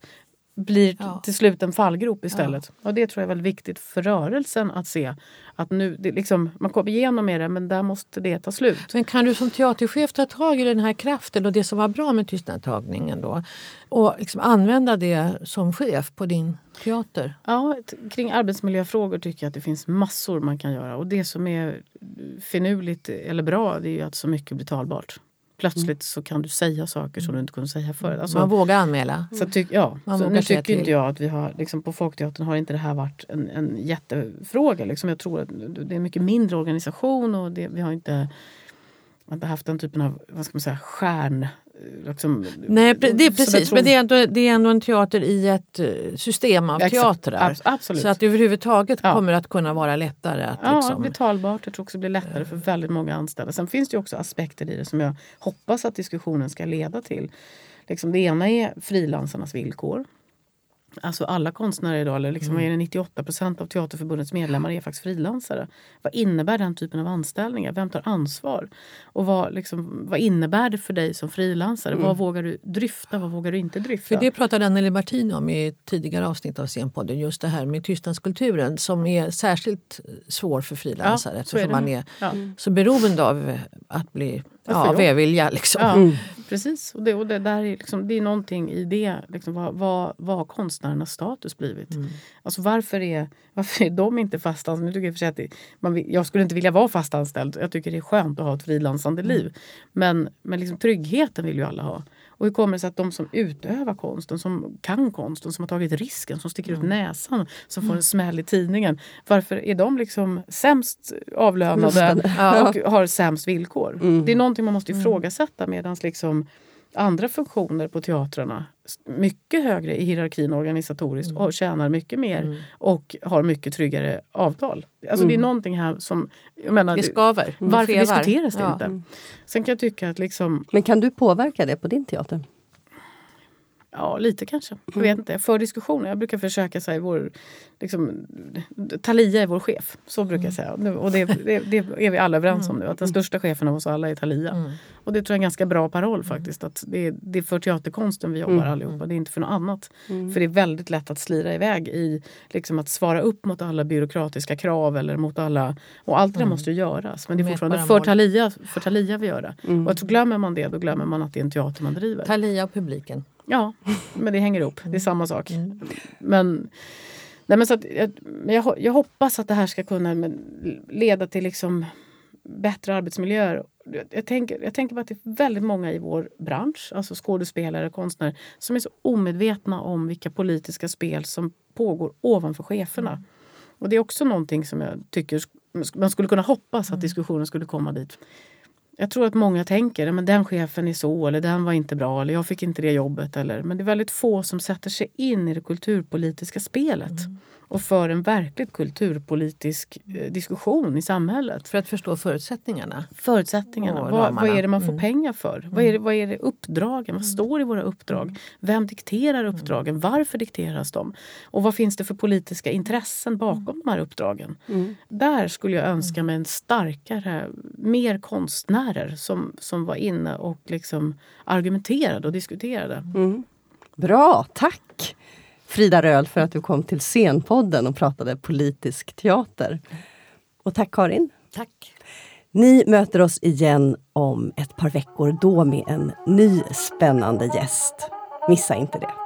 blir 0.56 0.96
Ja. 0.98 1.20
till 1.24 1.34
slut 1.34 1.62
en 1.62 1.72
fallgrop 1.72 2.24
istället. 2.24 2.72
Och 2.82 2.94
det 2.94 3.06
tror 3.06 3.20
jag 3.22 3.24
är 3.24 3.28
väldigt 3.28 3.46
viktigt 3.46 3.78
för 3.78 4.02
rörelsen 4.02 4.70
att 4.70 4.86
se. 4.86 5.14
Att 5.54 5.70
nu, 5.70 5.96
det 5.98 6.12
liksom, 6.12 6.50
man 6.60 6.70
kommer 6.70 6.90
igenom 6.90 7.26
med 7.26 7.40
det 7.40 7.48
men 7.48 7.68
där 7.68 7.82
måste 7.82 8.20
det 8.20 8.38
ta 8.38 8.52
slut. 8.52 8.94
Men 8.94 9.04
kan 9.04 9.24
du 9.24 9.34
som 9.34 9.50
teaterchef 9.50 10.12
ta 10.12 10.26
tag 10.26 10.60
i 10.60 10.64
den 10.64 10.78
här 10.78 10.92
kraften 10.92 11.46
och 11.46 11.52
det 11.52 11.64
som 11.64 11.78
var 11.78 11.88
bra 11.88 12.12
med 12.12 12.28
tystnadtagningen 12.28 13.20
då 13.20 13.42
och 13.88 14.14
liksom 14.18 14.40
använda 14.40 14.96
det 14.96 15.38
som 15.44 15.72
chef 15.72 16.12
på 16.14 16.26
din 16.26 16.58
teater? 16.84 17.34
Ja, 17.44 17.76
kring 18.10 18.30
arbetsmiljöfrågor 18.30 19.18
tycker 19.18 19.46
jag 19.46 19.50
att 19.50 19.54
det 19.54 19.60
finns 19.60 19.86
massor 19.86 20.40
man 20.40 20.58
kan 20.58 20.72
göra. 20.72 20.96
Och 20.96 21.06
det 21.06 21.24
som 21.24 21.46
är 21.46 21.82
finurligt 22.40 23.08
eller 23.08 23.42
bra 23.42 23.78
det 23.80 23.88
är 23.88 23.92
ju 23.92 24.02
att 24.02 24.14
så 24.14 24.28
mycket 24.28 24.56
blir 24.56 24.66
talbart. 24.66 25.20
Plötsligt 25.56 26.02
så 26.02 26.22
kan 26.22 26.42
du 26.42 26.48
säga 26.48 26.86
saker 26.86 27.20
som 27.20 27.34
du 27.34 27.40
inte 27.40 27.52
kunde 27.52 27.68
säga 27.68 27.94
förut. 27.94 28.20
Alltså, 28.20 28.38
Man 28.38 28.48
vågar 28.48 28.76
anmäla. 28.76 29.28
så 29.32 29.46
tyck, 29.46 29.68
ja, 29.70 29.98
Man 30.04 30.18
så 30.18 30.28
nu 30.28 30.42
tycker 30.42 30.78
inte 30.78 30.90
jag 30.90 31.08
att 31.08 31.20
vi 31.20 31.28
har, 31.28 31.54
liksom 31.58 31.82
på 31.82 31.92
Folkteatern 31.92 32.46
har 32.46 32.56
inte 32.56 32.72
det 32.72 32.78
här 32.78 32.94
varit 32.94 33.24
en, 33.28 33.50
en 33.50 33.76
jättefråga. 33.76 34.84
Liksom. 34.84 35.08
Jag 35.08 35.18
tror 35.18 35.40
att 35.40 35.48
det 35.48 35.94
är 35.94 35.96
en 35.96 36.02
mycket 36.02 36.22
mindre 36.22 36.56
organisation 36.56 37.34
och 37.34 37.52
det, 37.52 37.68
vi 37.68 37.80
har 37.80 37.92
inte, 37.92 38.28
inte 39.32 39.46
haft 39.46 39.66
den 39.66 39.78
typen 39.78 40.00
av 40.00 40.22
vad 40.28 40.44
ska 40.44 40.56
man 40.56 40.60
säga, 40.60 40.78
stjärn... 40.78 41.46
Liksom, 42.06 42.46
Nej, 42.68 42.94
det 42.94 43.26
är 43.26 43.30
precis. 43.30 43.72
Men 43.72 43.84
det 43.84 43.94
är, 43.94 43.98
ändå, 44.00 44.26
det 44.26 44.40
är 44.48 44.52
ändå 44.54 44.70
en 44.70 44.80
teater 44.80 45.20
i 45.20 45.48
ett 45.48 45.78
eh, 45.78 45.86
system 46.16 46.70
av 46.70 46.82
Exakt, 46.82 47.22
teatrar. 47.22 47.50
abs- 47.50 47.60
absolut. 47.64 48.02
Så 48.02 48.08
att 48.08 48.20
det 48.20 48.26
överhuvudtaget 48.26 49.00
Ja. 49.02 49.12
kommer 49.12 49.32
att 49.32 49.48
kunna 49.48 49.74
vara 49.74 49.96
lättare 49.96 50.42
att 50.44 50.58
Ja, 50.62 50.70
det 50.70 50.76
liksom... 50.76 51.02
blir 51.02 51.10
talbart. 51.12 51.60
Jag 51.64 51.74
tror 51.74 51.82
också 51.82 51.98
det 51.98 52.00
blir 52.00 52.10
lättare 52.10 52.44
för 52.44 52.56
väldigt 52.56 52.90
många 52.90 53.14
anställda. 53.14 53.52
Sen 53.52 53.66
finns 53.66 53.88
det 53.88 53.98
också 53.98 54.16
aspekter 54.16 54.70
i 54.70 54.76
det 54.76 54.84
som 54.84 55.00
jag 55.00 55.14
hoppas 55.38 55.84
att 55.84 55.94
diskussionen 55.96 56.50
ska 56.50 56.64
leda 56.64 57.02
till. 57.02 57.30
Liksom 57.88 58.12
det 58.12 58.18
ena 58.18 58.48
är 58.50 58.74
frilansarnas 58.80 59.54
villkor. 59.54 60.04
Alltså 61.02 61.24
alla 61.24 61.52
konstnärer 61.52 62.00
idag, 62.00 62.16
eller 62.16 62.32
liksom 62.32 62.52
Mm. 62.54 62.66
är 62.66 62.70
det 62.70 62.76
98 62.76 63.24
procent 63.24 63.60
av 63.60 63.66
Teaterförbundets 63.66 64.32
medlemmar 64.32 64.70
är 64.70 64.80
faktiskt 64.80 65.02
frilansare. 65.02 65.68
Vad 66.02 66.14
innebär 66.14 66.58
den 66.58 66.74
typen 66.74 67.00
av 67.00 67.06
anställningar? 67.06 67.72
Vem 67.72 67.90
tar 67.90 68.02
ansvar? 68.04 68.68
Och 69.04 69.26
vad, 69.26 69.54
liksom, 69.54 70.06
vad 70.08 70.18
innebär 70.18 70.70
det 70.70 70.78
för 70.78 70.92
dig 70.92 71.14
som 71.14 71.28
frilansare? 71.28 71.94
Vad 71.94 72.16
vågar 72.16 72.42
du 72.42 72.58
dryfta? 72.62 73.18
Vad 73.18 73.30
vågar 73.30 73.52
du 73.52 73.58
inte 73.58 73.78
dryfta? 73.80 74.14
Mm. 74.14 74.20
För 74.20 74.24
det 74.26 74.30
pratade 74.30 74.66
Anneli 74.66 74.90
Martin 74.90 75.32
om 75.32 75.48
i 75.50 75.74
tidigare 75.84 76.26
avsnitt 76.26 76.58
av 76.58 76.66
Scenpodden. 76.66 77.18
Just 77.18 77.40
det 77.40 77.48
här 77.48 77.66
med 77.66 77.84
tystnadskulturen 77.84 78.78
som 78.78 79.06
är 79.06 79.30
särskilt 79.30 80.00
svår 80.28 80.60
för 80.60 80.76
frilansare 80.76 81.34
Ja, 81.34 81.40
eftersom 81.40 81.70
man 81.70 81.88
är 81.88 82.04
Ja. 82.20 82.32
så 82.56 82.70
beroende 82.70 83.22
av 83.24 83.58
att 83.88 84.12
bli 84.12 84.42
ja, 84.74 84.86
jobb. 84.86 84.96
välvilja. 84.96 85.50
Liksom. 85.50 85.82
Ja, 85.82 86.18
precis. 86.48 86.94
Och 86.94 87.02
det, 87.02 87.14
och 87.14 87.26
det, 87.26 87.38
där 87.38 87.58
är 87.58 87.70
liksom, 87.70 88.08
det 88.08 88.14
är 88.14 88.20
någonting 88.20 88.70
i 88.72 88.84
det. 88.84 89.16
Liksom, 89.28 89.54
vad, 89.54 89.74
vad, 89.74 90.14
vad 90.16 90.36
har 90.36 90.44
konstnärernas 90.44 91.12
status 91.12 91.58
blivit? 91.58 91.88
Alltså, 92.42 92.62
varför, 92.62 93.00
är, 93.00 93.28
varför 93.52 93.84
är 93.84 93.90
de 93.90 94.18
inte 94.18 94.38
fast 94.38 94.68
anställda? 94.68 94.86
Nu 94.86 94.92
tycker 94.92 95.00
jag, 95.04 95.08
i 95.08 95.10
och 95.10 95.14
för 95.14 95.18
sig 95.18 95.28
att 95.28 95.36
det, 95.36 95.48
man, 95.80 95.92
vill- 95.94 96.12
jag 96.12 96.26
skulle 96.26 96.42
inte 96.42 96.54
vilja 96.54 96.70
vara 96.70 96.88
fast 96.88 97.14
anställd. 97.14 97.56
Jag 97.60 97.72
tycker 97.72 97.90
det 97.90 97.96
är 97.96 98.00
skönt 98.00 98.40
att 98.40 98.46
ha 98.46 98.54
ett 98.54 98.62
frilansande 98.62 99.22
liv. 99.22 99.54
Men, 99.92 100.28
men 100.42 100.60
liksom, 100.60 100.78
tryggheten 100.78 101.44
vill 101.44 101.56
ju 101.56 101.62
alla 101.64 101.82
ha. 101.82 102.02
Och 102.38 102.46
hur 102.46 102.52
kommer 102.52 102.72
det 102.72 102.78
sig 102.78 102.88
att 102.88 102.96
de 102.96 103.12
som 103.12 103.28
utövar 103.32 103.94
konsten, 103.94 104.38
som 104.38 104.78
kan 104.80 105.10
konsten, 105.10 105.52
som 105.52 105.62
har 105.62 105.68
tagit 105.68 105.92
risken, 105.92 106.38
som 106.38 106.50
sticker 106.50 106.72
ut 106.72 106.82
näsan, 106.82 107.46
som 107.66 107.82
får 107.88 107.94
en 107.96 108.02
smäll 108.02 108.38
i 108.38 108.42
tidningen. 108.42 109.00
Varför 109.28 109.56
är 109.56 109.74
de 109.74 109.98
liksom 109.98 110.42
sämst 110.48 111.12
avlönade 111.36 112.12
och 112.84 112.92
har 112.92 113.06
sämst 113.06 113.48
villkor? 113.48 113.98
Det 114.24 114.32
är 114.32 114.36
någonting 114.36 114.64
man 114.64 114.74
måste 114.74 114.92
ifrågasätta 114.92 115.66
medan 115.66 115.96
liksom 116.02 116.46
andra 116.94 117.28
funktioner 117.28 117.88
på 117.88 118.00
teatrarna 118.00 118.66
mycket 119.04 119.64
högre 119.64 119.96
i 119.96 120.04
hierarkin 120.04 120.52
organisatoriskt 120.52 121.32
och 121.36 121.52
tjänar 121.52 121.88
mycket 121.88 122.18
mer 122.18 122.64
och 122.78 123.16
har 123.22 123.42
mycket 123.42 123.74
tryggare 123.74 124.20
avtal. 124.32 124.86
Alltså 125.10 125.26
Det 125.26 125.34
är 125.34 125.38
någonting 125.38 125.78
här 125.78 125.96
som... 125.98 126.30
Jag 126.64 126.74
menar, 126.74 126.96
Det 126.96 127.02
skaver. 127.02 127.56
Varför 127.58 127.92
diskuteras 128.00 128.54
det 128.54 128.60
Ja. 128.62 128.72
inte? 128.72 129.00
Sen 129.46 129.64
kan 129.64 129.72
jag 129.72 129.78
tycka 129.78 130.10
att 130.10 130.18
liksom, 130.18 130.64
Men 130.72 130.82
kan 130.82 131.00
du 131.00 131.10
påverka 131.10 131.66
det 131.66 131.76
på 131.76 131.88
din 131.88 132.04
teater? 132.04 132.40
Ja, 133.96 134.18
lite 134.18 134.46
kanske. 134.46 134.76
Jag 134.94 135.02
vet 135.02 135.18
inte. 135.18 135.38
För 135.38 135.58
diskussioner. 135.58 136.08
Jag 136.08 136.18
brukar 136.18 136.38
försöka 136.38 136.80
säga 136.80 137.00
vår... 137.00 137.30
Liksom, 137.80 138.26
Talia 139.02 139.42
är 139.42 139.46
vår 139.46 139.60
chef. 139.60 139.96
Så 140.06 140.24
brukar 140.24 140.44
jag 140.44 140.52
säga. 140.52 140.76
Nu- 140.78 140.96
Och 140.96 141.10
det, 141.12 141.24
det, 141.24 141.58
det 141.58 141.76
är 141.78 142.10
vi 142.10 142.18
alla 142.18 142.36
överens 142.36 142.68
om 142.70 142.76
nu. 142.78 142.86
Att 142.86 142.98
den 142.98 143.08
största 143.08 143.40
chefen 143.40 143.68
av 143.68 143.74
oss 143.76 143.86
alla 143.86 144.10
är 144.10 144.14
Talia. 144.14 144.72
Och 145.04 145.12
det 145.12 145.22
tror 145.22 145.34
jag 145.34 145.36
är 145.36 145.38
en 145.38 145.42
ganska 145.42 145.66
bra 145.66 145.88
paroll 145.88 146.24
faktiskt. 146.24 146.64
Att 146.64 146.84
det, 146.86 147.10
det 147.22 147.38
är 147.38 147.42
för 147.42 147.58
teaterkonsten 147.58 148.32
vi 148.32 148.40
jobbar 148.40 148.66
allihopa. 148.66 149.06
Det 149.06 149.14
är 149.14 149.16
inte 149.16 149.30
för 149.30 149.40
något 149.40 149.50
annat. 149.50 149.90
För 150.06 150.40
det 150.40 150.44
är 150.44 150.48
väldigt 150.48 150.90
lätt 150.90 151.10
att 151.10 151.18
slira 151.18 151.54
iväg 151.54 151.88
i 151.88 152.22
liksom 152.48 152.78
att 152.78 152.88
svara 152.88 153.20
upp 153.20 153.44
mot 153.44 153.62
alla 153.62 153.84
byråkratiska 153.84 154.56
krav. 154.56 154.96
Eller 154.96 155.16
mot 155.16 155.38
alla, 155.38 155.76
och 156.04 156.20
allt 156.20 156.32
det 156.32 156.38
där 156.38 156.46
måste 156.46 156.70
ju 156.70 156.76
göras. 156.76 157.28
Men 157.28 157.36
det 157.38 157.42
är 157.42 157.44
fortfarande 157.50 157.76
för. 157.86 158.00
Talia, 158.04 158.50
för 158.66 158.80
Talia 158.80 159.18
vi 159.18 159.26
gör 159.26 159.42
det. 159.42 159.54
Och 159.84 159.90
jag 159.90 159.96
tror, 159.96 160.08
glömmer 160.08 160.38
man 160.38 160.54
det, 160.54 160.68
då 160.68 160.78
glömmer 160.78 161.04
man 161.04 161.22
att 161.22 161.32
det 161.34 161.40
är 161.40 161.44
en 161.44 161.50
teater 161.50 161.82
man 161.82 161.94
driver. 161.94 162.24
Talia 162.24 162.64
och 162.64 162.72
publiken. 162.74 163.24
Ja, 163.46 163.72
men 164.14 164.32
det 164.32 164.38
hänger 164.38 164.60
ihop. 164.60 164.80
Det 164.84 164.96
är 164.96 165.00
samma 165.00 165.26
sak. 165.26 165.50
Men, 166.18 166.70
nej 167.46 167.58
men 167.58 167.66
så 167.66 167.74
att, 167.74 167.84
jag, 167.84 168.12
jag, 168.46 168.62
ho- 168.64 168.78
jag 168.78 168.92
hoppas 168.92 169.38
att 169.38 169.48
det 169.48 169.54
här 169.54 169.66
ska 169.66 169.82
kunna 169.84 170.30
leda 170.88 171.26
till 171.26 171.44
liksom 171.44 171.84
bättre 172.42 172.94
arbetsmiljöer. 172.94 173.64
Jag, 174.10 174.26
tänker, 174.26 174.60
jag 174.62 174.74
tänker 174.74 174.94
på 174.94 175.00
att 175.00 175.08
det 175.08 175.14
är 175.14 175.36
väldigt 175.36 175.64
många 175.64 175.92
i 175.92 175.98
vår 175.98 176.30
bransch, 176.38 176.92
alltså 176.94 177.14
skådespelare, 177.14 177.90
konstnärer, 177.90 178.38
som 178.58 178.76
är 178.76 178.80
så 178.80 178.90
omedvetna 179.02 179.80
om 179.80 180.06
vilka 180.06 180.30
politiska 180.30 180.88
spel 180.88 181.24
som 181.24 181.52
pågår 181.74 182.12
ovanför 182.20 182.62
cheferna. 182.62 183.22
Och 183.78 183.88
det 183.88 183.96
är 183.96 184.00
också 184.00 184.24
någonting 184.24 184.64
som 184.64 184.80
jag 184.80 185.02
tycker 185.10 185.40
man 185.94 186.10
skulle 186.10 186.28
kunna 186.28 186.42
hoppas 186.42 186.90
att 186.92 187.00
diskussionen 187.00 187.46
skulle 187.46 187.64
komma 187.64 187.92
dit. 187.92 188.18
Jag 188.96 189.10
tror 189.10 189.26
att 189.26 189.34
många 189.34 189.64
tänker 189.64 190.12
men 190.12 190.24
den 190.24 190.44
chefen 190.44 190.88
är 190.88 190.94
så 190.94 191.26
eller 191.26 191.40
den 191.40 191.64
var 191.64 191.72
inte 191.72 191.96
bra 191.96 192.22
eller 192.22 192.34
jag 192.34 192.46
fick 192.46 192.62
inte 192.62 192.82
det 192.82 192.92
jobbet. 192.92 193.36
Eller, 193.36 193.62
men 193.62 193.76
det 193.76 193.82
är 193.82 193.84
väldigt 193.84 194.10
få 194.10 194.42
som 194.42 194.60
sätter 194.60 194.90
sig 194.90 195.12
in 195.16 195.48
i 195.48 195.54
det 195.54 195.60
kulturpolitiska 195.60 196.60
spelet. 196.60 197.20
Mm 197.20 197.38
och 197.68 197.80
för 197.82 198.08
en 198.08 198.22
verkligt 198.22 198.72
kulturpolitisk 198.72 199.98
eh, 200.06 200.32
diskussion 200.32 200.96
i 200.96 201.02
samhället. 201.02 201.68
För 201.68 201.78
att 201.78 201.88
förstå 201.88 202.16
förutsättningarna. 202.16 203.04
Förutsättningarna. 203.14 204.00
Vad, 204.10 204.34
vad 204.34 204.48
är 204.48 204.62
det 204.62 204.68
man 204.68 204.80
får 204.80 204.88
Mm. 204.92 205.00
pengar 205.00 205.32
för? 205.32 205.68
Vad 205.72 205.84
är, 205.84 205.92
det, 205.92 205.98
vad 205.98 206.14
är 206.14 206.26
det 206.26 206.38
uppdragen? 206.38 207.14
Vad 207.14 207.26
står 207.26 207.60
i 207.60 207.64
våra 207.64 207.82
uppdrag? 207.82 208.38
Vem 208.60 208.86
dikterar 208.86 209.44
uppdragen? 209.44 210.00
Varför 210.00 210.38
dikteras 210.38 210.92
de? 210.92 211.14
Och 211.44 211.62
vad 211.62 211.74
finns 211.74 211.96
det 211.96 212.04
för 212.04 212.14
politiska 212.14 212.70
intressen 212.70 213.36
bakom 213.36 213.82
de 213.84 213.90
här 213.90 213.98
uppdragen? 213.98 214.56
Där 215.08 215.48
skulle 215.48 215.76
jag 215.76 215.86
önska 215.86 216.22
mig 216.22 216.36
en 216.36 216.44
starkare, 216.44 217.48
mer 217.78 218.18
konstnärer 218.18 219.14
som, 219.16 219.52
som 219.58 219.84
var 219.84 219.94
inne 219.94 220.36
och 220.36 220.58
liksom 220.66 221.14
argumenterade 221.44 222.26
och 222.28 222.32
diskuterade. 222.32 223.02
Bra, 223.96 224.46
tack! 224.54 225.16
Frida 225.66 226.02
Röhl 226.02 226.26
för 226.26 226.40
att 226.40 226.52
du 226.52 226.60
kom 226.60 226.82
till 226.82 227.00
Scenpodden 227.00 227.86
och 227.86 227.96
pratade 227.96 228.36
politisk 228.36 229.16
teater. 229.16 229.80
Och 230.62 230.74
tack 230.74 230.90
Karin! 230.90 231.30
Tack. 231.54 231.92
Ni 232.50 232.84
möter 232.86 233.20
oss 233.20 233.38
igen 233.42 233.96
om 234.12 234.52
ett 234.56 234.76
par 234.76 234.90
veckor, 234.90 235.38
då 235.40 235.64
med 235.64 235.84
en 235.86 236.12
ny 236.26 236.62
spännande 236.72 237.46
gäst. 237.46 237.94
Missa 238.48 238.74
inte 238.74 238.98
det. 238.98 239.25